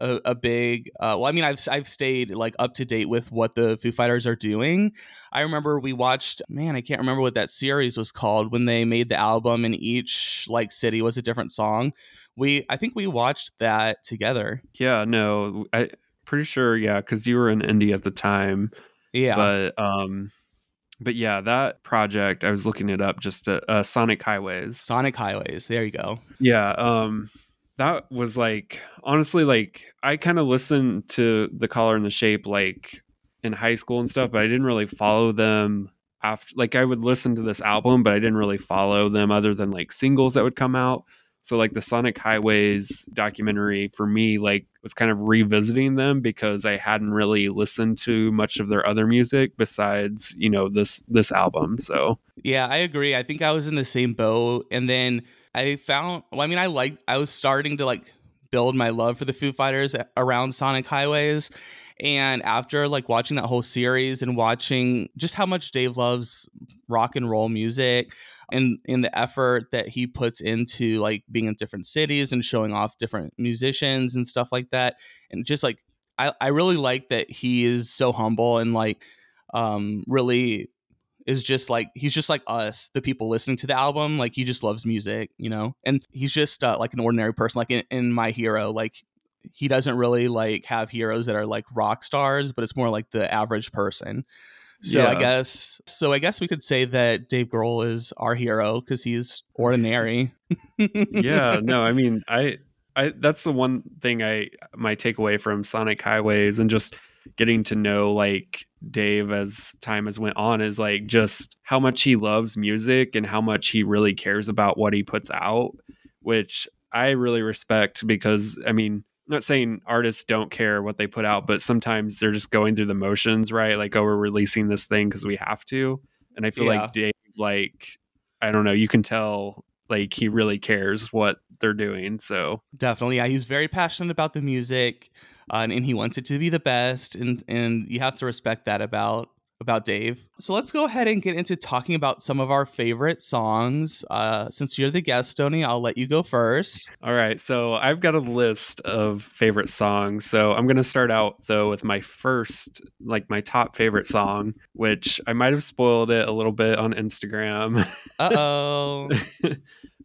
a, 0.00 0.20
a, 0.24 0.34
big 0.34 0.90
uh, 1.00 1.16
well 1.18 1.26
i 1.26 1.32
mean 1.32 1.44
i've 1.44 1.60
i've 1.70 1.88
stayed 1.88 2.30
like 2.34 2.54
up 2.58 2.74
to 2.74 2.84
date 2.84 3.08
with 3.08 3.30
what 3.30 3.54
the 3.54 3.76
foo 3.76 3.92
fighters 3.92 4.26
are 4.26 4.36
doing 4.36 4.92
i 5.32 5.40
remember 5.40 5.78
we 5.78 5.92
watched 5.92 6.42
man 6.48 6.76
i 6.76 6.80
can't 6.80 7.00
remember 7.00 7.20
what 7.22 7.34
that 7.34 7.50
series 7.50 7.96
was 7.96 8.10
called 8.10 8.52
when 8.52 8.64
they 8.64 8.84
made 8.84 9.08
the 9.08 9.16
album 9.16 9.64
and 9.64 9.74
each 9.74 10.46
like 10.48 10.72
city 10.72 11.02
was 11.02 11.16
a 11.16 11.22
different 11.22 11.52
song 11.52 11.92
we 12.36 12.64
i 12.68 12.76
think 12.76 12.94
we 12.94 13.06
watched 13.06 13.52
that 13.58 14.02
together 14.04 14.62
yeah 14.74 15.04
no 15.04 15.64
i 15.72 15.88
pretty 16.24 16.44
sure 16.44 16.76
yeah 16.76 17.00
because 17.00 17.26
you 17.26 17.36
were 17.36 17.50
in 17.50 17.60
indy 17.60 17.92
at 17.92 18.02
the 18.02 18.10
time 18.10 18.70
yeah 19.12 19.36
but 19.36 19.78
um 19.78 20.30
but 21.00 21.14
yeah, 21.14 21.40
that 21.40 21.82
project 21.82 22.44
I 22.44 22.50
was 22.50 22.66
looking 22.66 22.90
it 22.90 23.00
up 23.00 23.20
just 23.20 23.48
uh, 23.48 23.60
uh, 23.68 23.82
Sonic 23.82 24.22
Highways. 24.22 24.78
Sonic 24.78 25.16
Highways. 25.16 25.66
There 25.66 25.82
you 25.82 25.90
go. 25.90 26.18
Yeah, 26.38 26.72
um 26.72 27.30
that 27.80 28.12
was 28.12 28.36
like 28.36 28.78
honestly 29.04 29.42
like 29.42 29.86
I 30.02 30.18
kind 30.18 30.38
of 30.38 30.46
listened 30.46 31.08
to 31.10 31.48
the 31.48 31.66
color 31.66 31.96
and 31.96 32.04
the 32.04 32.10
shape 32.10 32.46
like 32.46 33.02
in 33.42 33.54
high 33.54 33.74
school 33.74 34.00
and 34.00 34.10
stuff, 34.10 34.30
but 34.30 34.42
I 34.42 34.46
didn't 34.46 34.64
really 34.64 34.86
follow 34.86 35.32
them 35.32 35.88
after 36.22 36.52
like 36.56 36.74
I 36.74 36.84
would 36.84 37.00
listen 37.00 37.34
to 37.36 37.42
this 37.42 37.62
album, 37.62 38.02
but 38.02 38.12
I 38.12 38.16
didn't 38.16 38.36
really 38.36 38.58
follow 38.58 39.08
them 39.08 39.30
other 39.30 39.54
than 39.54 39.70
like 39.70 39.92
singles 39.92 40.34
that 40.34 40.44
would 40.44 40.56
come 40.56 40.76
out. 40.76 41.04
So 41.40 41.56
like 41.56 41.72
the 41.72 41.80
Sonic 41.80 42.18
Highways 42.18 43.08
documentary 43.14 43.88
for 43.88 44.06
me 44.06 44.36
like 44.36 44.66
was 44.82 44.92
kind 44.92 45.10
of 45.10 45.18
revisiting 45.18 45.94
them 45.94 46.20
because 46.20 46.66
I 46.66 46.76
hadn't 46.76 47.12
really 47.12 47.48
listened 47.48 47.96
to 48.00 48.30
much 48.32 48.60
of 48.60 48.68
their 48.68 48.86
other 48.86 49.06
music 49.06 49.56
besides, 49.56 50.34
you 50.36 50.50
know, 50.50 50.68
this 50.68 51.02
this 51.08 51.32
album. 51.32 51.78
So 51.78 52.18
Yeah, 52.44 52.66
I 52.66 52.76
agree. 52.76 53.16
I 53.16 53.22
think 53.22 53.40
I 53.40 53.52
was 53.52 53.68
in 53.68 53.74
the 53.74 53.86
same 53.86 54.12
boat 54.12 54.66
and 54.70 54.86
then 54.86 55.22
I 55.54 55.76
found 55.76 56.24
well, 56.30 56.42
I 56.42 56.46
mean 56.46 56.58
I 56.58 56.66
like 56.66 56.98
I 57.08 57.18
was 57.18 57.30
starting 57.30 57.76
to 57.78 57.86
like 57.86 58.12
build 58.50 58.74
my 58.76 58.90
love 58.90 59.18
for 59.18 59.24
the 59.24 59.32
Foo 59.32 59.52
Fighters 59.52 59.94
around 60.16 60.52
Sonic 60.54 60.86
Highways 60.86 61.50
And 62.00 62.42
after 62.42 62.88
like 62.88 63.08
watching 63.08 63.36
that 63.36 63.44
whole 63.44 63.62
series 63.62 64.22
and 64.22 64.36
watching 64.36 65.08
just 65.16 65.34
how 65.34 65.46
much 65.46 65.70
Dave 65.70 65.96
loves 65.96 66.48
rock 66.88 67.14
and 67.14 67.28
roll 67.28 67.48
music 67.48 68.12
and 68.52 68.80
in 68.86 69.02
the 69.02 69.16
effort 69.16 69.70
that 69.72 69.88
he 69.88 70.06
puts 70.06 70.40
into 70.40 70.98
like 71.00 71.22
being 71.30 71.46
in 71.46 71.54
different 71.54 71.86
cities 71.86 72.32
and 72.32 72.44
showing 72.44 72.72
off 72.72 72.98
different 72.98 73.32
musicians 73.38 74.16
and 74.16 74.26
stuff 74.26 74.50
like 74.50 74.70
that. 74.70 74.96
And 75.30 75.44
just 75.44 75.62
like 75.62 75.78
I, 76.18 76.32
I 76.40 76.48
really 76.48 76.76
like 76.76 77.10
that 77.10 77.30
he 77.30 77.64
is 77.64 77.90
so 77.90 78.12
humble 78.12 78.58
and 78.58 78.74
like 78.74 79.04
um 79.54 80.04
really 80.06 80.70
is 81.26 81.42
just 81.42 81.68
like 81.70 81.88
he's 81.94 82.14
just 82.14 82.28
like 82.28 82.42
us 82.46 82.90
the 82.94 83.02
people 83.02 83.28
listening 83.28 83.56
to 83.56 83.66
the 83.66 83.78
album 83.78 84.18
like 84.18 84.34
he 84.34 84.44
just 84.44 84.62
loves 84.62 84.86
music 84.86 85.30
you 85.36 85.50
know 85.50 85.74
and 85.84 86.04
he's 86.12 86.32
just 86.32 86.64
uh, 86.64 86.76
like 86.78 86.94
an 86.94 87.00
ordinary 87.00 87.34
person 87.34 87.58
like 87.58 87.70
in, 87.70 87.82
in 87.90 88.12
my 88.12 88.30
hero 88.30 88.70
like 88.70 89.02
he 89.52 89.68
doesn't 89.68 89.96
really 89.96 90.28
like 90.28 90.64
have 90.64 90.90
heroes 90.90 91.26
that 91.26 91.36
are 91.36 91.46
like 91.46 91.64
rock 91.74 92.04
stars, 92.04 92.52
but 92.52 92.62
it's 92.62 92.76
more 92.76 92.90
like 92.90 93.10
the 93.10 93.32
average 93.32 93.72
person. 93.72 94.24
So 94.82 95.02
yeah. 95.02 95.10
I 95.10 95.14
guess 95.16 95.80
so 95.86 96.12
I 96.12 96.18
guess 96.18 96.40
we 96.40 96.48
could 96.48 96.62
say 96.62 96.86
that 96.86 97.28
Dave 97.28 97.48
Grohl 97.48 97.86
is 97.86 98.12
our 98.16 98.34
hero 98.34 98.80
because 98.80 99.02
he's 99.02 99.42
ordinary. 99.54 100.32
yeah, 100.78 101.60
no, 101.62 101.82
I 101.82 101.92
mean 101.92 102.22
I 102.28 102.58
I 102.96 103.12
that's 103.18 103.44
the 103.44 103.52
one 103.52 103.82
thing 104.00 104.22
I 104.22 104.48
my 104.74 104.96
takeaway 104.96 105.38
from 105.40 105.64
Sonic 105.64 106.00
Highways 106.00 106.58
and 106.58 106.70
just 106.70 106.96
getting 107.36 107.62
to 107.64 107.74
know 107.74 108.12
like 108.12 108.66
Dave 108.90 109.30
as 109.30 109.74
time 109.80 110.06
has 110.06 110.18
went 110.18 110.36
on 110.36 110.60
is 110.60 110.78
like 110.78 111.06
just 111.06 111.56
how 111.62 111.78
much 111.78 112.02
he 112.02 112.16
loves 112.16 112.56
music 112.56 113.14
and 113.14 113.26
how 113.26 113.40
much 113.40 113.68
he 113.68 113.82
really 113.82 114.14
cares 114.14 114.48
about 114.48 114.78
what 114.78 114.92
he 114.92 115.02
puts 115.02 115.30
out, 115.30 115.72
which 116.20 116.68
I 116.92 117.10
really 117.10 117.42
respect 117.42 118.06
because 118.06 118.58
I 118.66 118.72
mean 118.72 119.04
I'm 119.30 119.34
not 119.34 119.44
saying 119.44 119.82
artists 119.86 120.24
don't 120.24 120.50
care 120.50 120.82
what 120.82 120.98
they 120.98 121.06
put 121.06 121.24
out, 121.24 121.46
but 121.46 121.62
sometimes 121.62 122.18
they're 122.18 122.32
just 122.32 122.50
going 122.50 122.74
through 122.74 122.86
the 122.86 122.94
motions, 122.94 123.52
right? 123.52 123.78
Like, 123.78 123.94
oh, 123.94 124.02
we're 124.02 124.16
releasing 124.16 124.66
this 124.66 124.86
thing 124.86 125.08
because 125.08 125.24
we 125.24 125.36
have 125.36 125.64
to. 125.66 126.00
And 126.36 126.44
I 126.44 126.50
feel 126.50 126.64
yeah. 126.64 126.80
like 126.80 126.92
Dave, 126.92 127.12
like, 127.36 127.86
I 128.42 128.50
don't 128.50 128.64
know, 128.64 128.72
you 128.72 128.88
can 128.88 129.04
tell 129.04 129.64
like 129.88 130.12
he 130.12 130.28
really 130.28 130.58
cares 130.58 131.12
what 131.12 131.38
they're 131.60 131.74
doing. 131.74 132.18
So 132.18 132.62
definitely, 132.76 133.16
yeah, 133.16 133.26
he's 133.26 133.44
very 133.44 133.68
passionate 133.68 134.10
about 134.10 134.32
the 134.32 134.40
music, 134.40 135.10
uh, 135.50 135.58
and, 135.58 135.72
and 135.72 135.84
he 135.84 135.94
wants 135.94 136.18
it 136.18 136.24
to 136.26 136.38
be 136.38 136.48
the 136.48 136.60
best, 136.60 137.16
and 137.16 137.42
and 137.48 137.86
you 137.88 138.00
have 138.00 138.16
to 138.16 138.26
respect 138.26 138.66
that 138.66 138.80
about 138.80 139.30
about 139.60 139.84
Dave. 139.84 140.26
So 140.38 140.54
let's 140.54 140.72
go 140.72 140.86
ahead 140.86 141.06
and 141.06 141.20
get 141.20 141.36
into 141.36 141.54
talking 141.54 141.94
about 141.94 142.22
some 142.22 142.40
of 142.40 142.50
our 142.50 142.64
favorite 142.64 143.22
songs. 143.22 144.04
Uh, 144.08 144.48
since 144.50 144.78
you're 144.78 144.90
the 144.90 145.02
guest, 145.02 145.36
Tony, 145.36 145.64
I'll 145.64 145.80
let 145.80 145.98
you 145.98 146.06
go 146.06 146.22
first. 146.22 146.90
All 147.02 147.12
right. 147.12 147.38
So 147.38 147.74
I've 147.74 148.00
got 148.00 148.14
a 148.14 148.20
list 148.20 148.80
of 148.80 149.22
favorite 149.22 149.68
songs. 149.68 150.24
So 150.24 150.54
I'm 150.54 150.66
going 150.66 150.78
to 150.78 150.84
start 150.84 151.10
out, 151.10 151.46
though, 151.46 151.68
with 151.68 151.84
my 151.84 152.00
first, 152.00 152.80
like 153.04 153.28
my 153.28 153.42
top 153.42 153.76
favorite 153.76 154.06
song, 154.06 154.54
which 154.72 155.20
I 155.26 155.34
might 155.34 155.52
have 155.52 155.62
spoiled 155.62 156.10
it 156.10 156.26
a 156.26 156.32
little 156.32 156.52
bit 156.52 156.78
on 156.78 156.94
Instagram. 156.94 157.86
Uh 158.18 158.30
oh. 158.36 159.10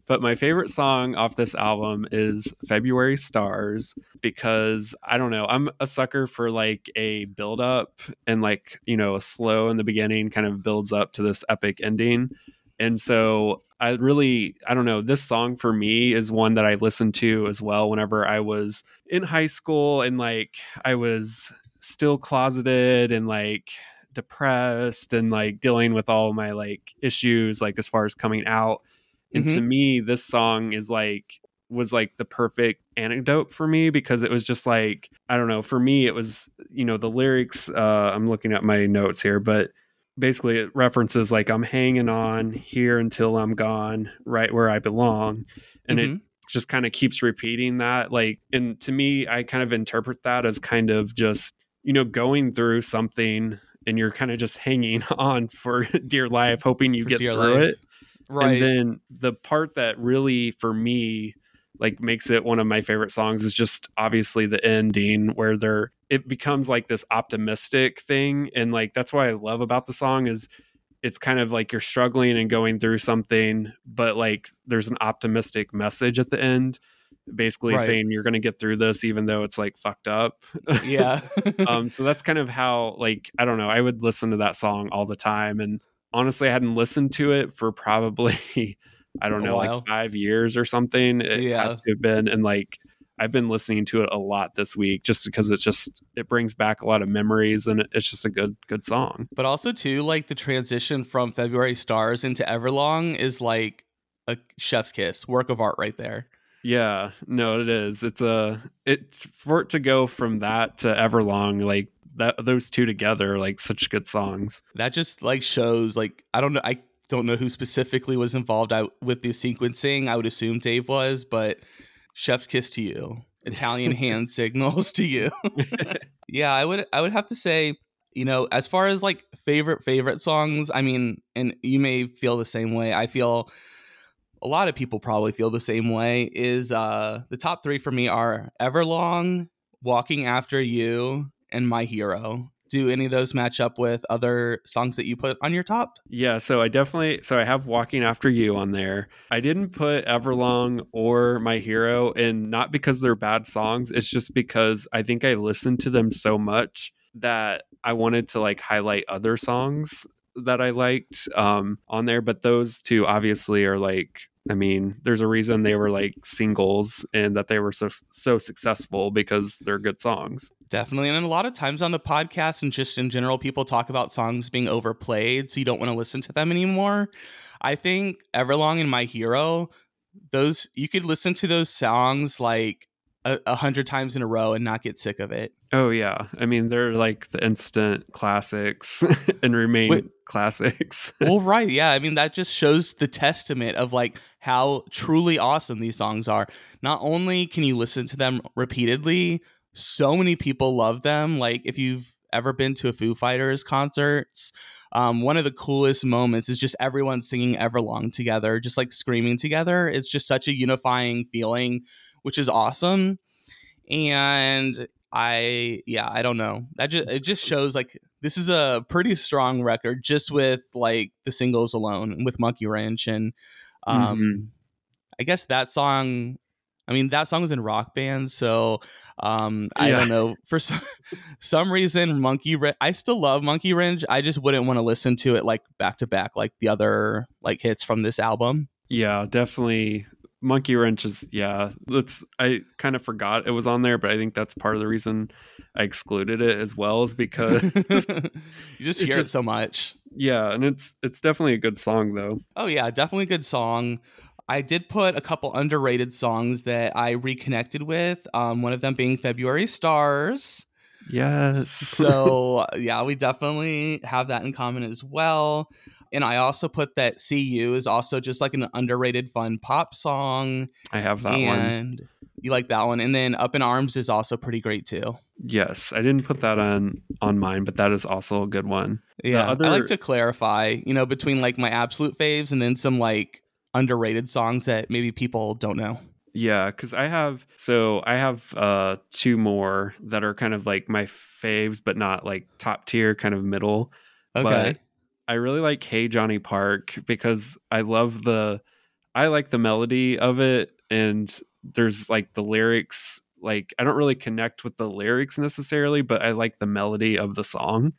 But 0.06 0.22
my 0.22 0.36
favorite 0.36 0.70
song 0.70 1.16
off 1.16 1.34
this 1.34 1.54
album 1.56 2.06
is 2.12 2.54
February 2.68 3.16
Stars 3.16 3.94
because 4.20 4.94
I 5.02 5.18
don't 5.18 5.32
know, 5.32 5.46
I'm 5.48 5.68
a 5.80 5.86
sucker 5.86 6.28
for 6.28 6.50
like 6.50 6.88
a 6.94 7.24
build 7.24 7.60
up 7.60 8.00
and 8.26 8.40
like, 8.40 8.80
you 8.86 8.96
know, 8.96 9.16
a 9.16 9.20
slow 9.20 9.68
in 9.68 9.76
the 9.76 9.84
beginning 9.84 10.30
kind 10.30 10.46
of 10.46 10.62
builds 10.62 10.92
up 10.92 11.12
to 11.14 11.22
this 11.22 11.42
epic 11.48 11.80
ending. 11.82 12.30
And 12.78 13.00
so 13.00 13.62
I 13.80 13.90
really, 13.94 14.54
I 14.66 14.74
don't 14.74 14.84
know, 14.84 15.02
this 15.02 15.22
song 15.22 15.56
for 15.56 15.72
me 15.72 16.12
is 16.12 16.30
one 16.30 16.54
that 16.54 16.64
I 16.64 16.74
listened 16.76 17.14
to 17.16 17.48
as 17.48 17.60
well 17.60 17.90
whenever 17.90 18.26
I 18.26 18.40
was 18.40 18.84
in 19.08 19.24
high 19.24 19.46
school 19.46 20.02
and 20.02 20.18
like 20.18 20.56
I 20.84 20.94
was 20.94 21.52
still 21.80 22.16
closeted 22.16 23.10
and 23.10 23.26
like 23.26 23.70
depressed 24.12 25.12
and 25.12 25.30
like 25.30 25.60
dealing 25.60 25.94
with 25.94 26.08
all 26.08 26.32
my 26.32 26.52
like 26.52 26.94
issues 27.02 27.60
like 27.60 27.78
as 27.78 27.88
far 27.88 28.04
as 28.04 28.14
coming 28.14 28.46
out 28.46 28.82
and 29.34 29.44
mm-hmm. 29.44 29.54
to 29.54 29.60
me, 29.60 30.00
this 30.00 30.24
song 30.24 30.72
is 30.72 30.88
like 30.90 31.24
was 31.68 31.92
like 31.92 32.16
the 32.16 32.24
perfect 32.24 32.82
anecdote 32.96 33.52
for 33.52 33.66
me 33.66 33.90
because 33.90 34.22
it 34.22 34.30
was 34.30 34.44
just 34.44 34.66
like 34.66 35.10
I 35.28 35.36
don't 35.36 35.48
know, 35.48 35.62
for 35.62 35.80
me 35.80 36.06
it 36.06 36.14
was, 36.14 36.48
you 36.70 36.84
know, 36.84 36.96
the 36.96 37.10
lyrics 37.10 37.68
uh 37.68 38.12
I'm 38.14 38.28
looking 38.28 38.52
at 38.52 38.64
my 38.64 38.86
notes 38.86 39.22
here, 39.22 39.40
but 39.40 39.70
basically 40.18 40.58
it 40.58 40.70
references 40.74 41.32
like 41.32 41.50
I'm 41.50 41.62
hanging 41.62 42.08
on 42.08 42.52
here 42.52 42.98
until 42.98 43.36
I'm 43.36 43.54
gone, 43.54 44.10
right 44.24 44.52
where 44.52 44.70
I 44.70 44.78
belong. 44.78 45.44
And 45.88 45.98
mm-hmm. 45.98 46.14
it 46.14 46.20
just 46.48 46.68
kind 46.68 46.86
of 46.86 46.92
keeps 46.92 47.22
repeating 47.22 47.78
that 47.78 48.12
like 48.12 48.38
and 48.52 48.80
to 48.80 48.92
me 48.92 49.26
I 49.26 49.42
kind 49.42 49.64
of 49.64 49.72
interpret 49.72 50.22
that 50.22 50.46
as 50.46 50.58
kind 50.58 50.90
of 50.90 51.14
just, 51.14 51.54
you 51.82 51.92
know, 51.92 52.04
going 52.04 52.54
through 52.54 52.82
something 52.82 53.58
and 53.88 53.98
you're 53.98 54.12
kind 54.12 54.30
of 54.30 54.38
just 54.38 54.58
hanging 54.58 55.02
on 55.18 55.48
for 55.48 55.84
dear 56.06 56.28
life 56.28 56.62
hoping 56.62 56.94
you 56.94 57.02
for 57.02 57.10
get 57.10 57.18
through 57.18 57.54
life. 57.54 57.62
it 57.62 57.76
Right. 58.28 58.54
And 58.54 58.62
then 58.62 59.00
the 59.10 59.32
part 59.32 59.74
that 59.76 59.98
really 59.98 60.50
for 60.52 60.72
me 60.72 61.34
like 61.78 62.00
makes 62.00 62.30
it 62.30 62.44
one 62.44 62.58
of 62.58 62.66
my 62.66 62.80
favorite 62.80 63.12
songs 63.12 63.44
is 63.44 63.52
just 63.52 63.88
obviously 63.96 64.46
the 64.46 64.64
ending 64.64 65.28
where 65.34 65.56
they're 65.56 65.92
it 66.08 66.28
becomes 66.28 66.68
like 66.68 66.88
this 66.88 67.04
optimistic 67.10 68.00
thing 68.00 68.50
and 68.54 68.72
like 68.72 68.94
that's 68.94 69.12
what 69.12 69.26
I 69.26 69.32
love 69.32 69.60
about 69.60 69.86
the 69.86 69.92
song 69.92 70.26
is 70.26 70.48
it's 71.02 71.18
kind 71.18 71.38
of 71.38 71.52
like 71.52 71.72
you're 71.72 71.80
struggling 71.80 72.38
and 72.38 72.48
going 72.48 72.78
through 72.78 72.98
something 72.98 73.72
but 73.84 74.16
like 74.16 74.48
there's 74.66 74.88
an 74.88 74.96
optimistic 75.00 75.74
message 75.74 76.18
at 76.18 76.30
the 76.30 76.42
end 76.42 76.78
basically 77.34 77.74
right. 77.74 77.84
saying 77.84 78.10
you're 78.10 78.22
going 78.22 78.32
to 78.34 78.38
get 78.38 78.58
through 78.58 78.76
this 78.76 79.04
even 79.04 79.26
though 79.26 79.42
it's 79.42 79.58
like 79.58 79.76
fucked 79.76 80.08
up. 80.08 80.44
yeah. 80.84 81.20
um 81.66 81.88
so 81.88 82.04
that's 82.04 82.22
kind 82.22 82.38
of 82.38 82.48
how 82.48 82.94
like 82.98 83.30
I 83.38 83.44
don't 83.44 83.58
know, 83.58 83.68
I 83.68 83.80
would 83.80 84.02
listen 84.02 84.30
to 84.30 84.36
that 84.38 84.56
song 84.56 84.88
all 84.92 85.06
the 85.06 85.16
time 85.16 85.60
and 85.60 85.80
honestly 86.12 86.48
I 86.48 86.52
hadn't 86.52 86.74
listened 86.74 87.12
to 87.14 87.32
it 87.32 87.56
for 87.56 87.72
probably 87.72 88.78
I 89.22 89.28
don't 89.28 89.42
know 89.42 89.56
like 89.56 89.86
five 89.86 90.14
years 90.14 90.56
or 90.56 90.64
something. 90.64 91.20
It 91.20 91.40
yeah. 91.40 91.68
had 91.68 91.78
to 91.78 91.90
have 91.90 92.00
been 92.00 92.28
and 92.28 92.42
like 92.42 92.78
I've 93.18 93.32
been 93.32 93.48
listening 93.48 93.86
to 93.86 94.02
it 94.02 94.10
a 94.12 94.18
lot 94.18 94.54
this 94.54 94.76
week 94.76 95.02
just 95.02 95.24
because 95.24 95.50
it's 95.50 95.62
just 95.62 96.02
it 96.16 96.28
brings 96.28 96.54
back 96.54 96.82
a 96.82 96.86
lot 96.86 97.02
of 97.02 97.08
memories 97.08 97.66
and 97.66 97.86
it's 97.92 98.10
just 98.10 98.24
a 98.24 98.30
good 98.30 98.56
good 98.66 98.84
song. 98.84 99.28
But 99.34 99.46
also 99.46 99.72
too 99.72 100.02
like 100.02 100.26
the 100.26 100.34
transition 100.34 101.04
from 101.04 101.32
February 101.32 101.74
Stars 101.74 102.24
into 102.24 102.42
Everlong 102.44 103.16
is 103.16 103.40
like 103.40 103.84
a 104.26 104.36
chef's 104.58 104.92
kiss, 104.92 105.26
work 105.26 105.48
of 105.48 105.60
art 105.60 105.76
right 105.78 105.96
there. 105.96 106.28
Yeah, 106.62 107.12
no, 107.26 107.60
it 107.60 107.68
is. 107.68 108.02
It's 108.02 108.20
a 108.20 108.60
it's 108.84 109.24
for 109.24 109.60
it 109.60 109.70
to 109.70 109.78
go 109.78 110.06
from 110.06 110.40
that 110.40 110.78
to 110.78 110.88
Everlong 110.88 111.64
like 111.64 111.88
that 112.16 112.44
those 112.44 112.70
two 112.70 112.86
together 112.86 113.38
like 113.38 113.60
such 113.60 113.90
good 113.90 114.06
songs. 114.06 114.62
That 114.74 114.92
just 114.92 115.22
like 115.22 115.42
shows 115.42 115.96
like 115.96 116.24
I 116.34 116.40
don't 116.40 116.52
know 116.52 116.60
I 116.64 116.80
don't 117.08 117.26
know 117.26 117.36
who 117.36 117.48
specifically 117.48 118.16
was 118.16 118.34
involved 118.34 118.72
with 119.02 119.22
the 119.22 119.30
sequencing. 119.30 120.08
I 120.08 120.16
would 120.16 120.26
assume 120.26 120.58
Dave 120.58 120.88
was, 120.88 121.24
but 121.24 121.58
chef's 122.14 122.46
kiss 122.46 122.70
to 122.70 122.82
you. 122.82 123.22
Italian 123.42 123.92
hand 124.04 124.28
signals 124.28 124.92
to 124.92 125.04
you. 125.04 125.30
yeah, 126.28 126.52
I 126.52 126.64
would 126.64 126.86
I 126.92 127.00
would 127.00 127.12
have 127.12 127.26
to 127.28 127.36
say, 127.36 127.76
you 128.12 128.24
know, 128.24 128.48
as 128.50 128.66
far 128.66 128.88
as 128.88 129.02
like 129.02 129.24
favorite 129.44 129.84
favorite 129.84 130.20
songs, 130.20 130.70
I 130.72 130.82
mean, 130.82 131.22
and 131.34 131.54
you 131.62 131.78
may 131.78 132.06
feel 132.06 132.36
the 132.36 132.44
same 132.44 132.74
way. 132.74 132.92
I 132.92 133.06
feel 133.06 133.50
a 134.42 134.48
lot 134.48 134.68
of 134.68 134.74
people 134.74 135.00
probably 135.00 135.32
feel 135.32 135.50
the 135.50 135.60
same 135.60 135.90
way 135.90 136.24
is 136.24 136.72
uh 136.72 137.22
the 137.30 137.36
top 137.36 137.62
3 137.62 137.78
for 137.78 137.90
me 137.90 138.08
are 138.08 138.50
Everlong, 138.60 139.48
Walking 139.82 140.26
After 140.26 140.60
You, 140.60 141.30
and 141.50 141.68
My 141.68 141.84
Hero. 141.84 142.52
Do 142.68 142.90
any 142.90 143.04
of 143.04 143.12
those 143.12 143.32
match 143.32 143.60
up 143.60 143.78
with 143.78 144.04
other 144.10 144.58
songs 144.66 144.96
that 144.96 145.06
you 145.06 145.16
put 145.16 145.38
on 145.40 145.54
your 145.54 145.62
top? 145.62 145.98
Yeah, 146.08 146.38
so 146.38 146.60
I 146.60 146.66
definitely 146.66 147.20
so 147.22 147.38
I 147.38 147.44
have 147.44 147.66
Walking 147.66 148.02
After 148.02 148.28
You 148.28 148.56
on 148.56 148.72
there. 148.72 149.08
I 149.30 149.38
didn't 149.38 149.68
put 149.70 150.04
Everlong 150.06 150.84
or 150.92 151.38
My 151.38 151.58
Hero 151.58 152.12
and 152.12 152.50
not 152.50 152.72
because 152.72 153.00
they're 153.00 153.14
bad 153.14 153.46
songs, 153.46 153.92
it's 153.92 154.10
just 154.10 154.34
because 154.34 154.88
I 154.92 155.02
think 155.02 155.24
I 155.24 155.34
listened 155.34 155.78
to 155.80 155.90
them 155.90 156.10
so 156.10 156.38
much 156.38 156.92
that 157.14 157.62
I 157.84 157.92
wanted 157.92 158.28
to 158.28 158.40
like 158.40 158.60
highlight 158.60 159.04
other 159.08 159.36
songs 159.36 160.06
that 160.44 160.60
I 160.60 160.70
liked 160.70 161.28
um, 161.34 161.78
on 161.88 162.04
there, 162.04 162.20
but 162.20 162.42
those 162.42 162.82
two 162.82 163.06
obviously 163.06 163.64
are 163.64 163.78
like 163.78 164.28
I 164.50 164.54
mean, 164.54 164.94
there's 165.02 165.20
a 165.20 165.26
reason 165.26 165.62
they 165.62 165.74
were 165.74 165.90
like 165.90 166.14
singles 166.24 167.04
and 167.12 167.36
that 167.36 167.48
they 167.48 167.58
were 167.58 167.72
so 167.72 167.88
so 168.10 168.38
successful 168.38 169.10
because 169.10 169.58
they're 169.64 169.78
good 169.78 170.00
songs. 170.00 170.50
Definitely. 170.68 171.10
And 171.10 171.24
a 171.24 171.28
lot 171.28 171.46
of 171.46 171.52
times 171.52 171.82
on 171.82 171.92
the 171.92 172.00
podcast 172.00 172.62
and 172.62 172.72
just 172.72 172.98
in 172.98 173.10
general, 173.10 173.38
people 173.38 173.64
talk 173.64 173.90
about 173.90 174.12
songs 174.12 174.50
being 174.50 174.68
overplayed, 174.68 175.50
so 175.50 175.60
you 175.60 175.64
don't 175.64 175.78
want 175.78 175.90
to 175.90 175.96
listen 175.96 176.20
to 176.22 176.32
them 176.32 176.50
anymore. 176.50 177.08
I 177.60 177.74
think 177.74 178.18
Everlong 178.34 178.80
and 178.80 178.90
My 178.90 179.04
Hero, 179.04 179.70
those 180.30 180.68
you 180.74 180.88
could 180.88 181.04
listen 181.04 181.34
to 181.34 181.46
those 181.46 181.68
songs 181.68 182.40
like 182.40 182.88
a, 183.26 183.40
a 183.46 183.54
hundred 183.56 183.86
times 183.86 184.16
in 184.16 184.22
a 184.22 184.26
row 184.26 184.52
and 184.52 184.64
not 184.64 184.82
get 184.82 184.98
sick 184.98 185.18
of 185.18 185.32
it. 185.32 185.52
Oh 185.72 185.90
yeah, 185.90 186.28
I 186.38 186.46
mean 186.46 186.68
they're 186.68 186.94
like 186.94 187.26
the 187.28 187.44
instant 187.44 188.12
classics 188.12 189.02
and 189.42 189.54
remain 189.54 189.90
Wait, 189.90 190.04
classics. 190.24 191.12
well, 191.20 191.40
right, 191.40 191.68
yeah. 191.68 191.90
I 191.90 191.98
mean 191.98 192.14
that 192.14 192.34
just 192.34 192.54
shows 192.54 192.94
the 192.94 193.08
testament 193.08 193.76
of 193.76 193.92
like 193.92 194.20
how 194.46 194.84
truly 194.90 195.40
awesome 195.40 195.80
these 195.80 195.96
songs 195.96 196.28
are. 196.28 196.46
Not 196.80 197.00
only 197.02 197.48
can 197.48 197.64
you 197.64 197.76
listen 197.76 198.06
to 198.06 198.16
them 198.16 198.40
repeatedly, 198.54 199.42
so 199.74 200.16
many 200.16 200.36
people 200.36 200.76
love 200.76 201.02
them. 201.02 201.40
Like 201.40 201.62
if 201.64 201.78
you've 201.78 202.14
ever 202.32 202.52
been 202.52 202.72
to 202.74 202.88
a 202.88 202.92
Foo 202.92 203.16
Fighters 203.16 203.64
concerts, 203.64 204.52
um, 204.92 205.20
one 205.20 205.36
of 205.36 205.42
the 205.42 205.50
coolest 205.50 206.04
moments 206.04 206.48
is 206.48 206.60
just 206.60 206.76
everyone 206.78 207.22
singing 207.22 207.56
Everlong 207.56 208.12
together, 208.12 208.60
just 208.60 208.76
like 208.76 208.92
screaming 208.92 209.36
together. 209.36 209.88
It's 209.88 210.08
just 210.08 210.28
such 210.28 210.46
a 210.46 210.56
unifying 210.56 211.24
feeling, 211.24 211.80
which 212.22 212.38
is 212.38 212.48
awesome. 212.48 213.18
And 213.90 214.86
I, 215.12 215.82
yeah, 215.88 216.08
I 216.08 216.22
don't 216.22 216.36
know. 216.36 216.66
That 216.76 216.86
just 216.90 217.10
it 217.10 217.24
just 217.24 217.44
shows 217.44 217.74
like 217.74 217.98
this 218.22 218.38
is 218.38 218.48
a 218.48 218.86
pretty 218.88 219.16
strong 219.16 219.64
record 219.64 220.04
just 220.04 220.30
with 220.30 220.60
like 220.72 221.10
the 221.24 221.32
singles 221.32 221.74
alone 221.74 222.22
with 222.24 222.38
Monkey 222.38 222.66
Wrench 222.66 223.08
and 223.08 223.32
um, 223.86 224.18
mm-hmm. 224.18 224.44
I 225.20 225.22
guess 225.24 225.46
that 225.46 225.70
song. 225.70 226.36
I 226.88 226.92
mean, 226.92 227.08
that 227.08 227.26
song 227.26 227.42
was 227.42 227.50
in 227.50 227.60
rock 227.60 227.94
band, 227.94 228.30
so 228.30 228.80
um, 229.18 229.68
I 229.74 229.88
yeah. 229.88 229.98
don't 229.98 230.08
know. 230.08 230.36
For 230.46 230.60
some, 230.60 230.80
some 231.40 231.72
reason, 231.72 232.20
Monkey 232.20 232.54
Wrench. 232.54 232.76
I 232.80 232.92
still 232.92 233.18
love 233.18 233.42
Monkey 233.42 233.72
Wrench. 233.72 234.04
I 234.08 234.20
just 234.20 234.38
wouldn't 234.38 234.66
want 234.66 234.76
to 234.76 234.82
listen 234.82 235.16
to 235.16 235.36
it 235.36 235.44
like 235.44 235.62
back 235.78 235.98
to 235.98 236.06
back, 236.06 236.36
like 236.36 236.52
the 236.60 236.68
other 236.68 237.26
like 237.42 237.60
hits 237.60 237.82
from 237.82 238.02
this 238.02 238.18
album. 238.18 238.68
Yeah, 238.88 239.26
definitely. 239.28 240.06
Monkey 240.42 240.76
Wrench 240.76 241.04
is 241.04 241.26
yeah. 241.32 241.70
That's 241.86 242.24
I 242.38 242.60
kind 242.78 242.96
of 242.96 243.02
forgot 243.02 243.46
it 243.46 243.52
was 243.52 243.66
on 243.66 243.82
there, 243.82 243.98
but 243.98 244.10
I 244.10 244.16
think 244.16 244.34
that's 244.34 244.54
part 244.54 244.74
of 244.74 244.80
the 244.80 244.86
reason 244.86 245.30
I 245.76 245.82
excluded 245.82 246.40
it 246.40 246.58
as 246.58 246.76
well, 246.76 247.02
is 247.04 247.14
because 247.14 247.62
you 247.74 247.80
just 248.80 249.00
hear 249.00 249.16
just, 249.16 249.18
it 249.18 249.28
so 249.28 249.42
much. 249.42 249.94
Yeah, 250.14 250.52
and 250.52 250.64
it's 250.64 250.94
it's 251.02 251.20
definitely 251.20 251.54
a 251.54 251.58
good 251.58 251.78
song 251.78 252.14
though. 252.14 252.38
Oh 252.54 252.66
yeah, 252.66 252.90
definitely 252.90 253.24
a 253.24 253.28
good 253.28 253.44
song. 253.44 254.00
I 254.48 254.60
did 254.60 254.88
put 254.88 255.16
a 255.16 255.20
couple 255.20 255.52
underrated 255.54 256.12
songs 256.12 256.62
that 256.62 256.96
I 256.96 257.12
reconnected 257.12 257.82
with. 257.82 258.26
Um, 258.32 258.62
one 258.62 258.72
of 258.72 258.80
them 258.80 258.94
being 258.94 259.18
February 259.18 259.66
Stars. 259.66 260.66
Yes. 261.08 261.70
so 261.70 262.66
yeah, 262.76 263.02
we 263.02 263.14
definitely 263.14 264.00
have 264.04 264.28
that 264.28 264.44
in 264.44 264.52
common 264.52 264.82
as 264.82 265.02
well. 265.02 265.68
And 266.12 266.24
I 266.24 266.36
also 266.36 266.68
put 266.68 266.96
that 266.96 267.20
"See 267.20 267.40
You" 267.40 267.74
is 267.74 267.86
also 267.86 268.20
just 268.20 268.40
like 268.40 268.54
an 268.54 268.68
underrated, 268.74 269.30
fun 269.32 269.58
pop 269.58 269.94
song. 269.94 270.68
I 270.92 271.00
have 271.00 271.22
that 271.22 271.34
and 271.34 271.98
one. 272.00 272.08
You 272.40 272.50
like 272.50 272.68
that 272.68 272.86
one, 272.86 273.00
and 273.00 273.14
then 273.14 273.34
"Up 273.34 273.54
in 273.54 273.62
Arms" 273.62 273.96
is 273.96 274.08
also 274.08 274.36
pretty 274.36 274.60
great 274.60 274.86
too. 274.86 275.16
Yes, 275.44 275.92
I 275.92 275.98
didn't 275.98 276.24
put 276.24 276.40
that 276.40 276.58
on 276.58 277.02
on 277.20 277.38
mine, 277.38 277.64
but 277.64 277.76
that 277.76 277.92
is 277.92 278.04
also 278.04 278.42
a 278.42 278.46
good 278.46 278.66
one. 278.66 279.00
Yeah, 279.24 279.50
other... 279.50 279.66
I 279.66 279.70
like 279.70 279.86
to 279.86 279.96
clarify, 279.96 280.76
you 280.84 280.94
know, 280.94 281.06
between 281.06 281.40
like 281.40 281.58
my 281.58 281.70
absolute 281.70 282.16
faves 282.18 282.52
and 282.52 282.60
then 282.60 282.76
some 282.76 282.98
like 282.98 283.42
underrated 283.76 284.28
songs 284.28 284.64
that 284.64 284.90
maybe 284.90 285.12
people 285.12 285.54
don't 285.54 285.76
know? 285.76 286.00
Yeah, 286.32 286.66
because 286.66 286.92
I 286.92 287.06
have 287.06 287.46
so 287.56 288.02
I 288.06 288.16
have 288.16 288.52
uh 288.54 288.96
two 289.10 289.38
more 289.38 289.94
that 290.00 290.22
are 290.24 290.34
kind 290.34 290.52
of 290.52 290.66
like 290.66 290.88
my 290.88 291.04
faves, 291.04 291.80
but 291.82 291.96
not 291.96 292.26
like 292.26 292.46
top 292.58 292.86
tier, 292.86 293.14
kind 293.14 293.34
of 293.34 293.42
middle. 293.42 293.92
Okay. 294.34 294.44
But 294.74 294.78
I 295.28 295.34
really 295.34 295.60
like 295.60 295.82
Hey 295.82 296.08
Johnny 296.08 296.38
Park 296.38 296.94
because 297.06 297.58
I 297.70 297.80
love 297.82 298.22
the 298.22 298.60
I 299.14 299.28
like 299.28 299.50
the 299.50 299.58
melody 299.58 300.18
of 300.18 300.40
it 300.40 300.70
and 300.90 301.36
there's 301.64 302.08
like 302.08 302.34
the 302.34 302.42
lyrics 302.42 303.20
like 303.40 303.74
I 303.78 303.84
don't 303.84 303.96
really 303.96 304.14
connect 304.14 304.64
with 304.64 304.76
the 304.76 304.88
lyrics 304.88 305.38
necessarily, 305.38 306.02
but 306.02 306.22
I 306.22 306.32
like 306.32 306.58
the 306.58 306.66
melody 306.66 307.18
of 307.18 307.34
the 307.34 307.44
song. 307.44 307.92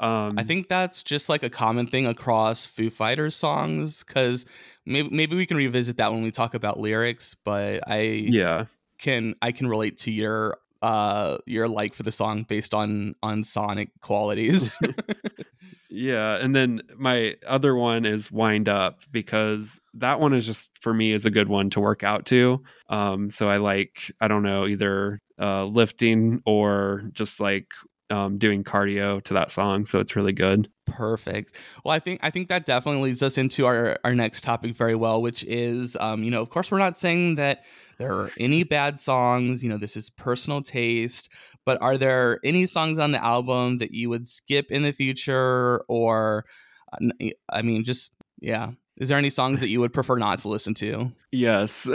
Um, 0.00 0.38
I 0.38 0.44
think 0.44 0.68
that's 0.68 1.02
just 1.02 1.28
like 1.28 1.42
a 1.42 1.50
common 1.50 1.86
thing 1.86 2.06
across 2.06 2.64
Foo 2.66 2.88
Fighters 2.88 3.34
songs 3.34 4.04
because 4.04 4.46
maybe 4.86 5.08
maybe 5.10 5.36
we 5.36 5.46
can 5.46 5.56
revisit 5.56 5.96
that 5.96 6.12
when 6.12 6.22
we 6.22 6.30
talk 6.30 6.54
about 6.54 6.78
lyrics. 6.78 7.34
But 7.44 7.82
I 7.86 8.00
yeah 8.26 8.66
can 8.98 9.34
I 9.42 9.52
can 9.52 9.66
relate 9.66 9.98
to 9.98 10.12
your 10.12 10.58
uh 10.82 11.38
your 11.46 11.68
like 11.68 11.94
for 11.94 12.04
the 12.04 12.12
song 12.12 12.44
based 12.44 12.74
on 12.74 13.14
on 13.22 13.42
sonic 13.42 13.90
qualities. 14.00 14.78
yeah, 15.90 16.36
and 16.36 16.54
then 16.54 16.82
my 16.96 17.36
other 17.46 17.74
one 17.74 18.04
is 18.04 18.30
Wind 18.30 18.68
Up 18.68 19.00
because 19.10 19.80
that 19.94 20.20
one 20.20 20.34
is 20.34 20.44
just 20.44 20.70
for 20.80 20.92
me 20.92 21.12
is 21.12 21.24
a 21.24 21.30
good 21.30 21.48
one 21.48 21.70
to 21.70 21.80
work 21.80 22.04
out 22.04 22.26
to. 22.26 22.62
Um, 22.90 23.30
so 23.30 23.48
I 23.48 23.56
like 23.56 24.12
I 24.20 24.28
don't 24.28 24.42
know 24.42 24.66
either 24.66 25.18
uh, 25.40 25.64
lifting 25.64 26.42
or 26.44 27.04
just 27.12 27.40
like 27.40 27.68
um, 28.10 28.38
doing 28.38 28.64
cardio 28.64 29.22
to 29.24 29.34
that 29.34 29.50
song, 29.50 29.84
so 29.84 29.98
it's 29.98 30.16
really 30.16 30.32
good. 30.32 30.68
Perfect. 30.86 31.54
Well, 31.84 31.94
I 31.94 31.98
think 31.98 32.20
I 32.22 32.30
think 32.30 32.48
that 32.48 32.66
definitely 32.66 33.02
leads 33.08 33.22
us 33.22 33.38
into 33.38 33.66
our 33.66 33.98
our 34.04 34.14
next 34.14 34.42
topic 34.42 34.74
very 34.74 34.94
well, 34.94 35.20
which 35.20 35.44
is, 35.44 35.96
um, 36.00 36.22
you 36.22 36.30
know, 36.30 36.40
of 36.40 36.50
course, 36.50 36.70
we're 36.70 36.78
not 36.78 36.98
saying 36.98 37.36
that 37.36 37.64
there 37.98 38.12
are 38.12 38.30
any 38.38 38.62
bad 38.62 38.98
songs. 38.98 39.62
You 39.62 39.70
know, 39.70 39.78
this 39.78 39.96
is 39.96 40.10
personal 40.10 40.62
taste. 40.62 41.30
But 41.68 41.82
are 41.82 41.98
there 41.98 42.40
any 42.42 42.64
songs 42.64 42.98
on 42.98 43.12
the 43.12 43.22
album 43.22 43.76
that 43.76 43.92
you 43.92 44.08
would 44.08 44.26
skip 44.26 44.70
in 44.70 44.84
the 44.84 44.90
future, 44.90 45.84
or, 45.86 46.46
uh, 46.94 47.28
I 47.50 47.60
mean, 47.60 47.84
just 47.84 48.10
yeah, 48.40 48.70
is 48.96 49.10
there 49.10 49.18
any 49.18 49.28
songs 49.28 49.60
that 49.60 49.68
you 49.68 49.78
would 49.80 49.92
prefer 49.92 50.16
not 50.16 50.38
to 50.38 50.48
listen 50.48 50.72
to? 50.76 51.12
Yes. 51.30 51.86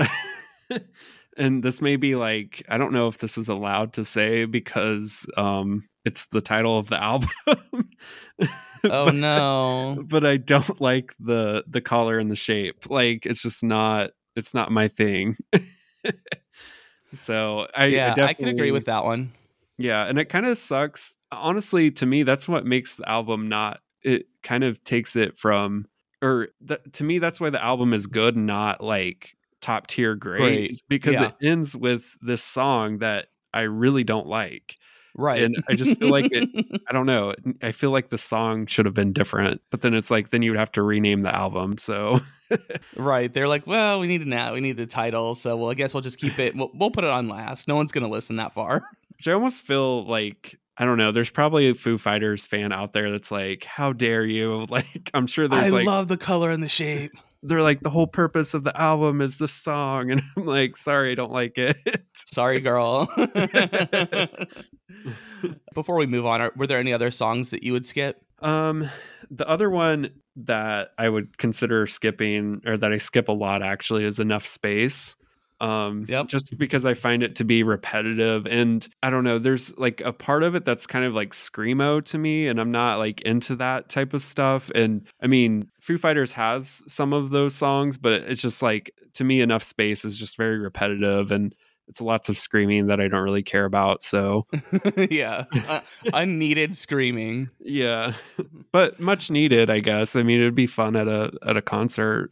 and 1.38 1.64
this 1.64 1.82
may 1.82 1.96
be 1.96 2.14
like 2.14 2.64
I 2.70 2.78
don't 2.78 2.94
know 2.94 3.08
if 3.08 3.18
this 3.18 3.36
is 3.36 3.48
allowed 3.48 3.94
to 3.94 4.06
say 4.06 4.46
because 4.46 5.26
um 5.38 5.90
it's 6.06 6.28
the 6.28 6.40
title 6.40 6.78
of 6.78 6.90
the 6.90 7.02
album. 7.02 7.32
oh 7.48 9.06
but, 9.06 9.16
no. 9.16 10.04
But 10.08 10.24
I 10.24 10.38
don't 10.38 10.80
like 10.80 11.16
the 11.20 11.64
the 11.68 11.82
color 11.82 12.20
and 12.20 12.30
the 12.30 12.36
shape. 12.36 12.92
Like 12.92 13.26
it's 13.26 13.42
just 13.42 13.64
not 13.64 14.12
it's 14.36 14.54
not 14.54 14.72
my 14.72 14.88
thing. 14.88 15.36
so 17.16 17.66
I 17.76 17.86
Yeah, 17.86 18.14
I, 18.20 18.24
I 18.26 18.34
can 18.34 18.50
agree 18.50 18.70
with 18.70 18.86
that 18.86 19.04
one. 19.04 19.32
Yeah, 19.78 20.06
and 20.06 20.20
it 20.20 20.26
kind 20.26 20.46
of 20.46 20.58
sucks. 20.58 21.18
Honestly, 21.32 21.92
to 21.92 22.06
me 22.06 22.24
that's 22.24 22.48
what 22.48 22.66
makes 22.66 22.96
the 22.96 23.10
album 23.10 23.50
not 23.50 23.80
it 24.02 24.28
kind 24.44 24.64
of 24.64 24.84
takes 24.84 25.16
it 25.16 25.38
from 25.38 25.88
or 26.22 26.50
to 26.92 27.04
me 27.04 27.20
that's 27.20 27.40
why 27.40 27.50
the 27.50 27.64
album 27.64 27.94
is 27.94 28.06
good 28.08 28.36
not 28.36 28.84
like 28.84 29.36
top 29.64 29.88
tier 29.88 30.14
great, 30.14 30.80
because 30.90 31.16
yeah. 31.16 31.30
it 31.40 31.48
ends 31.48 31.76
with 31.76 32.18
this 32.22 32.44
song 32.44 33.00
that 33.00 33.28
I 33.54 33.62
really 33.62 34.04
don't 34.04 34.28
like. 34.28 34.78
Right. 35.16 35.44
And 35.44 35.64
I 35.70 35.76
just 35.76 35.98
feel 36.00 36.10
like 36.10 36.30
it, 36.32 36.82
I 36.90 36.92
don't 36.92 37.06
know. 37.06 37.36
I 37.62 37.72
feel 37.72 37.92
like 37.92 38.10
the 38.10 38.18
song 38.18 38.66
should 38.66 38.86
have 38.86 38.96
been 38.96 39.14
different, 39.14 39.62
but 39.70 39.82
then 39.82 39.94
it's 39.94 40.10
like, 40.10 40.32
then 40.32 40.42
you 40.42 40.52
would 40.52 40.60
have 40.60 40.72
to 40.72 40.82
rename 40.82 41.22
the 41.22 41.34
album. 41.34 41.78
So, 41.78 42.20
right. 42.96 43.32
They're 43.32 43.48
like, 43.48 43.68
well, 43.68 44.00
we 44.00 44.08
need 44.08 44.26
an 44.26 44.54
we 44.54 44.60
need 44.60 44.76
the 44.76 44.88
title. 44.88 45.36
So, 45.36 45.56
well, 45.56 45.70
I 45.70 45.76
guess 45.76 45.94
we'll 45.94 46.02
just 46.02 46.18
keep 46.18 46.40
it, 46.40 46.56
we'll, 46.56 46.72
we'll 46.74 46.92
put 46.92 47.04
it 47.04 47.12
on 47.12 47.28
last. 47.28 47.68
No 47.68 47.76
one's 47.76 47.92
going 47.92 48.04
to 48.04 48.10
listen 48.10 48.38
that 48.38 48.54
far. 48.54 48.84
Which 49.24 49.30
I 49.30 49.36
almost 49.36 49.62
feel 49.62 50.06
like, 50.06 50.60
I 50.76 50.84
don't 50.84 50.98
know. 50.98 51.14
There's 51.14 51.30
probably 51.30 51.70
a 51.70 51.74
Foo 51.74 51.98
Fighters 51.98 52.46
fan 52.46 52.74
out 52.74 52.92
there 52.92 53.10
that's 53.10 53.32
like, 53.32 53.64
how 53.64 53.94
dare 53.94 54.26
you? 54.26 54.66
Like, 54.70 55.10
I'm 55.14 55.28
sure 55.28 55.48
there's 55.48 55.68
I 55.68 55.70
like, 55.70 55.86
love 55.86 56.10
the 56.10 56.18
color 56.18 56.52
and 56.52 56.62
the 56.62 56.68
shape 56.68 57.14
they're 57.42 57.62
like 57.62 57.80
the 57.80 57.90
whole 57.90 58.08
purpose 58.08 58.54
of 58.54 58.66
the 58.66 58.78
album 58.80 59.22
is 59.22 59.38
the 59.38 59.48
song 59.50 60.12
and 60.12 60.22
i'm 60.38 60.46
like 60.46 60.78
sorry 60.78 61.12
i 61.12 61.16
don't 61.16 61.34
like 61.34 61.58
it 61.58 61.76
sorry 62.14 62.62
girl 62.62 63.06
before 65.74 65.98
we 65.98 66.06
move 66.06 66.26
on 66.26 66.40
are, 66.40 66.54
were 66.56 66.66
there 66.66 66.80
any 66.80 66.94
other 66.94 67.12
songs 67.12 67.50
that 67.50 67.64
you 67.64 67.74
would 67.74 67.86
skip 67.86 68.24
um 68.40 68.90
the 69.30 69.46
other 69.46 69.70
one 69.70 70.10
that 70.38 70.92
i 70.98 71.10
would 71.10 71.38
consider 71.38 71.86
skipping 71.86 72.62
or 72.66 72.78
that 72.78 72.94
i 72.94 72.98
skip 72.98 73.28
a 73.28 73.34
lot 73.34 73.62
actually 73.62 74.06
is 74.06 74.20
enough 74.20 74.48
space 74.48 75.18
um 75.64 76.06
yep. 76.10 76.28
just 76.28 76.58
because 76.58 76.84
i 76.84 76.94
find 76.94 77.24
it 77.24 77.36
to 77.36 77.46
be 77.46 77.64
repetitive 77.64 78.46
and 78.46 78.90
i 79.02 79.10
don't 79.10 79.24
know 79.24 79.40
there's 79.40 79.76
like 79.78 80.02
a 80.02 80.12
part 80.12 80.44
of 80.44 80.56
it 80.56 80.66
that's 80.66 80.86
kind 80.86 81.06
of 81.06 81.14
like 81.14 81.32
screamo 81.32 82.04
to 82.04 82.18
me 82.18 82.48
and 82.48 82.60
i'm 82.60 82.72
not 82.72 82.98
like 82.98 83.22
into 83.22 83.56
that 83.56 83.90
type 83.90 84.14
of 84.14 84.24
stuff 84.24 84.70
and 84.76 85.08
i 85.22 85.28
mean 85.28 85.66
foo 85.80 85.98
fighters 85.98 86.34
has 86.34 86.84
some 86.88 87.14
of 87.14 87.30
those 87.30 87.56
songs 87.56 87.98
but 87.98 88.12
it's 88.14 88.42
just 88.42 88.62
like 88.62 88.92
to 89.14 89.24
me 89.24 89.40
enough 89.40 89.64
space 89.64 90.04
is 90.04 90.18
just 90.18 90.36
very 90.36 90.60
repetitive 90.60 91.32
and 91.32 91.56
it's 91.88 92.02
lots 92.02 92.30
of 92.30 92.38
screaming 92.38 92.88
that 92.88 93.02
I 93.02 93.08
don't 93.08 93.24
really 93.24 93.44
care 93.44 93.66
about. 93.66 94.04
So, 94.04 94.48
yeah, 95.10 95.46
uh, 95.68 95.82
unneeded 96.14 96.76
screaming. 96.76 97.50
Yeah, 97.60 98.14
but 98.72 99.00
much 99.00 99.30
needed, 99.30 99.70
I 99.70 99.80
guess. 99.80 100.16
I 100.16 100.24
mean, 100.24 100.40
it'd 100.40 100.56
be 100.56 100.68
fun 100.68 100.96
at 100.96 101.08
a 101.08 101.32
at 101.46 101.58
a 101.58 101.62
concert. 101.62 102.32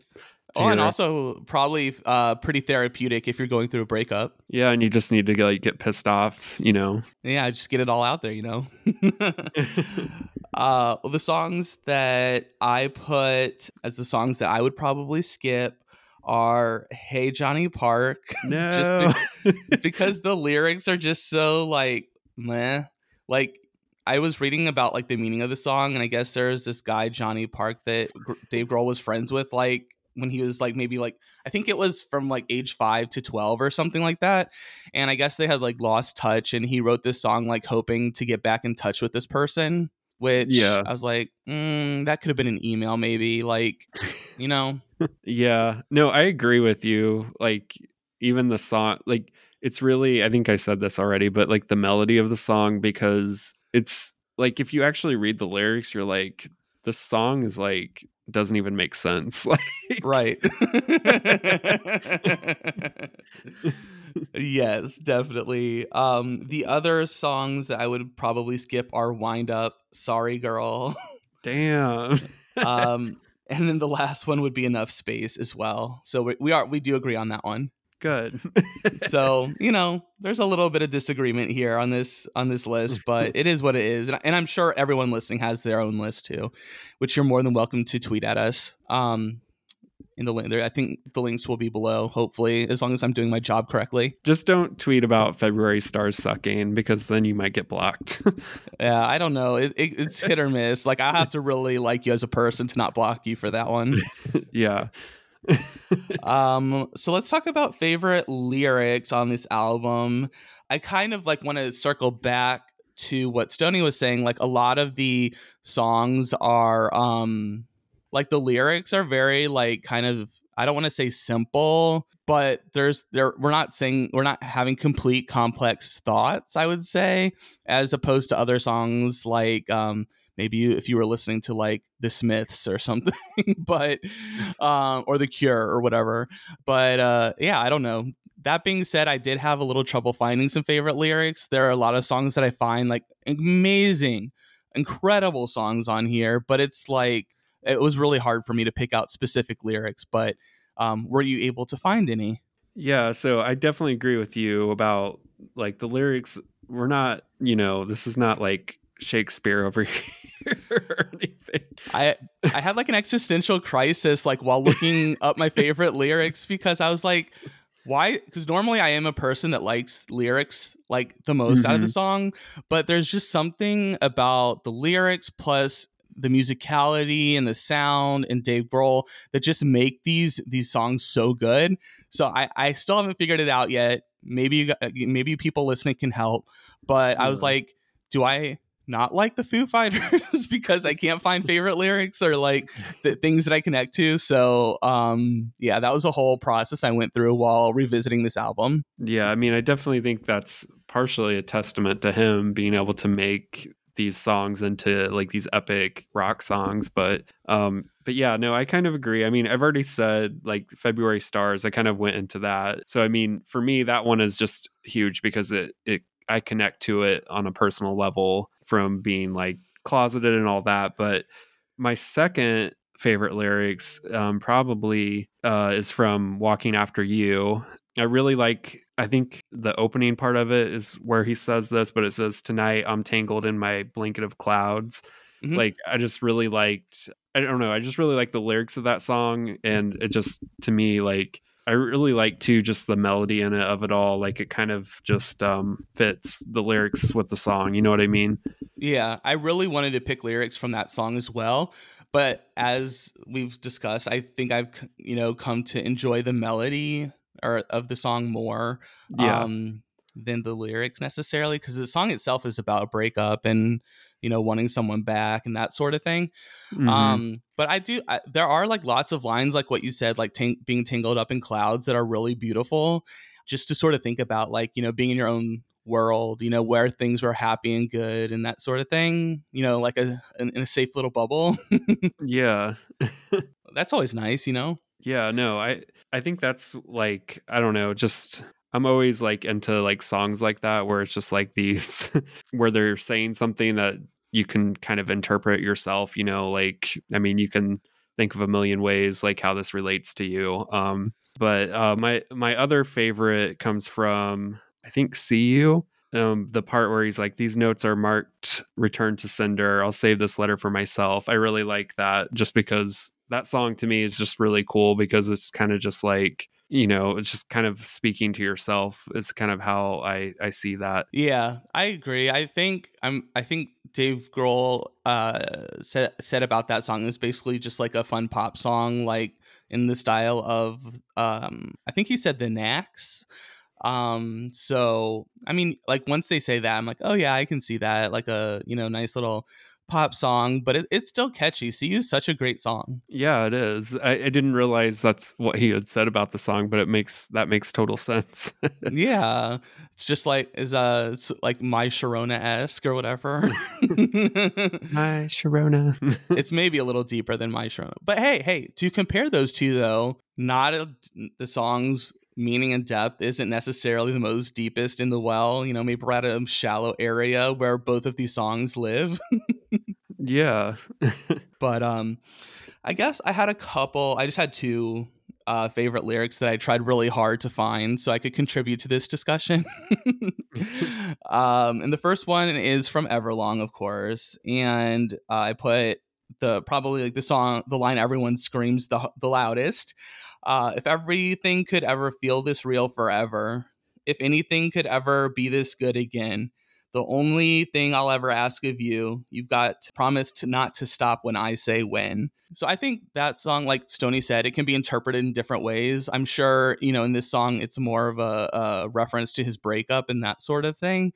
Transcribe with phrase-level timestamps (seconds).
[0.57, 4.41] Oh, and also probably uh, pretty therapeutic if you're going through a breakup.
[4.49, 7.01] Yeah, and you just need to like get pissed off, you know.
[7.23, 8.67] Yeah, just get it all out there, you know.
[10.53, 15.83] uh, well, the songs that I put as the songs that I would probably skip
[16.23, 22.83] are "Hey Johnny Park," no, just be- because the lyrics are just so like meh.
[23.27, 23.57] Like
[24.05, 26.81] I was reading about like the meaning of the song, and I guess there's this
[26.81, 28.09] guy Johnny Park that
[28.49, 31.77] Dave Grohl was friends with like when he was like maybe like I think it
[31.77, 34.51] was from like age 5 to 12 or something like that.
[34.93, 38.11] And I guess they had like lost touch and he wrote this song like hoping
[38.13, 40.81] to get back in touch with this person, which Yeah.
[40.85, 43.87] I was like, mm, that could have been an email maybe like,
[44.37, 44.79] you know.
[45.23, 45.81] Yeah.
[45.89, 47.31] No, I agree with you.
[47.39, 47.75] Like
[48.19, 51.75] even the song like it's really I think I said this already, but like the
[51.75, 56.49] melody of the song because it's like if you actually read the lyrics, you're like
[56.83, 59.45] the song is like doesn't even make sense.
[59.45, 59.59] Like
[60.03, 60.39] right
[64.33, 70.39] yes definitely um the other songs that i would probably skip are wind up sorry
[70.39, 70.95] girl
[71.43, 72.19] damn.
[72.57, 76.51] um and then the last one would be enough space as well so we, we
[76.51, 78.41] are we do agree on that one Good.
[79.09, 83.01] so you know there's a little bit of disagreement here on this on this list
[83.05, 85.99] but it is what it is and, and i'm sure everyone listening has their own
[85.99, 86.51] list too
[86.97, 89.39] which you're more than welcome to tweet at us um
[90.17, 93.03] in the link there i think the links will be below hopefully as long as
[93.03, 97.35] i'm doing my job correctly Just don't tweet about February stars sucking because then you
[97.35, 98.23] might get blocked.
[98.79, 101.77] yeah i don't know it, it, it's hit or miss like i have to really
[101.77, 103.95] like you as a person to not block you for that one
[104.51, 104.87] yeah.
[106.23, 110.29] um so let's talk about favorite lyrics on this album.
[110.69, 112.61] I kind of like want to circle back
[112.95, 117.65] to what stony was saying like a lot of the songs are um
[118.11, 122.61] like the lyrics are very like kind of i don't want to say simple but
[122.73, 127.31] there's there we're not saying we're not having complete complex thoughts i would say
[127.65, 130.05] as opposed to other songs like um
[130.37, 133.13] maybe you, if you were listening to like the smiths or something
[133.57, 133.99] but
[134.59, 136.27] um or the cure or whatever.
[136.65, 138.11] But uh yeah i don't know.
[138.43, 141.47] That being said i did have a little trouble finding some favorite lyrics.
[141.47, 144.31] There are a lot of songs that i find like amazing
[144.73, 147.27] incredible songs on here but it's like
[147.63, 150.35] it was really hard for me to pick out specific lyrics but
[150.77, 152.41] um were you able to find any?
[152.75, 155.19] Yeah, so I definitely agree with you about
[155.55, 156.39] like the lyrics.
[156.67, 159.83] We're not, you know, this is not like Shakespeare over
[160.45, 161.63] here or anything.
[161.93, 166.81] I I had like an existential crisis like while looking up my favorite lyrics because
[166.81, 167.31] I was like,
[167.85, 168.19] why?
[168.25, 171.87] Because normally I am a person that likes lyrics like the most out of the
[171.87, 171.91] mm-hmm.
[171.91, 172.33] song,
[172.69, 178.65] but there's just something about the lyrics plus the musicality and the sound and Dave
[178.65, 181.75] Grohl that just make these these songs so good.
[182.09, 184.03] So I I still haven't figured it out yet.
[184.23, 186.45] Maybe you got, maybe people listening can help,
[186.85, 187.73] but I was like,
[188.11, 192.69] do I not like the Foo Fighters because I can't find favorite lyrics or like
[193.03, 194.17] the things that I connect to.
[194.17, 198.83] So um yeah, that was a whole process I went through while revisiting this album.
[198.97, 203.07] Yeah, I mean, I definitely think that's partially a testament to him being able to
[203.07, 208.63] make these songs into like these epic rock songs but um but yeah no i
[208.65, 212.15] kind of agree i mean i've already said like february stars i kind of went
[212.15, 216.01] into that so i mean for me that one is just huge because it it
[216.29, 220.93] i connect to it on a personal level from being like closeted and all that
[220.97, 221.25] but
[221.77, 227.61] my second favorite lyrics um probably uh is from walking after you
[227.99, 231.91] I really like I think the opening part of it is where he says this,
[231.91, 235.01] but it says tonight I'm tangled in my blanket of clouds.
[235.43, 235.57] Mhm.
[235.57, 238.85] Like I just really liked I don't know, I just really like the lyrics of
[238.85, 243.41] that song and it just to me like I really like too just the melody
[243.41, 244.19] in it of it all.
[244.19, 248.01] Like it kind of just um fits the lyrics with the song, you know what
[248.01, 248.39] I mean?
[248.77, 251.73] Yeah, I really wanted to pick lyrics from that song as well,
[252.11, 257.11] but as we've discussed, I think I've you know come to enjoy the melody
[257.43, 259.43] or of the song more Yeah.
[259.43, 259.83] um
[260.15, 263.81] than the lyrics necessarily because the song itself is about a breakup and
[264.21, 266.29] you know wanting someone back and that sort of thing.
[266.73, 266.89] Mhm.
[266.89, 268.01] Um, but I do.
[268.07, 271.31] I, there are like lots of lines, like what you said, like being tangled up
[271.31, 273.05] in clouds, that are really beautiful.
[273.45, 276.49] Just to sort of think about, like you know, being in your own world, you
[276.49, 279.43] know, where things were happy and good and that sort of thing.
[279.51, 281.57] You know, like a in, in a safe little bubble.
[282.21, 282.75] yeah.
[283.73, 284.77] That's always nice, you know.
[284.99, 285.81] Yeah, no, I
[286.13, 288.43] I think that's like I don't know, just
[288.73, 292.09] I'm always like into like songs like that where it's just like these
[292.51, 293.95] where they're saying something that
[294.31, 297.81] you can kind of interpret yourself, you know, like I mean, you can
[298.17, 300.65] think of a million ways like how this relates to you.
[300.71, 305.85] Um but uh my my other favorite comes from I think See You.
[306.13, 309.83] Um, the part where he's like, These notes are marked return to sender.
[309.83, 311.29] I'll save this letter for myself.
[311.29, 315.29] I really like that just because that song to me is just really cool because
[315.29, 319.05] it's kind of just like, you know, it's just kind of speaking to yourself.
[319.13, 321.07] It's kind of how I I see that.
[321.11, 322.29] Yeah, I agree.
[322.29, 323.27] I think I'm.
[323.35, 325.39] I think Dave Grohl uh,
[325.81, 329.33] said said about that song is basically just like a fun pop song, like
[329.69, 330.79] in the style of
[331.17, 333.25] um, I think he said the Knacks.
[333.83, 337.59] Um, so I mean, like once they say that, I'm like, oh yeah, I can
[337.59, 339.45] see that, like a you know nice little
[339.87, 341.69] pop song, but it, it's still catchy.
[341.69, 343.01] See is such a great song.
[343.07, 343.95] Yeah, it is.
[343.95, 347.27] I, I, didn't realize that's what he had said about the song, but it makes
[347.27, 348.53] that makes total sense.
[348.91, 349.57] yeah,
[349.93, 353.41] it's just like is uh it's like my Sharona esque or whatever.
[353.81, 356.17] my Sharona.
[356.31, 359.77] it's maybe a little deeper than my Sharona, but hey, hey, to compare those two
[359.77, 360.89] though, not a,
[361.37, 365.65] the songs meaning and depth isn't necessarily the most deepest in the well.
[365.65, 369.19] You know, maybe we're at a shallow area where both of these songs live.
[370.17, 370.75] Yeah.
[371.59, 372.17] but um
[372.83, 375.07] I guess I had a couple I just had two
[375.47, 378.87] uh, favorite lyrics that I tried really hard to find so I could contribute to
[378.87, 379.65] this discussion.
[381.29, 385.99] um, and the first one is from Everlong, of course, and uh, I put
[386.39, 389.93] the probably like the song, the line everyone screams the the loudest.
[390.43, 393.65] Uh, if everything could ever feel this real forever,
[394.05, 396.51] if anything could ever be this good again,
[396.93, 401.35] the only thing I'll ever ask of you, you've got promised not to stop when
[401.35, 402.29] I say when.
[402.53, 406.09] So I think that song, like Stony said, it can be interpreted in different ways.
[406.11, 409.57] I'm sure, you know, in this song, it's more of a, a reference to his
[409.57, 411.13] breakup and that sort of thing.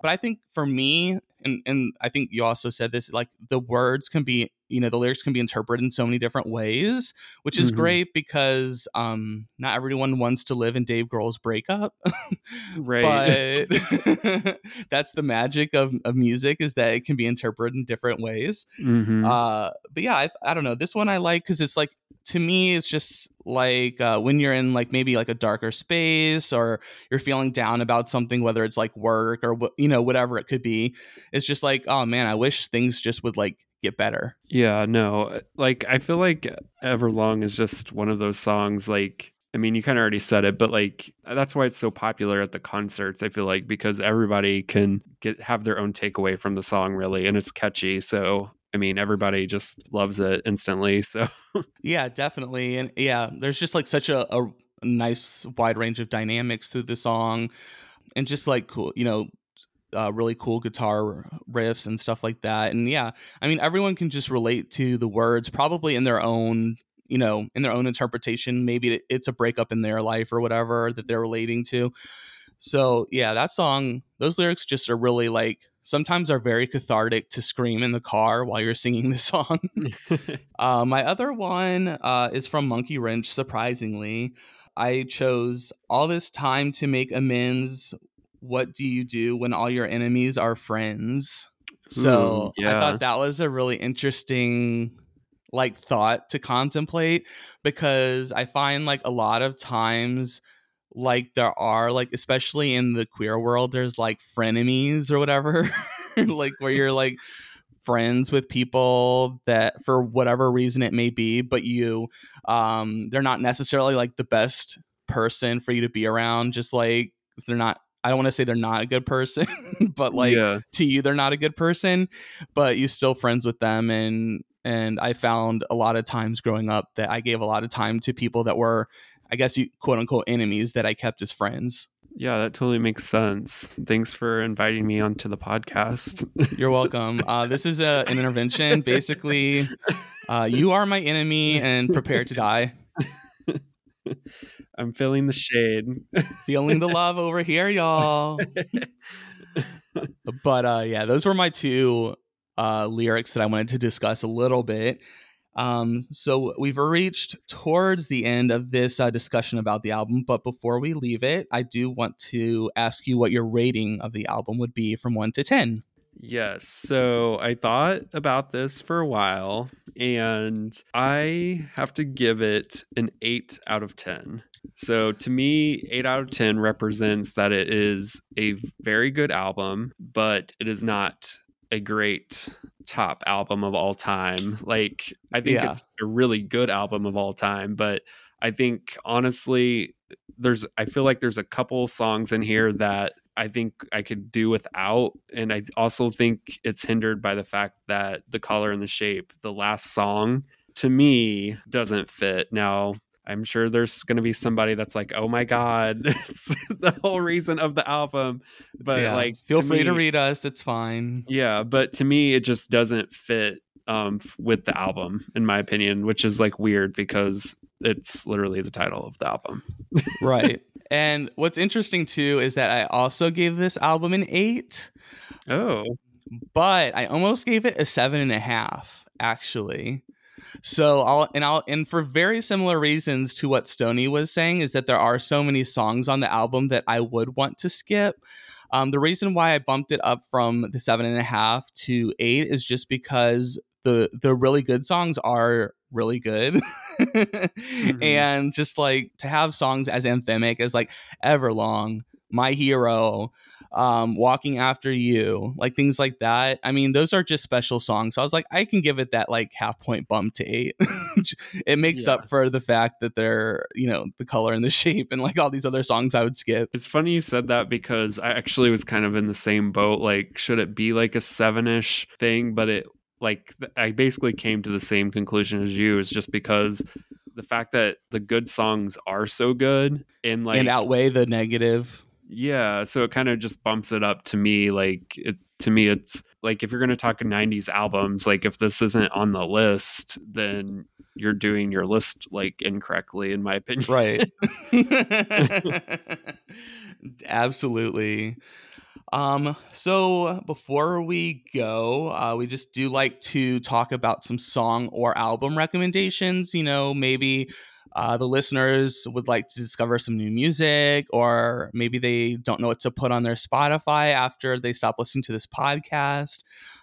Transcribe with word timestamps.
But 0.00 0.10
I 0.10 0.16
think 0.16 0.40
for 0.50 0.66
me, 0.66 1.20
and 1.44 1.62
and 1.66 1.92
I 2.00 2.08
think 2.08 2.30
you 2.32 2.44
also 2.44 2.70
said 2.70 2.92
this, 2.92 3.12
like 3.12 3.28
the 3.48 3.58
words 3.58 4.08
can 4.08 4.22
be, 4.22 4.52
you 4.68 4.80
know, 4.80 4.88
the 4.88 4.98
lyrics 4.98 5.22
can 5.22 5.32
be 5.32 5.40
interpreted 5.40 5.84
in 5.84 5.90
so 5.90 6.04
many 6.04 6.18
different 6.18 6.48
ways, 6.48 7.12
which 7.42 7.58
is 7.58 7.70
mm-hmm. 7.70 7.80
great 7.80 8.08
because 8.14 8.88
um 8.94 9.46
not 9.58 9.76
everyone 9.76 10.18
wants 10.18 10.44
to 10.44 10.54
live 10.54 10.76
in 10.76 10.84
Dave 10.84 11.06
Grohl's 11.06 11.38
breakup. 11.38 11.94
right. 12.76 13.66
But 14.02 14.58
that's 14.90 15.12
the 15.12 15.22
magic 15.22 15.74
of, 15.74 15.94
of 16.04 16.16
music 16.16 16.58
is 16.60 16.74
that 16.74 16.92
it 16.92 17.04
can 17.04 17.16
be 17.16 17.26
interpreted 17.26 17.76
in 17.76 17.84
different 17.84 18.20
ways. 18.20 18.66
Mm-hmm. 18.80 19.24
Uh 19.24 19.70
but 19.92 20.02
yeah, 20.02 20.16
I, 20.16 20.30
I 20.42 20.54
don't 20.54 20.64
know. 20.64 20.74
This 20.74 20.94
one 20.94 21.08
I 21.08 21.18
like 21.18 21.44
because 21.44 21.60
it's 21.60 21.76
like 21.76 21.90
to 22.24 22.38
me 22.38 22.76
it's 22.76 22.88
just 22.88 23.28
like 23.44 24.00
uh, 24.00 24.18
when 24.20 24.38
you're 24.38 24.54
in 24.54 24.72
like 24.72 24.92
maybe 24.92 25.16
like 25.16 25.28
a 25.28 25.34
darker 25.34 25.72
space 25.72 26.52
or 26.52 26.80
you're 27.10 27.20
feeling 27.20 27.50
down 27.50 27.80
about 27.80 28.08
something 28.08 28.42
whether 28.42 28.64
it's 28.64 28.76
like 28.76 28.96
work 28.96 29.40
or 29.42 29.56
you 29.76 29.88
know 29.88 30.00
whatever 30.00 30.38
it 30.38 30.46
could 30.46 30.62
be 30.62 30.94
it's 31.32 31.46
just 31.46 31.62
like 31.62 31.84
oh 31.86 32.04
man 32.06 32.26
i 32.26 32.34
wish 32.34 32.68
things 32.68 33.00
just 33.00 33.22
would 33.22 33.36
like 33.36 33.58
get 33.82 33.96
better 33.96 34.36
yeah 34.48 34.86
no 34.88 35.24
uh, 35.24 35.40
like 35.56 35.84
i 35.88 35.98
feel 35.98 36.18
like 36.18 36.46
everlong 36.84 37.42
is 37.42 37.56
just 37.56 37.92
one 37.92 38.08
of 38.08 38.18
those 38.18 38.38
songs 38.38 38.88
like 38.88 39.32
i 39.54 39.58
mean 39.58 39.74
you 39.74 39.82
kind 39.82 39.98
of 39.98 40.02
already 40.02 40.20
said 40.20 40.44
it 40.44 40.56
but 40.56 40.70
like 40.70 41.12
that's 41.34 41.54
why 41.54 41.66
it's 41.66 41.76
so 41.76 41.90
popular 41.90 42.40
at 42.40 42.52
the 42.52 42.60
concerts 42.60 43.22
i 43.22 43.28
feel 43.28 43.44
like 43.44 43.66
because 43.66 43.98
everybody 43.98 44.62
can 44.62 45.00
get 45.20 45.40
have 45.40 45.64
their 45.64 45.78
own 45.78 45.92
takeaway 45.92 46.38
from 46.38 46.54
the 46.54 46.62
song 46.62 46.94
really 46.94 47.26
and 47.26 47.36
it's 47.36 47.50
catchy 47.50 48.00
so 48.00 48.50
I 48.74 48.78
mean, 48.78 48.98
everybody 48.98 49.46
just 49.46 49.78
loves 49.92 50.18
it 50.20 50.42
instantly. 50.46 51.02
So, 51.12 51.28
yeah, 51.82 52.08
definitely. 52.08 52.78
And 52.78 52.90
yeah, 52.96 53.28
there's 53.30 53.58
just 53.58 53.74
like 53.74 53.86
such 53.86 54.08
a, 54.08 54.34
a 54.34 54.50
nice 54.82 55.44
wide 55.58 55.76
range 55.76 56.00
of 56.00 56.08
dynamics 56.08 56.68
through 56.68 56.84
the 56.84 56.96
song 56.96 57.50
and 58.16 58.26
just 58.26 58.46
like 58.46 58.66
cool, 58.68 58.92
you 58.96 59.04
know, 59.04 59.26
uh, 59.94 60.12
really 60.12 60.34
cool 60.34 60.60
guitar 60.60 61.26
riffs 61.50 61.86
and 61.86 61.98
stuff 61.98 62.22
like 62.22 62.40
that. 62.42 62.72
And 62.72 62.88
yeah, 62.88 63.12
I 63.40 63.48
mean, 63.48 63.60
everyone 63.60 63.94
can 63.94 64.10
just 64.10 64.30
relate 64.30 64.70
to 64.72 64.98
the 64.98 65.08
words 65.08 65.48
probably 65.48 65.96
in 65.96 66.04
their 66.04 66.22
own, 66.22 66.76
you 67.06 67.18
know, 67.18 67.46
in 67.54 67.62
their 67.62 67.72
own 67.72 67.86
interpretation. 67.86 68.64
Maybe 68.64 69.00
it's 69.08 69.28
a 69.28 69.32
breakup 69.32 69.72
in 69.72 69.82
their 69.82 70.02
life 70.02 70.32
or 70.32 70.40
whatever 70.40 70.92
that 70.92 71.06
they're 71.06 71.20
relating 71.20 71.64
to. 71.66 71.92
So 72.58 73.06
yeah, 73.10 73.34
that 73.34 73.50
song, 73.50 74.02
those 74.18 74.38
lyrics 74.38 74.64
just 74.64 74.88
are 74.88 74.96
really 74.96 75.28
like 75.28 75.58
sometimes 75.82 76.30
are 76.30 76.38
very 76.38 76.66
cathartic 76.66 77.28
to 77.30 77.42
scream 77.42 77.82
in 77.82 77.92
the 77.92 78.00
car 78.00 78.44
while 78.44 78.60
you're 78.60 78.74
singing 78.74 79.10
the 79.10 79.18
song. 79.18 79.58
uh, 80.58 80.84
my 80.84 81.04
other 81.04 81.32
one 81.32 81.88
uh, 81.88 82.30
is 82.32 82.46
from 82.46 82.66
Monkey 82.66 82.98
Wrench, 82.98 83.26
surprisingly. 83.26 84.34
I 84.76 85.02
chose 85.02 85.72
all 85.90 86.06
this 86.06 86.30
time 86.30 86.72
to 86.72 86.86
make 86.86 87.12
amends. 87.12 87.94
What 88.42 88.74
do 88.74 88.84
you 88.84 89.04
do 89.04 89.36
when 89.36 89.52
all 89.52 89.70
your 89.70 89.86
enemies 89.86 90.36
are 90.36 90.56
friends? 90.56 91.48
So 91.90 92.52
Ooh, 92.58 92.62
yeah. 92.62 92.76
I 92.76 92.80
thought 92.80 93.00
that 93.00 93.18
was 93.18 93.40
a 93.40 93.48
really 93.48 93.76
interesting 93.76 94.98
like 95.52 95.76
thought 95.76 96.30
to 96.30 96.38
contemplate 96.38 97.26
because 97.62 98.32
I 98.32 98.46
find 98.46 98.86
like 98.86 99.02
a 99.04 99.10
lot 99.10 99.42
of 99.42 99.58
times 99.58 100.40
like 100.94 101.34
there 101.34 101.56
are 101.58 101.92
like 101.92 102.08
especially 102.12 102.74
in 102.74 102.94
the 102.94 103.06
queer 103.06 103.38
world 103.38 103.72
there's 103.72 103.98
like 103.98 104.20
frenemies 104.20 105.10
or 105.10 105.18
whatever 105.18 105.70
like 106.16 106.52
where 106.58 106.72
you're 106.72 106.92
like 106.92 107.16
friends 107.82 108.30
with 108.32 108.48
people 108.48 109.40
that 109.46 109.84
for 109.84 110.02
whatever 110.02 110.50
reason 110.50 110.82
it 110.82 110.92
may 110.92 111.10
be 111.10 111.40
but 111.40 111.64
you 111.64 112.08
um 112.46 113.08
they're 113.10 113.22
not 113.22 113.40
necessarily 113.40 113.94
like 113.94 114.16
the 114.16 114.24
best 114.24 114.78
person 115.08 115.60
for 115.60 115.72
you 115.72 115.82
to 115.82 115.88
be 115.88 116.06
around 116.06 116.52
just 116.52 116.72
like 116.72 117.12
they're 117.46 117.56
not 117.56 117.80
I 118.04 118.08
don't 118.08 118.18
want 118.18 118.26
to 118.26 118.32
say 118.32 118.44
they're 118.44 118.54
not 118.54 118.82
a 118.82 118.86
good 118.86 119.06
person, 119.06 119.46
but 119.96 120.14
like 120.14 120.36
yeah. 120.36 120.60
to 120.72 120.84
you 120.84 121.02
they're 121.02 121.14
not 121.14 121.32
a 121.32 121.36
good 121.36 121.56
person, 121.56 122.08
but 122.54 122.76
you 122.76 122.88
still 122.88 123.14
friends 123.14 123.46
with 123.46 123.58
them 123.60 123.90
and 123.90 124.42
and 124.64 125.00
I 125.00 125.12
found 125.12 125.64
a 125.70 125.74
lot 125.74 125.96
of 125.96 126.04
times 126.04 126.40
growing 126.40 126.70
up 126.70 126.90
that 126.94 127.10
I 127.10 127.20
gave 127.20 127.40
a 127.40 127.46
lot 127.46 127.64
of 127.64 127.70
time 127.70 128.00
to 128.00 128.12
people 128.12 128.44
that 128.44 128.56
were 128.56 128.88
I 129.30 129.36
guess 129.36 129.56
you 129.56 129.68
quote 129.80 129.98
unquote 129.98 130.24
enemies 130.26 130.72
that 130.72 130.86
I 130.86 130.94
kept 130.94 131.22
as 131.22 131.32
friends. 131.32 131.88
Yeah, 132.14 132.38
that 132.38 132.52
totally 132.52 132.78
makes 132.78 133.04
sense. 133.04 133.78
Thanks 133.86 134.12
for 134.12 134.42
inviting 134.42 134.86
me 134.86 135.00
onto 135.00 135.28
the 135.28 135.38
podcast. 135.38 136.28
You're 136.58 136.70
welcome. 136.82 137.20
Uh, 137.26 137.46
this 137.46 137.64
is 137.64 137.80
a, 137.80 138.04
an 138.06 138.18
intervention. 138.18 138.82
Basically, 138.82 139.66
uh, 140.28 140.46
you 140.50 140.72
are 140.72 140.84
my 140.84 141.00
enemy 141.00 141.60
and 141.60 141.90
prepare 141.90 142.24
to 142.24 142.34
die. 142.34 142.74
I'm 144.82 144.92
feeling 144.92 145.26
the 145.26 145.32
shade. 145.32 145.86
feeling 146.44 146.80
the 146.80 146.88
love 146.88 147.16
over 147.16 147.42
here, 147.42 147.68
y'all. 147.68 148.40
but 150.42 150.66
uh, 150.66 150.82
yeah, 150.84 151.04
those 151.04 151.24
were 151.24 151.34
my 151.34 151.50
two 151.50 152.16
uh, 152.58 152.86
lyrics 152.86 153.34
that 153.34 153.42
I 153.42 153.46
wanted 153.46 153.68
to 153.68 153.78
discuss 153.78 154.24
a 154.24 154.28
little 154.28 154.64
bit. 154.64 154.98
Um, 155.54 156.08
so 156.10 156.52
we've 156.58 156.78
reached 156.78 157.36
towards 157.46 158.08
the 158.08 158.24
end 158.24 158.50
of 158.50 158.72
this 158.72 158.98
uh, 158.98 159.10
discussion 159.10 159.58
about 159.58 159.84
the 159.84 159.92
album, 159.92 160.24
but 160.26 160.42
before 160.42 160.80
we 160.80 160.94
leave 160.94 161.22
it, 161.22 161.46
I 161.52 161.62
do 161.62 161.88
want 161.88 162.18
to 162.30 162.70
ask 162.74 163.06
you 163.06 163.18
what 163.18 163.30
your 163.30 163.44
rating 163.44 164.00
of 164.00 164.12
the 164.12 164.26
album 164.26 164.58
would 164.58 164.74
be 164.74 164.96
from 164.96 165.14
one 165.14 165.30
to 165.32 165.44
10. 165.44 165.84
Yes. 166.18 166.66
So 166.66 167.38
I 167.38 167.54
thought 167.54 168.02
about 168.12 168.50
this 168.50 168.82
for 168.82 168.98
a 168.98 169.06
while 169.06 169.70
and 169.96 170.76
I 170.92 171.68
have 171.74 171.94
to 171.94 172.04
give 172.04 172.42
it 172.42 172.84
an 172.96 173.10
8 173.20 173.58
out 173.66 173.82
of 173.82 173.96
10. 173.96 174.42
So 174.74 175.12
to 175.12 175.30
me, 175.30 175.86
8 175.90 176.06
out 176.06 176.20
of 176.20 176.30
10 176.30 176.58
represents 176.58 177.34
that 177.34 177.52
it 177.52 177.72
is 177.72 178.20
a 178.38 178.54
very 178.80 179.10
good 179.10 179.30
album, 179.30 179.92
but 179.98 180.52
it 180.60 180.68
is 180.68 180.82
not 180.82 181.32
a 181.70 181.80
great 181.80 182.48
top 182.86 183.22
album 183.26 183.64
of 183.64 183.74
all 183.74 183.94
time. 183.94 184.58
Like 184.62 185.12
I 185.32 185.40
think 185.40 185.54
yeah. 185.54 185.70
it's 185.70 185.82
a 186.00 186.04
really 186.06 186.40
good 186.42 186.70
album 186.70 187.06
of 187.06 187.16
all 187.16 187.32
time, 187.32 187.74
but 187.74 188.02
I 188.40 188.50
think 188.50 188.96
honestly 189.04 189.94
there's 190.38 190.66
I 190.76 190.84
feel 190.84 191.04
like 191.04 191.20
there's 191.20 191.38
a 191.38 191.44
couple 191.44 191.86
songs 191.86 192.32
in 192.32 192.42
here 192.42 192.72
that 192.74 193.14
I 193.36 193.48
think 193.48 193.72
I 193.92 194.02
could 194.02 194.30
do 194.30 194.50
without 194.50 195.12
and 195.34 195.52
I 195.52 195.62
also 195.76 196.10
think 196.10 196.60
it's 196.64 196.84
hindered 196.84 197.22
by 197.22 197.34
the 197.34 197.44
fact 197.44 197.78
that 197.88 198.22
the 198.28 198.40
color 198.40 198.70
and 198.70 198.82
the 198.82 198.86
shape, 198.86 199.32
the 199.42 199.52
last 199.52 199.94
song 199.94 200.44
to 200.74 200.90
me 200.90 201.56
doesn't 201.70 202.10
fit. 202.10 202.52
Now 202.52 202.94
I'm 203.26 203.44
sure 203.44 203.70
there's 203.70 204.02
going 204.02 204.16
to 204.16 204.22
be 204.22 204.32
somebody 204.32 204.74
that's 204.74 204.94
like, 204.94 205.12
"Oh 205.14 205.28
my 205.28 205.44
god, 205.44 206.02
it's 206.04 206.46
the 206.70 206.96
whole 207.02 207.20
reason 207.20 207.58
of 207.58 207.74
the 207.74 207.88
album." 207.88 208.40
But 208.80 209.02
Yeah. 209.02 209.14
like, 209.14 209.36
feel 209.46 209.62
to 209.62 209.68
free 209.68 209.84
to 209.84 209.92
read 209.92 210.16
us. 210.16 210.44
It's 210.44 210.62
fine. 210.62 211.24
Yeah, 211.28 211.62
but 211.62 211.92
to 211.94 212.04
me, 212.04 212.34
it 212.34 212.40
just 212.44 212.70
doesn't 212.70 213.12
fit 213.12 213.60
um, 213.86 214.20
with 214.38 214.64
the 214.64 214.76
album, 214.78 215.24
in 215.34 215.44
my 215.46 215.58
opinion, 215.58 216.06
which 216.06 216.24
is 216.24 216.40
like 216.40 216.58
weird 216.58 216.94
because 216.94 217.56
it's 217.80 218.26
literally 218.26 218.60
the 218.62 218.70
title 218.70 219.04
of 219.04 219.18
the 219.18 219.28
album. 219.28 219.62
right. 220.20 220.60
And 220.90 221.30
what's 221.36 221.56
interesting 221.56 222.04
too 222.04 222.38
is 222.40 222.52
that 222.54 222.68
I 222.70 222.84
also 222.84 223.30
gave 223.30 223.56
this 223.56 223.78
album 223.78 224.12
an 224.12 224.26
eight, 224.28 224.90
Oh, 225.48 225.84
but 226.52 226.94
I 226.94 227.06
almost 227.06 227.46
gave 227.46 227.64
it 227.64 227.78
a 227.80 227.86
seven 227.86 228.20
and 228.20 228.30
a 228.30 228.38
half, 228.38 229.06
actually. 229.18 230.02
So 230.62 231.00
I'll 231.00 231.28
and 231.34 231.44
I'll 231.44 231.62
and 231.66 231.86
for 231.86 232.02
very 232.02 232.40
similar 232.42 232.78
reasons 232.78 233.34
to 233.34 233.48
what 233.48 233.66
Stony 233.68 234.08
was 234.08 234.30
saying 234.30 234.60
is 234.60 234.72
that 234.72 234.86
there 234.86 234.98
are 234.98 235.18
so 235.18 235.42
many 235.42 235.64
songs 235.64 236.08
on 236.08 236.20
the 236.20 236.32
album 236.32 236.68
that 236.68 236.84
I 236.86 237.00
would 237.00 237.36
want 237.36 237.58
to 237.58 237.68
skip. 237.68 238.16
Um, 238.70 238.90
the 238.90 239.00
reason 239.00 239.34
why 239.34 239.54
I 239.54 239.58
bumped 239.58 239.92
it 239.92 240.00
up 240.02 240.24
from 240.30 240.70
the 240.72 240.80
seven 240.80 241.04
and 241.04 241.18
a 241.18 241.22
half 241.22 241.70
to 241.74 242.12
eight 242.18 242.48
is 242.48 242.64
just 242.64 242.88
because 242.88 243.60
the 243.84 244.10
the 244.20 244.34
really 244.34 244.62
good 244.62 244.86
songs 244.86 245.18
are 245.18 245.74
really 245.90 246.20
good. 246.20 246.60
And 248.00 248.52
just 248.54 248.78
like 248.78 249.10
to 249.18 249.28
have 249.28 249.54
songs 249.54 249.88
as 249.88 250.04
anthemic 250.04 250.60
as 250.60 250.74
like 250.74 250.90
Everlong, 251.24 252.00
My 252.30 252.52
Hero, 252.52 253.32
um, 253.74 254.16
Walking 254.16 254.58
After 254.58 254.90
You, 254.90 255.54
like 255.56 255.74
things 255.74 255.98
like 255.98 256.18
that. 256.20 256.58
I 256.62 256.72
mean, 256.72 256.92
those 256.92 257.12
are 257.12 257.22
just 257.22 257.42
special 257.42 257.80
songs. 257.80 258.14
So 258.14 258.22
I 258.22 258.24
was 258.24 258.32
like, 258.32 258.46
I 258.50 258.64
can 258.64 258.80
give 258.80 258.98
it 258.98 259.12
that 259.12 259.28
like 259.28 259.52
half 259.54 259.78
point 259.80 260.08
bump 260.08 260.34
to 260.34 260.44
eight. 260.44 260.76
it 261.66 261.78
makes 261.78 262.06
Yeah. 262.06 262.14
up 262.14 262.28
for 262.28 262.50
the 262.50 262.60
fact 262.60 263.00
that 263.00 263.16
they're, 263.16 263.66
you 263.74 263.86
know, 263.86 264.06
the 264.18 264.24
color 264.24 264.52
and 264.52 264.64
the 264.64 264.70
shape 264.82 265.08
and 265.12 265.22
like 265.22 265.38
all 265.38 265.50
these 265.50 265.64
other 265.64 265.82
songs 265.82 266.14
I 266.14 266.22
would 266.24 266.36
skip. 266.36 266.70
it's 266.72 266.86
funny 266.86 267.12
you 267.12 267.20
said 267.20 267.48
that 267.48 267.68
because 267.68 268.18
I 268.18 268.30
actually 268.32 268.70
was 268.70 268.84
kind 268.84 269.04
of 269.04 269.14
in 269.16 269.26
the 269.26 269.34
same 269.34 269.72
boat. 269.72 270.00
Like, 270.00 270.36
should 270.38 270.58
it 270.58 270.74
be 270.74 270.92
like 270.92 271.14
a 271.14 271.20
seven 271.20 271.66
ish 271.66 272.06
thing? 272.18 272.54
But 272.54 272.68
it, 272.68 272.86
like, 273.20 273.54
I 273.76 273.92
basically 273.92 274.32
came 274.32 274.62
to 274.62 274.70
the 274.70 274.80
same 274.80 275.10
conclusion 275.10 275.62
as 275.62 275.76
you, 275.78 275.98
is 275.98 276.10
just 276.10 276.30
because 276.32 276.82
the 277.34 277.42
fact 277.42 277.72
that 277.72 277.96
the 278.10 278.20
good 278.20 278.48
songs 278.48 278.98
are 279.06 279.26
so 279.26 279.54
good 279.54 280.04
and 280.22 280.44
like 280.44 280.58
and 280.58 280.68
outweigh 280.68 281.08
the 281.08 281.24
negative. 281.24 282.04
Yeah, 282.34 282.84
so 282.84 283.04
it 283.04 283.10
kind 283.10 283.28
of 283.28 283.38
just 283.38 283.62
bumps 283.62 283.92
it 283.92 284.02
up 284.02 284.22
to 284.24 284.38
me. 284.38 284.70
Like 284.70 285.14
it, 285.18 285.36
to 285.60 285.70
me, 285.70 285.88
it's 285.88 286.22
like 286.42 286.62
if 286.62 286.72
you're 286.72 286.80
going 286.80 286.88
to 286.88 286.96
talk 286.96 287.20
'90s 287.20 287.68
albums, 287.68 288.26
like 288.26 288.46
if 288.46 288.56
this 288.58 288.80
isn't 288.80 289.12
on 289.12 289.32
the 289.32 289.46
list, 289.46 290.16
then 290.26 290.86
you're 291.14 291.34
doing 291.34 291.70
your 291.70 291.84
list 291.84 292.26
like 292.30 292.62
incorrectly, 292.62 293.32
in 293.32 293.42
my 293.42 293.56
opinion. 293.56 293.84
Right. 293.86 294.30
Absolutely. 297.26 298.36
Um, 299.12 299.56
so 299.72 300.40
before 300.46 301.02
we 301.02 301.44
go, 301.54 302.10
uh, 302.12 302.34
we 302.36 302.46
just 302.46 302.72
do 302.72 302.88
like 302.88 303.20
to 303.22 303.60
talk 303.60 303.92
about 303.92 304.24
some 304.24 304.38
song 304.38 304.88
or 304.88 305.16
album 305.18 305.58
recommendations. 305.58 306.54
You 306.54 306.62
know, 306.62 306.94
maybe 306.94 307.50
uh, 307.94 308.16
the 308.16 308.26
listeners 308.26 309.06
would 309.06 309.28
like 309.28 309.48
to 309.48 309.60
discover 309.60 309.98
some 309.98 310.16
new 310.16 310.30
music, 310.30 311.06
or 311.12 311.70
maybe 311.72 311.98
they 311.98 312.36
don't 312.36 312.60
know 312.60 312.68
what 312.68 312.80
to 312.80 312.90
put 312.90 313.12
on 313.12 313.22
their 313.22 313.34
Spotify 313.34 314.12
after 314.12 314.58
they 314.58 314.72
stop 314.72 314.96
listening 314.98 315.22
to 315.24 315.32
this 315.32 315.46
podcast. 315.46 316.40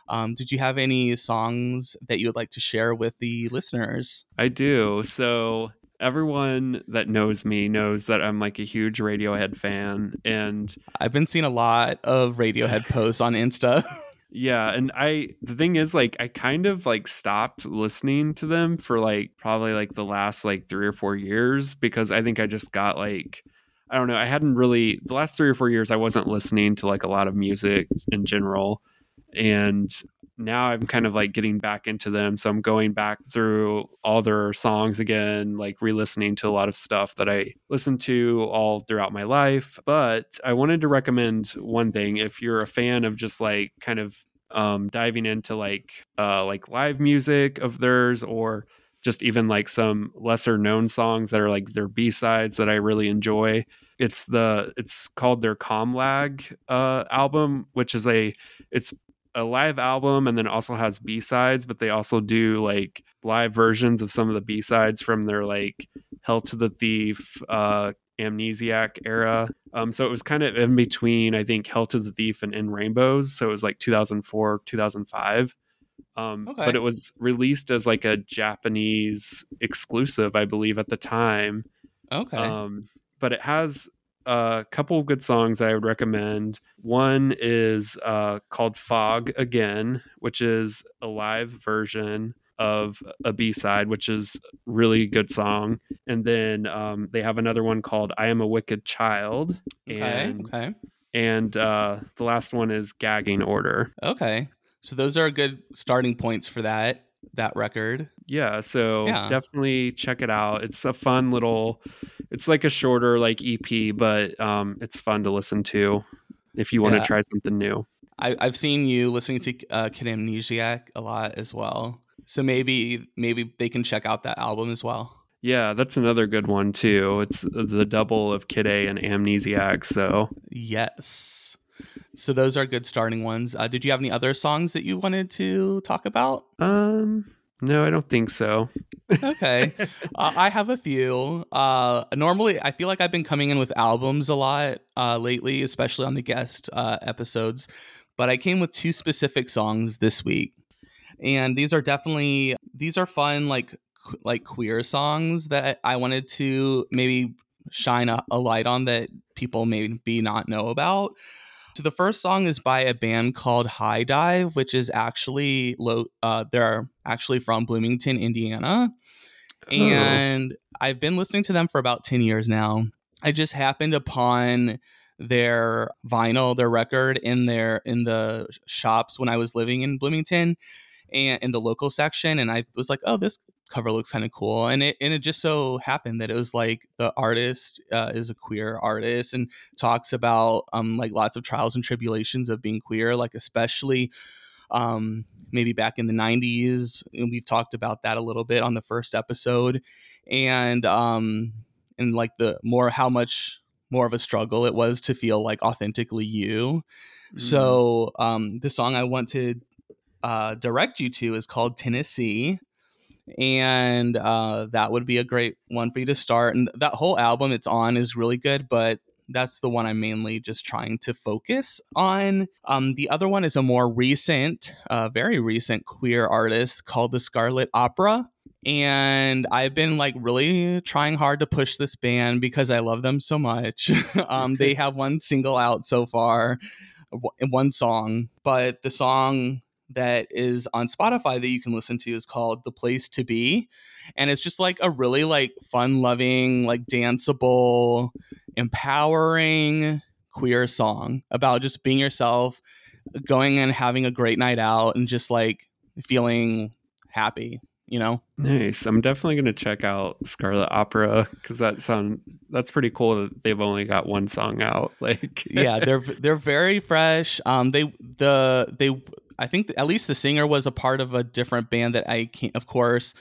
Um, 0.08 0.34
did 0.34 0.52
you 0.52 0.60
have 0.60 0.78
any 0.78 1.16
songs 1.16 1.96
that 2.08 2.20
you 2.20 2.28
would 2.28 2.36
like 2.36 2.50
to 2.52 2.60
share 2.60 2.96
with 2.96 3.18
the 3.20 3.48
listeners? 3.50 4.26
I 4.38 4.48
do. 4.48 5.04
So 5.04 5.72
everyone 6.00 6.84
that 6.88 7.08
knows 7.08 7.46
me 7.46 7.68
knows 7.68 8.08
that 8.08 8.22
I'm 8.22 8.40
like 8.40 8.60
a 8.60 8.64
huge 8.64 9.00
Radiohead 9.00 9.56
fan, 9.56 10.16
and 10.26 10.74
I've 11.00 11.14
been 11.14 11.28
seeing 11.28 11.46
a 11.46 11.50
lot 11.50 12.00
of 12.04 12.38
Radiohead 12.38 12.88
posts 12.90 13.22
on 13.22 13.34
Insta. 13.34 13.84
Yeah, 14.32 14.70
and 14.72 14.92
I 14.96 15.30
the 15.42 15.56
thing 15.56 15.76
is 15.76 15.94
like 15.96 16.16
I 16.20 16.28
kind 16.28 16.68
of 16.68 16.86
like 16.86 17.08
stopped 17.08 17.66
listening 17.66 18.36
to 18.36 18.46
them 18.46 18.78
for 18.78 19.00
like 19.00 19.32
probably 19.38 19.74
like 19.74 19.94
the 19.94 20.06
last 20.06 20.46
like 20.46 20.68
3 20.68 20.86
or 20.86 20.92
4 20.94 21.16
years 21.16 21.74
because 21.74 22.12
I 22.12 22.22
think 22.22 22.40
I 22.40 22.46
just 22.46 22.72
got 22.72 22.96
like 22.98 23.44
I 23.90 23.98
don't 23.98 24.08
know, 24.08 24.16
I 24.16 24.26
hadn't 24.26 24.54
really 24.56 25.00
the 25.04 25.16
last 25.16 25.36
3 25.36 25.50
or 25.50 25.56
4 25.56 25.70
years 25.70 25.90
I 25.90 25.96
wasn't 25.96 26.28
listening 26.28 26.76
to 26.76 26.88
like 26.88 27.04
a 27.04 27.10
lot 27.10 27.28
of 27.28 27.36
music 27.36 27.88
in 28.12 28.26
general 28.26 28.84
and 29.36 29.92
now 30.38 30.70
I'm 30.70 30.84
kind 30.84 31.06
of 31.06 31.14
like 31.14 31.34
getting 31.34 31.60
back 31.60 31.86
into 31.86 32.10
them 32.10 32.38
so 32.38 32.50
I'm 32.50 32.62
going 32.62 32.94
back 32.94 33.20
through 33.32 33.90
all 34.04 34.22
their 34.22 34.54
songs 34.54 35.00
again 35.00 35.58
like 35.58 35.82
re-listening 35.82 36.36
to 36.38 36.48
a 36.48 36.52
lot 36.52 36.70
of 36.70 36.76
stuff 36.76 37.16
that 37.16 37.30
I 37.30 37.54
listened 37.70 38.00
to 38.02 38.44
all 38.50 38.80
throughout 38.82 39.12
my 39.12 39.24
life 39.24 39.80
but 39.86 40.40
I 40.44 40.54
wanted 40.54 40.82
to 40.82 40.88
recommend 40.88 41.50
one 41.50 41.92
thing 41.92 42.18
if 42.18 42.42
you're 42.42 42.60
a 42.60 42.68
fan 42.68 43.04
of 43.04 43.18
just 43.18 43.42
like 43.42 43.74
kind 43.82 44.00
of 44.00 44.18
um, 44.52 44.88
diving 44.88 45.26
into 45.26 45.56
like 45.56 45.92
uh, 46.18 46.44
like 46.46 46.70
live 46.70 47.00
music 47.00 47.60
of 47.60 47.80
theirs 47.80 48.24
or 48.24 48.66
just 49.02 49.24
even 49.24 49.48
like 49.48 49.70
some 49.70 50.12
lesser 50.16 50.58
known 50.58 50.88
songs 50.88 51.32
that 51.32 51.42
are 51.42 51.50
like 51.50 51.70
their 51.70 51.88
b-sides 51.88 52.58
that 52.58 52.68
i 52.68 52.74
really 52.74 53.08
enjoy 53.08 53.64
it's 53.98 54.26
the 54.26 54.74
it's 54.76 55.08
called 55.10 55.42
their 55.42 55.56
Com 55.56 55.96
Lag 55.96 56.44
uh 56.68 57.06
album 57.10 57.68
which 57.74 57.96
is 57.96 58.08
a 58.08 58.34
it's 58.72 58.94
a 59.36 59.44
live 59.44 59.78
album 59.80 60.28
and 60.28 60.38
then 60.38 60.48
also 60.48 60.76
has 60.76 61.00
b-sides 61.00 61.66
but 61.66 61.80
they 61.80 61.90
also 61.90 62.20
do 62.20 62.64
like 62.64 63.04
live 63.24 63.54
versions 63.54 64.02
of 64.02 64.12
some 64.12 64.28
of 64.28 64.34
the 64.36 64.42
b-sides 64.42 65.02
from 65.02 65.24
their 65.24 65.46
like 65.46 65.88
Hail 66.26 66.42
to 66.42 66.56
the 66.56 66.70
Thief 66.70 67.42
uh 67.48 67.94
amnesiac 68.20 68.98
era 69.06 69.48
um 69.74 69.92
so 69.92 70.06
it 70.06 70.10
was 70.10 70.22
kind 70.22 70.44
of 70.44 70.56
in 70.58 70.76
between 70.76 71.36
i 71.36 71.44
think 71.44 71.68
Hail 71.68 71.86
to 71.88 72.00
the 72.00 72.12
Thief 72.12 72.44
and 72.44 72.54
in 72.54 72.70
rainbows 72.70 73.32
so 73.34 73.48
it 73.48 73.52
was 73.52 73.64
like 73.64 73.80
2004 73.80 74.62
2005 74.66 75.56
um, 76.18 76.48
Okay. 76.50 76.66
but 76.66 76.76
it 76.76 76.80
was 76.80 77.14
released 77.18 77.72
as 77.72 77.86
like 77.86 78.04
a 78.04 78.18
Japanese 78.18 79.46
exclusive, 79.62 80.36
I 80.36 80.44
believe, 80.46 80.78
at 80.78 80.90
the 80.90 80.98
time. 80.98 81.64
Okay. 82.12 82.36
Um, 82.36 82.90
but 83.20 83.32
it 83.32 83.42
has 83.42 83.90
a 84.26 84.66
couple 84.72 85.00
of 85.00 85.06
good 85.06 85.24
songs 85.24 85.62
I 85.62 85.74
would 85.74 85.86
recommend. 85.86 86.60
One 86.82 87.34
is 87.40 87.98
uh, 88.04 88.40
called 88.50 88.78
Fog 88.78 89.32
Again, 89.38 90.02
which 90.20 90.42
is 90.42 90.84
a 91.02 91.08
live 91.08 91.50
version 91.50 92.34
of 92.58 93.02
a 93.24 93.32
B 93.32 93.54
side, 93.54 93.88
which 93.88 94.10
is 94.10 94.36
really 94.66 95.08
good 95.08 95.32
song. 95.32 95.80
And 96.08 96.26
then 96.26 96.68
um, 96.68 97.08
they 97.12 97.22
have 97.22 97.38
another 97.38 97.64
one 97.64 97.82
called 97.82 98.12
I 98.18 98.28
Am 98.28 98.42
a 98.42 98.48
Wicked 98.48 98.84
Child. 98.86 99.58
okay. 99.90 100.02
And, 100.02 100.46
Okay. 100.46 100.74
and 101.14 101.56
uh, 101.56 102.00
the 102.18 102.24
last 102.26 102.54
one 102.54 102.70
is 102.72 102.92
Gagging 102.94 103.42
Order. 103.42 103.92
Okay. 104.04 104.50
So 104.82 104.96
those 104.96 105.18
are 105.18 105.30
good 105.30 105.64
starting 105.74 106.16
points 106.16 106.48
for 106.48 106.62
that 106.64 107.06
that 107.34 107.56
record. 107.56 108.10
Yeah, 108.28 108.62
so 108.62 109.08
Yeah. 109.08 109.28
definitely 109.28 109.92
check 109.92 110.22
it 110.22 110.30
out. 110.30 110.64
It's 110.64 110.84
a 110.86 110.94
fun 110.94 111.32
little 111.32 111.82
it's 112.32 112.48
like 112.48 112.64
a 112.64 112.70
shorter 112.70 113.18
like 113.20 113.42
EP, 113.44 113.92
but 113.96 114.40
um 114.40 114.78
it's 114.82 115.00
fun 115.00 115.24
to 115.24 115.32
listen 115.32 115.64
to 115.64 116.04
if 116.56 116.72
you 116.74 116.82
want 116.82 116.94
to 116.94 116.98
Yeah. 117.00 117.04
try 117.04 117.22
something 117.22 117.58
new. 117.58 117.86
I, 118.20 118.36
I've 118.40 118.58
seen 118.58 118.86
you 118.86 119.12
listening 119.12 119.40
to 119.42 119.68
uh, 119.70 119.90
Kid 119.90 120.08
Amnesiac 120.08 120.90
a 120.96 121.00
lot 121.02 121.36
as 121.36 121.54
well. 121.54 122.02
So 122.26 122.44
maybe 122.44 123.08
maybe 123.16 123.54
they 123.60 123.70
can 123.70 123.82
check 123.84 124.06
out 124.06 124.24
that 124.24 124.38
album 124.38 124.72
as 124.72 124.84
well. 124.84 125.16
Yeah, 125.42 125.74
that's 125.74 125.96
another 125.96 126.28
good 126.28 126.48
one 126.48 126.74
too. 126.74 127.22
It's 127.22 127.42
the 127.52 127.86
double 127.86 128.34
of 128.34 128.50
Kid 128.50 128.68
A 128.68 128.88
and 128.88 129.00
Amnesiac, 129.00 129.86
so 129.86 130.28
Yes. 130.50 131.49
So 132.20 132.34
those 132.34 132.58
are 132.58 132.66
good 132.66 132.86
starting 132.86 133.24
ones. 133.24 133.56
Uh, 133.56 133.68
did 133.68 133.86
you 133.86 133.92
have 133.92 134.00
any 134.00 134.12
other 134.12 134.34
songs 134.34 134.74
that 134.74 134.84
you 134.84 134.98
wanted 134.98 135.32
to 135.32 135.82
talk 135.82 136.06
about? 136.06 136.46
um 136.60 137.26
no, 137.62 137.86
I 137.86 137.90
don't 137.90 138.08
think 138.08 138.30
so. 138.30 138.70
Okay. 139.22 139.74
uh, 140.16 140.32
I 140.36 140.50
have 140.50 140.70
a 140.70 140.78
few. 140.78 141.44
Uh, 141.52 142.06
normally, 142.16 142.62
I 142.62 142.72
feel 142.72 142.88
like 142.88 143.02
I've 143.02 143.12
been 143.12 143.24
coming 143.26 143.50
in 143.50 143.60
with 143.60 143.74
albums 143.76 144.30
a 144.30 144.36
lot 144.36 144.80
uh, 144.96 145.18
lately, 145.18 145.64
especially 145.64 146.06
on 146.06 146.14
the 146.14 146.22
guest 146.22 146.70
uh, 146.72 146.98
episodes. 147.02 147.68
But 148.18 148.30
I 148.30 148.38
came 148.38 148.62
with 148.62 148.72
two 148.72 148.94
specific 148.94 149.50
songs 149.50 149.98
this 149.98 150.24
week, 150.24 150.54
and 151.22 151.58
these 151.58 151.74
are 151.74 151.82
definitely 151.82 152.56
these 152.74 152.98
are 152.98 153.06
fun, 153.06 153.50
like 153.50 153.76
like 154.24 154.46
queer 154.46 154.82
songs 154.84 155.48
that 155.50 155.80
I 155.84 155.98
wanted 155.98 156.28
to 156.30 156.86
maybe 156.92 157.36
shine 157.72 158.08
a, 158.08 158.24
a 158.32 158.40
light 158.40 158.68
on 158.68 158.86
that 158.86 159.10
people 159.36 159.66
maybe 159.66 160.22
not 160.22 160.48
know 160.48 160.70
about. 160.70 161.12
So 161.76 161.84
the 161.84 161.92
first 161.92 162.22
song 162.22 162.46
is 162.48 162.60
by 162.60 162.82
a 162.82 162.94
band 162.94 163.36
called 163.36 163.68
High 163.68 164.04
Dive, 164.04 164.56
which 164.56 164.74
is 164.74 164.92
actually 164.94 165.76
low. 165.80 166.06
Uh, 166.22 166.46
they're 166.52 166.90
actually 167.06 167.40
from 167.40 167.66
Bloomington, 167.66 168.18
Indiana, 168.18 168.90
Oh. 169.72 169.76
and 169.76 170.56
I've 170.82 171.00
been 171.00 171.16
listening 171.16 171.44
to 171.44 171.54
them 171.54 171.68
for 171.68 171.80
about 171.80 172.04
ten 172.04 172.22
years 172.22 172.50
now. 172.50 172.86
I 173.22 173.32
just 173.32 173.54
happened 173.54 173.94
upon 173.94 174.80
their 175.20 175.90
vinyl, 176.08 176.56
their 176.56 176.70
record 176.70 177.18
in 177.18 177.46
their 177.46 177.82
in 177.86 178.04
the 178.04 178.48
shops 178.66 179.20
when 179.20 179.30
I 179.30 179.38
was 179.38 179.56
living 179.56 179.82
in 179.82 179.98
Bloomington, 179.98 180.58
and 181.14 181.40
in 181.42 181.52
the 181.52 181.62
local 181.62 181.90
section, 181.90 182.40
and 182.40 182.52
I 182.52 182.66
was 182.76 182.90
like, 182.90 183.00
oh, 183.06 183.18
this 183.18 183.38
cover 183.70 183.92
looks 183.92 184.12
kind 184.12 184.26
of 184.26 184.32
cool, 184.32 184.68
and 184.68 184.84
it 184.84 184.98
and 185.00 185.14
it 185.14 185.20
just 185.20 185.42
so 185.42 185.78
happened 185.78 186.22
that 186.22 186.30
it 186.32 186.36
was 186.36 186.54
like 186.54 186.88
the 186.98 187.14
artist 187.16 187.82
uh, 187.92 188.12
is 188.14 188.30
a 188.30 188.36
queer 188.36 188.78
artist 188.82 189.34
and 189.34 189.50
talks 189.78 190.14
about 190.14 190.66
um 190.74 190.98
like 190.98 191.12
lots 191.12 191.36
of 191.36 191.44
trials 191.44 191.76
and 191.76 191.84
tribulations 191.84 192.50
of 192.50 192.62
being 192.62 192.80
queer, 192.82 193.16
like 193.16 193.34
especially 193.36 194.12
um 194.72 195.26
maybe 195.52 195.74
back 195.74 195.98
in 195.98 196.06
the 196.06 196.14
90s 196.14 197.04
and 197.14 197.32
we've 197.32 197.46
talked 197.46 197.74
about 197.74 198.04
that 198.04 198.18
a 198.18 198.22
little 198.22 198.44
bit 198.44 198.62
on 198.62 198.74
the 198.74 198.82
first 198.82 199.16
episode 199.16 199.82
and 200.30 200.86
um 200.86 201.54
and 201.98 202.14
like 202.14 202.38
the 202.38 202.60
more 202.64 202.90
how 202.90 203.10
much 203.10 203.62
more 203.90 204.06
of 204.06 204.14
a 204.14 204.20
struggle 204.20 204.66
it 204.66 204.76
was 204.76 205.02
to 205.02 205.16
feel 205.16 205.44
like 205.44 205.62
authentically 205.64 206.26
you 206.26 206.84
mm. 207.34 207.40
so 207.40 208.12
um 208.20 208.60
the 208.60 208.70
song 208.70 208.96
i 208.96 209.04
want 209.04 209.28
to 209.28 209.56
uh 210.24 210.54
direct 210.56 211.00
you 211.00 211.10
to 211.10 211.34
is 211.34 211.48
called 211.48 211.78
tennessee 211.78 212.60
and 213.38 214.18
uh 214.18 214.68
that 214.72 214.92
would 214.92 215.06
be 215.06 215.18
a 215.18 215.24
great 215.24 215.58
one 215.68 215.92
for 215.92 216.00
you 216.00 216.06
to 216.06 216.16
start 216.16 216.56
and 216.56 216.70
that 216.76 216.94
whole 216.94 217.20
album 217.20 217.52
it's 217.52 217.68
on 217.68 217.98
is 217.98 218.16
really 218.16 218.38
good 218.38 218.68
but 218.70 219.00
that's 219.30 219.60
the 219.60 219.70
one 219.70 219.86
I'm 219.86 220.00
mainly 220.00 220.40
just 220.40 220.66
trying 220.66 220.98
to 221.00 221.14
focus 221.14 221.80
on. 221.96 222.48
Um, 222.66 222.96
the 222.96 223.10
other 223.10 223.28
one 223.28 223.44
is 223.44 223.56
a 223.56 223.62
more 223.62 223.90
recent, 223.90 224.74
uh, 224.90 225.10
very 225.10 225.40
recent 225.40 225.86
queer 225.86 226.26
artist 226.26 226.86
called 226.86 227.12
the 227.12 227.20
Scarlet 227.20 227.70
Opera. 227.74 228.28
And 228.66 229.48
I've 229.52 229.74
been 229.74 229.98
like 229.98 230.16
really 230.18 230.82
trying 230.82 231.16
hard 231.16 231.40
to 231.40 231.48
push 231.48 231.78
this 231.78 231.96
band 231.96 232.42
because 232.42 232.72
I 232.72 232.80
love 232.80 233.04
them 233.04 233.20
so 233.20 233.40
much. 233.40 233.92
um, 234.28 234.56
they 234.56 234.74
have 234.74 234.96
one 234.96 235.20
single 235.20 235.58
out 235.58 235.86
so 235.86 236.06
far, 236.06 236.60
one 237.50 237.72
song, 237.72 238.30
but 238.44 238.82
the 238.82 238.90
song 238.90 239.62
that 239.92 240.28
is 240.30 240.68
on 240.74 240.88
Spotify 240.88 241.42
that 241.42 241.48
you 241.48 241.62
can 241.62 241.74
listen 241.74 241.98
to 242.00 242.14
is 242.14 242.26
called 242.26 242.64
The 242.64 242.72
Place 242.72 243.10
to 243.10 243.24
Be. 243.24 243.70
And 244.16 244.30
it's 244.30 244.42
just 244.42 244.60
like 244.60 244.78
a 244.82 244.90
really 244.90 245.24
like 245.24 245.54
fun 245.64 246.02
loving, 246.02 246.66
like 246.66 246.86
danceable, 246.86 248.10
empowering 248.56 250.02
queer 250.32 250.68
song 250.68 251.24
about 251.32 251.62
just 251.62 251.84
being 251.84 252.00
yourself, 252.00 252.62
going 253.26 253.58
and 253.60 253.72
having 253.72 254.06
a 254.06 254.12
great 254.12 254.40
night 254.40 254.60
out 254.60 254.96
and 254.96 255.08
just 255.08 255.32
like 255.32 255.68
feeling 256.06 256.72
happy 257.10 257.60
you 257.90 257.98
know 257.98 258.22
nice 258.38 258.86
i'm 258.86 259.02
definitely 259.02 259.36
going 259.36 259.46
to 259.46 259.54
check 259.54 259.84
out 259.84 260.16
scarlet 260.24 260.68
opera 260.72 261.28
because 261.32 261.58
that 261.58 261.82
sound 261.82 262.22
that's 262.52 262.70
pretty 262.70 262.90
cool 262.90 263.24
that 263.24 263.44
they've 263.44 263.60
only 263.60 263.84
got 263.84 264.06
one 264.06 264.28
song 264.28 264.62
out 264.62 264.94
like 265.00 265.44
yeah 265.50 265.80
they're 265.80 266.00
they're 266.00 266.36
very 266.36 266.80
fresh 266.80 267.42
um 267.46 267.72
they 267.72 267.92
the 268.18 268.74
they 268.78 268.90
I 269.40 269.48
think 269.48 269.72
at 269.78 269.88
least 269.88 270.08
the 270.08 270.16
singer 270.16 270.46
was 270.46 270.68
a 270.68 270.72
part 270.72 271.02
of 271.02 271.14
a 271.14 271.24
different 271.24 271.70
band 271.70 271.96
that 271.96 272.10
I 272.10 272.26
can't, 272.26 272.56
of 272.56 272.68
course, 272.68 273.14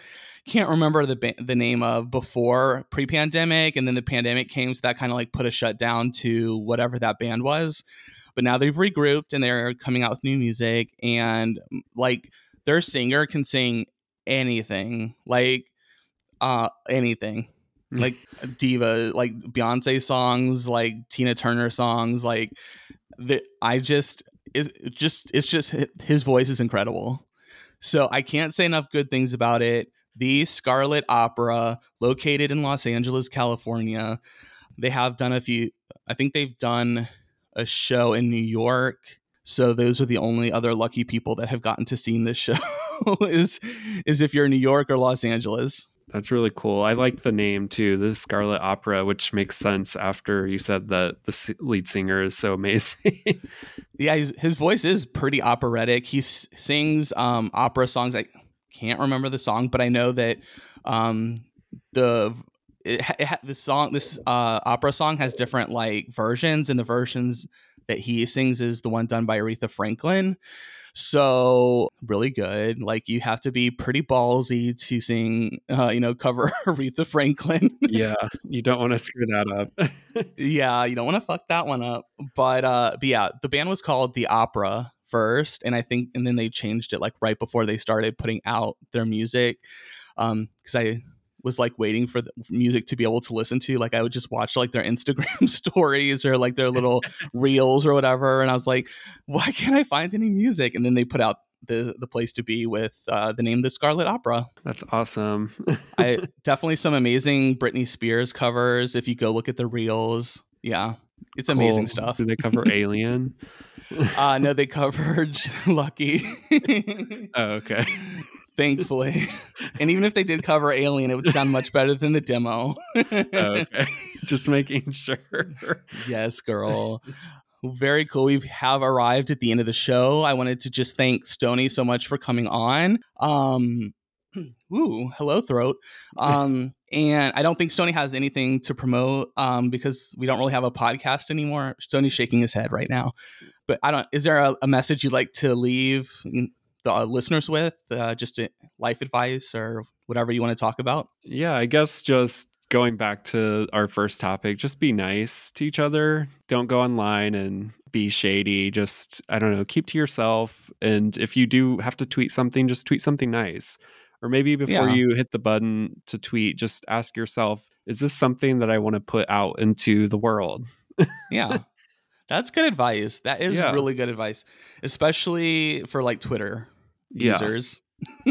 can't 0.47 0.69
remember 0.69 1.07
the 1.07 1.17
ba- 1.17 1.35
the 1.39 1.55
name 1.55 1.83
of 1.83 2.11
before 2.11 2.85
pre-pandemic, 2.91 3.77
and 3.77 3.87
then 3.87 3.95
the 3.95 4.03
pandemic 4.03 4.49
came, 4.49 4.75
so 4.75 4.81
that 4.83 4.99
kind 4.99 5.13
of 5.13 5.17
like 5.17 5.33
put 5.33 5.47
a 5.47 5.51
shutdown 5.51 6.11
to 6.17 6.57
whatever 6.59 6.99
that 6.99 7.19
band 7.19 7.43
was. 7.43 7.85
But 8.35 8.45
now 8.45 8.59
they've 8.59 8.75
regrouped 8.75 9.33
and 9.33 9.43
they're 9.43 9.75
coming 9.75 10.03
out 10.03 10.11
with 10.11 10.25
new 10.25 10.39
music, 10.39 10.91
and 11.03 11.61
like 11.97 12.33
their 12.65 12.81
singer 12.81 13.27
can 13.27 13.45
sing 13.45 13.87
anything, 14.27 15.15
like 15.27 15.67
uh 16.41 16.69
anything 16.89 17.49
like 17.91 18.15
diva 18.59 19.11
like 19.15 19.35
beyonce 19.41 20.03
songs 20.03 20.69
like 20.69 20.95
tina 21.09 21.35
turner 21.35 21.71
songs 21.71 22.23
like 22.23 22.51
the, 23.19 23.43
i 23.63 23.79
just 23.79 24.23
it 24.55 24.95
just 24.95 25.31
it's 25.35 25.47
just 25.47 25.75
his 26.03 26.23
voice 26.23 26.49
is 26.49 26.61
incredible. 26.61 27.27
So 27.81 28.09
I 28.11 28.23
can't 28.23 28.55
say 28.55 28.65
enough 28.65 28.91
good 28.91 29.11
things 29.11 29.33
about 29.33 29.63
it. 29.63 29.89
The 30.17 30.45
Scarlet 30.45 31.05
Opera, 31.09 31.79
located 32.01 32.51
in 32.51 32.63
Los 32.63 32.87
Angeles, 32.87 33.29
California. 33.29 34.21
They 34.77 34.91
have 34.91 35.17
done 35.17 35.33
a 35.33 35.41
few 35.41 35.71
I 36.07 36.15
think 36.15 36.33
they've 36.33 36.57
done 36.59 37.09
a 37.55 37.65
show 37.65 38.13
in 38.13 38.31
New 38.31 38.37
York. 38.37 38.99
So 39.45 39.73
those 39.73 40.01
are 40.01 40.07
the 40.07 40.19
only 40.19 40.53
other 40.53 40.75
lucky 40.75 41.05
people 41.05 41.35
that 41.37 41.49
have 41.49 41.63
gotten 41.63 41.85
to 41.87 41.97
see 41.97 42.23
this 42.23 42.37
show 42.39 42.55
is 43.23 43.61
is 44.07 44.21
if 44.21 44.35
you're 44.35 44.47
in 44.47 44.51
New 44.51 44.57
York 44.57 44.91
or 44.91 44.99
Los 44.99 45.25
Angeles. 45.25 45.89
That's 46.13 46.31
really 46.31 46.51
cool. 46.55 46.83
I 46.83 46.95
like 46.95 47.23
the 47.23 47.33
name 47.33 47.69
too, 47.69 47.99
the 47.99 48.15
Scarlet 48.15 48.61
Opera, 48.61 49.05
which 49.05 49.33
makes 49.33 49.57
sense 49.57 49.95
after 49.95 50.47
you 50.47 50.59
said 50.59 50.89
that 50.89 51.17
the 51.25 51.55
lead 51.61 51.87
singer 51.87 52.23
is 52.23 52.37
so 52.37 52.55
amazing. 52.55 53.23
yeah, 53.99 54.15
his 54.15 54.57
voice 54.57 54.85
is 54.85 55.05
pretty 55.05 55.43
operatic. 55.43 56.07
He 56.07 56.19
s- 56.19 56.47
sings 56.57 57.13
um, 57.17 57.51
opera 57.53 57.87
songs. 57.89 58.15
I 58.15 58.25
can't 58.73 59.01
remember 59.01 59.29
the 59.29 59.39
song, 59.39 59.69
but 59.69 59.81
I 59.81 59.89
know 59.89 60.13
that 60.13 60.39
um, 60.85 61.45
the 61.93 62.35
it, 62.85 63.03
it, 63.19 63.39
the 63.45 63.55
song 63.55 63.93
this 63.93 64.19
uh, 64.27 64.61
opera 64.65 64.93
song 64.93 65.19
has 65.19 65.35
different 65.35 65.71
like 65.71 66.09
versions, 66.09 66.71
and 66.71 66.79
the 66.79 66.85
versions 66.85 67.47
that 67.87 67.99
he 67.99 68.25
sings 68.27 68.61
is 68.61 68.81
the 68.81 68.89
one 68.89 69.07
done 69.07 69.27
by 69.27 69.39
Aretha 69.39 69.71
Franklin. 69.71 70.37
So 70.95 71.91
really 72.07 72.31
good. 72.31 72.83
Like 72.83 73.09
you 73.09 73.21
have 73.21 73.41
to 73.43 73.53
be 73.53 73.71
pretty 73.71 74.03
ballsy 74.03 74.77
to 74.87 75.01
sing, 75.01 75.61
uh, 75.71 75.89
you 75.89 76.01
know, 76.01 76.15
cover 76.15 76.53
Aretha 76.67 77.07
Franklin. 77.07 77.77
yeah, 77.81 78.15
you 78.49 78.63
don't 78.63 78.81
want 78.81 78.93
to 78.93 78.99
screw 78.99 79.27
that 79.27 79.69
up. 79.79 79.89
yeah, 80.37 80.85
you 80.85 80.95
don't 80.95 81.07
want 81.07 81.17
to 81.17 81.21
fuck 81.21 81.47
that 81.49 81.67
one 81.67 81.83
up. 81.83 82.07
But 82.35 82.65
uh, 82.65 82.97
but 82.99 83.09
yeah, 83.09 83.29
the 83.43 83.49
band 83.49 83.69
was 83.69 83.83
called 83.83 84.15
the 84.15 84.27
Opera 84.27 84.93
first, 85.09 85.63
and 85.65 85.75
I 85.75 85.83
think, 85.83 86.11
and 86.15 86.27
then 86.27 86.37
they 86.37 86.49
changed 86.49 86.93
it 86.93 87.01
like 87.01 87.15
right 87.21 87.39
before 87.39 87.67
they 87.67 87.79
started 87.79 88.19
putting 88.19 88.41
out 88.45 88.77
their 88.93 89.05
music. 89.05 89.59
Um, 90.17 90.49
because 90.59 90.75
I 90.75 91.03
was 91.43 91.59
like 91.59 91.79
waiting 91.79 92.07
for 92.07 92.21
the 92.21 92.31
music 92.51 92.87
to 92.87 92.97
be 92.97 93.05
able 93.05 93.21
to 93.23 93.33
listen 93.33 93.59
to. 93.61 93.79
Like 93.79 93.95
I 93.95 94.03
would 94.03 94.13
just 94.13 94.31
watch 94.31 94.57
like 94.57 94.73
their 94.73 94.83
Instagram 94.85 95.49
stories 95.49 96.25
or 96.25 96.39
like 96.39 96.57
their 96.57 96.71
little 96.71 97.03
reels 97.33 97.87
or 97.87 97.95
whatever, 97.95 98.43
and 98.43 98.51
I 98.51 98.55
was 98.55 98.67
like, 98.67 98.89
why 99.27 99.51
can't 99.53 99.77
I 99.77 99.85
find 99.85 100.15
any 100.15 100.29
music? 100.29 100.75
And 100.75 100.85
then 100.85 100.95
they 100.95 101.05
put 101.05 101.21
out 101.21 101.37
the 101.67 101.95
the 101.99 102.07
place 102.07 102.33
to 102.35 102.43
be 102.43 102.67
with 102.67 102.95
uh, 103.09 103.33
the 103.33 103.43
name 103.43 103.63
the 103.63 103.71
Scarlet 103.71 104.07
Opera. 104.07 104.47
That's 104.65 104.85
awesome. 104.91 105.53
I 105.97 106.19
definitely 106.45 106.77
some 106.77 106.95
amazing 106.95 107.57
Britney 107.57 107.87
Spears 107.87 108.33
covers. 108.33 108.95
If 108.95 109.09
you 109.09 109.15
go 109.15 109.33
look 109.33 109.49
at 109.49 109.57
the 109.57 109.67
reels, 109.67 110.43
yeah, 110.63 110.95
it's 111.37 111.49
cool. 111.49 111.57
amazing 111.57 111.87
stuff. 111.87 112.17
Do 112.17 112.25
they 112.25 112.37
cover 112.37 112.65
Alien? 112.71 113.35
uh 114.17 114.39
no, 114.39 114.53
they 114.53 114.67
covered 114.67 115.39
Lucky. 115.67 116.23
oh, 117.35 117.45
okay 117.45 117.87
thankfully. 118.59 119.29
and 119.81 119.91
even 119.91 120.05
if 120.05 120.13
they 120.13 120.25
did 120.25 120.43
cover 120.43 120.71
Alien, 120.71 121.11
it 121.11 121.15
would 121.15 121.29
sound 121.29 121.51
much 121.51 121.73
better 121.73 121.95
than 121.95 122.13
the 122.13 122.21
demo. 122.21 122.75
okay. 122.97 123.87
Just 124.25 124.49
making 124.49 124.91
sure. 124.91 125.19
Yes, 126.07 126.43
girl. 126.43 127.03
Very 127.65 128.05
cool. 128.05 128.25
We 128.25 128.41
have 128.41 128.83
arrived 128.83 129.31
at 129.31 129.41
the 129.41 129.51
end 129.51 129.61
of 129.61 129.67
the 129.67 129.73
show. 129.73 130.23
I 130.23 130.35
wanted 130.35 130.61
to 130.61 130.71
just 130.71 130.97
thank 130.97 131.27
Stony 131.27 131.69
so 131.69 131.85
much 131.85 132.07
for 132.07 132.17
coming 132.17 132.47
on. 132.47 132.99
Um 133.19 133.95
ooh, 134.73 135.09
hello 135.17 135.41
throat. 135.41 135.77
Um 136.17 136.73
and 136.93 137.33
I 137.35 137.43
don't 137.43 137.59
think 137.59 137.73
Stony 137.73 137.91
has 137.93 138.15
anything 138.15 138.61
to 138.61 138.77
promote 138.77 139.31
um 139.37 139.71
because 139.71 140.15
we 140.17 140.27
don't 140.27 140.39
really 140.39 140.53
have 140.53 140.63
a 140.63 140.71
podcast 140.71 141.33
anymore. 141.33 141.75
Stony's 141.81 142.13
shaking 142.13 142.41
his 142.41 142.53
head 142.53 142.71
right 142.71 142.89
now. 142.89 143.13
But 143.67 143.81
I 143.83 143.91
don't 143.91 144.07
is 144.13 144.23
there 144.23 144.39
a, 144.39 144.55
a 144.63 144.69
message 144.69 145.03
you'd 145.03 145.13
like 145.13 145.33
to 145.39 145.57
leave 145.57 146.13
the 146.85 146.93
uh, 146.93 147.05
listeners 147.05 147.49
with, 147.49 147.75
uh, 147.91 148.15
just 148.15 148.41
life 148.79 149.03
advice 149.03 149.55
or 149.55 149.85
whatever 150.07 150.33
you 150.33 150.41
want 150.41 150.57
to 150.57 150.61
talk 150.61 150.79
about? 150.79 151.09
Yeah, 151.23 151.55
I 151.55 151.67
guess 151.67 152.03
just 152.03 152.49
going 152.71 152.97
back 152.97 153.25
to 153.25 153.67
our 153.73 153.89
first 153.89 154.21
topic, 154.21 154.59
just 154.59 154.79
be 154.79 154.93
nice 154.93 155.51
to 155.53 155.65
each 155.65 155.79
other. 155.79 156.29
Don't 156.49 156.67
go 156.67 156.81
online 156.81 157.35
and 157.35 157.73
be 157.91 158.09
shady. 158.09 158.71
Just, 158.71 159.23
I 159.29 159.39
don't 159.39 159.57
know, 159.57 159.65
keep 159.65 159.87
to 159.87 159.99
yourself. 159.99 160.71
And 160.83 161.17
if 161.17 161.37
you 161.37 161.47
do 161.47 161.79
have 161.79 161.97
to 161.99 162.07
tweet 162.07 162.33
something, 162.33 162.69
just 162.69 162.87
tweet 162.87 163.03
something 163.03 163.31
nice. 163.31 163.79
Or 164.21 164.29
maybe 164.29 164.57
before 164.57 164.89
yeah. 164.89 164.95
you 164.95 165.15
hit 165.15 165.31
the 165.31 165.39
button 165.39 166.03
to 166.07 166.19
tweet, 166.19 166.57
just 166.57 166.85
ask 166.89 167.17
yourself, 167.17 167.63
is 167.87 168.01
this 168.01 168.13
something 168.13 168.59
that 168.59 168.71
I 168.71 168.79
want 168.79 168.95
to 168.95 169.01
put 169.01 169.29
out 169.31 169.61
into 169.61 170.09
the 170.09 170.19
world? 170.19 170.67
yeah. 171.31 171.59
That's 172.29 172.51
good 172.51 172.67
advice. 172.67 173.21
That 173.21 173.41
is 173.41 173.57
yeah. 173.57 173.73
really 173.73 173.95
good 173.95 174.09
advice, 174.09 174.45
especially 174.83 175.83
for 175.85 176.03
like 176.03 176.21
Twitter 176.21 176.69
yeah. 177.11 177.33
users. 177.33 177.81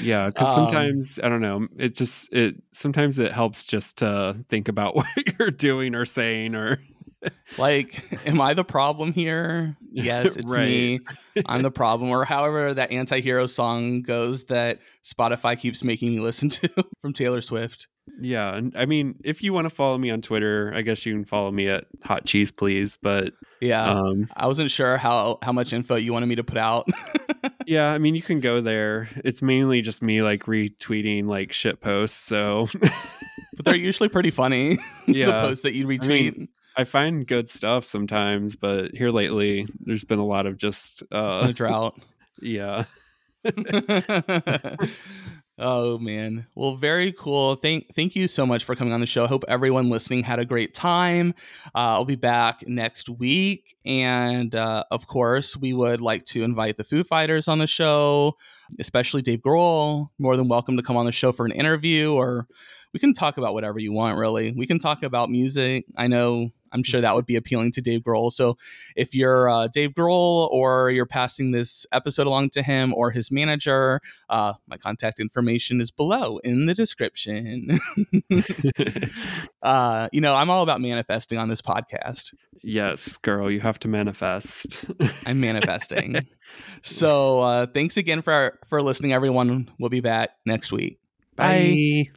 yeah, 0.00 0.28
because 0.28 0.48
um, 0.48 0.54
sometimes 0.54 1.20
I 1.22 1.28
don't 1.28 1.42
know. 1.42 1.66
It 1.76 1.94
just 1.94 2.32
it 2.32 2.56
sometimes 2.72 3.18
it 3.18 3.32
helps 3.32 3.64
just 3.64 3.98
to 3.98 4.36
think 4.48 4.68
about 4.68 4.96
what 4.96 5.06
you're 5.38 5.50
doing 5.50 5.94
or 5.94 6.06
saying 6.06 6.54
or 6.54 6.82
like, 7.58 8.02
am 8.26 8.40
I 8.40 8.54
the 8.54 8.64
problem 8.64 9.12
here? 9.12 9.76
Yes, 9.92 10.36
it's 10.36 10.52
right. 10.52 10.68
me. 10.68 11.00
I'm 11.46 11.62
the 11.62 11.70
problem. 11.82 12.10
Or 12.10 12.24
however 12.24 12.74
that 12.74 12.90
anti 12.90 13.20
hero 13.20 13.46
song 13.46 14.02
goes 14.02 14.44
that 14.44 14.80
Spotify 15.04 15.58
keeps 15.58 15.84
making 15.84 16.10
me 16.12 16.20
listen 16.20 16.48
to 16.50 16.68
from 17.00 17.12
Taylor 17.12 17.42
Swift. 17.42 17.88
Yeah, 18.20 18.54
and 18.54 18.76
I 18.76 18.84
mean, 18.84 19.20
if 19.24 19.42
you 19.42 19.52
want 19.52 19.66
to 19.68 19.74
follow 19.74 19.96
me 19.96 20.10
on 20.10 20.22
Twitter, 20.22 20.72
I 20.74 20.82
guess 20.82 21.06
you 21.06 21.12
can 21.14 21.24
follow 21.24 21.52
me 21.52 21.68
at 21.68 21.84
Hot 22.02 22.24
Cheese 22.24 22.50
Please. 22.50 22.98
But 23.00 23.32
yeah, 23.60 23.84
um, 23.84 24.26
I 24.36 24.48
wasn't 24.48 24.72
sure 24.72 24.96
how 24.96 25.38
how 25.40 25.52
much 25.52 25.72
info 25.72 25.94
you 25.94 26.12
wanted 26.12 26.26
me 26.26 26.34
to 26.34 26.44
put 26.44 26.58
out. 26.58 26.88
yeah, 27.66 27.92
I 27.92 27.98
mean, 27.98 28.16
you 28.16 28.22
can 28.22 28.40
go 28.40 28.60
there. 28.60 29.08
It's 29.24 29.40
mainly 29.40 29.82
just 29.82 30.02
me 30.02 30.20
like 30.20 30.44
retweeting 30.44 31.26
like 31.26 31.52
shit 31.52 31.80
posts. 31.80 32.18
So, 32.18 32.66
but 33.54 33.64
they're 33.64 33.76
usually 33.76 34.08
pretty 34.08 34.30
funny. 34.30 34.78
Yeah, 35.06 35.26
the 35.26 35.48
posts 35.48 35.62
that 35.62 35.74
you 35.74 35.86
retweet. 35.86 36.04
I, 36.04 36.38
mean, 36.38 36.48
I, 36.76 36.84
find 36.84 37.26
good 37.26 37.48
stuff 37.50 37.84
sometimes, 37.84 38.56
but 38.56 38.92
here 38.92 39.10
lately, 39.10 39.66
there's 39.80 40.04
been 40.04 40.18
a 40.18 40.26
lot 40.26 40.46
of 40.46 40.56
just 40.56 41.02
uh, 41.12 41.48
a 41.48 41.52
drought. 41.52 42.00
Yeah. 42.44 42.86
Oh 45.58 45.98
man. 45.98 46.46
Well, 46.54 46.76
very 46.76 47.12
cool. 47.12 47.56
Thank 47.56 47.94
thank 47.94 48.16
you 48.16 48.26
so 48.26 48.46
much 48.46 48.64
for 48.64 48.74
coming 48.74 48.92
on 48.92 49.00
the 49.00 49.06
show. 49.06 49.24
I 49.24 49.28
hope 49.28 49.44
everyone 49.48 49.90
listening 49.90 50.24
had 50.24 50.38
a 50.38 50.46
great 50.46 50.72
time. 50.72 51.34
Uh, 51.66 51.94
I'll 51.94 52.06
be 52.06 52.16
back 52.16 52.66
next 52.66 53.10
week, 53.10 53.76
and 53.84 54.54
uh, 54.54 54.84
of 54.90 55.06
course, 55.06 55.56
we 55.56 55.74
would 55.74 56.00
like 56.00 56.24
to 56.26 56.42
invite 56.42 56.78
the 56.78 56.84
Foo 56.84 57.04
Fighters 57.04 57.48
on 57.48 57.58
the 57.58 57.66
show, 57.66 58.36
especially 58.80 59.20
Dave 59.20 59.40
Grohl. 59.40 60.08
More 60.18 60.36
than 60.38 60.48
welcome 60.48 60.78
to 60.78 60.82
come 60.82 60.96
on 60.96 61.04
the 61.04 61.12
show 61.12 61.32
for 61.32 61.44
an 61.44 61.52
interview, 61.52 62.12
or 62.14 62.48
we 62.94 62.98
can 62.98 63.12
talk 63.12 63.36
about 63.36 63.52
whatever 63.52 63.78
you 63.78 63.92
want. 63.92 64.16
Really, 64.16 64.52
we 64.52 64.66
can 64.66 64.78
talk 64.78 65.02
about 65.02 65.30
music. 65.30 65.84
I 65.96 66.06
know 66.06 66.50
I'm 66.72 66.82
sure 66.82 67.00
that 67.00 67.14
would 67.14 67.26
be 67.26 67.36
appealing 67.36 67.72
to 67.72 67.80
Dave 67.80 68.00
Grohl. 68.00 68.32
So 68.32 68.56
if 68.96 69.14
you're 69.14 69.48
uh, 69.48 69.68
Dave 69.68 69.90
Grohl 69.90 70.48
or 70.50 70.90
you're 70.90 71.06
passing 71.06 71.52
this 71.52 71.86
episode 71.92 72.26
along 72.26 72.50
to 72.50 72.62
him 72.62 72.94
or 72.94 73.10
his 73.10 73.30
manager, 73.30 74.00
uh, 74.28 74.54
my 74.66 74.76
contact 74.76 75.20
information 75.20 75.80
is 75.80 75.90
below 75.90 76.38
in 76.38 76.66
the 76.66 76.74
description. 76.74 77.80
uh, 79.62 80.08
you 80.12 80.20
know, 80.20 80.34
I'm 80.34 80.50
all 80.50 80.62
about 80.62 80.80
manifesting 80.80 81.38
on 81.38 81.48
this 81.48 81.62
podcast. 81.62 82.34
Yes, 82.62 83.16
girl, 83.18 83.50
you 83.50 83.60
have 83.60 83.78
to 83.80 83.88
manifest. 83.88 84.84
I'm 85.26 85.40
manifesting. 85.40 86.26
so 86.82 87.40
uh, 87.40 87.66
thanks 87.66 87.96
again 87.96 88.22
for 88.22 88.58
for 88.68 88.82
listening, 88.82 89.12
everyone. 89.12 89.70
We'll 89.78 89.90
be 89.90 90.00
back 90.00 90.30
next 90.46 90.72
week. 90.72 90.98
Bye. 91.36 92.04
Bye. 92.06 92.10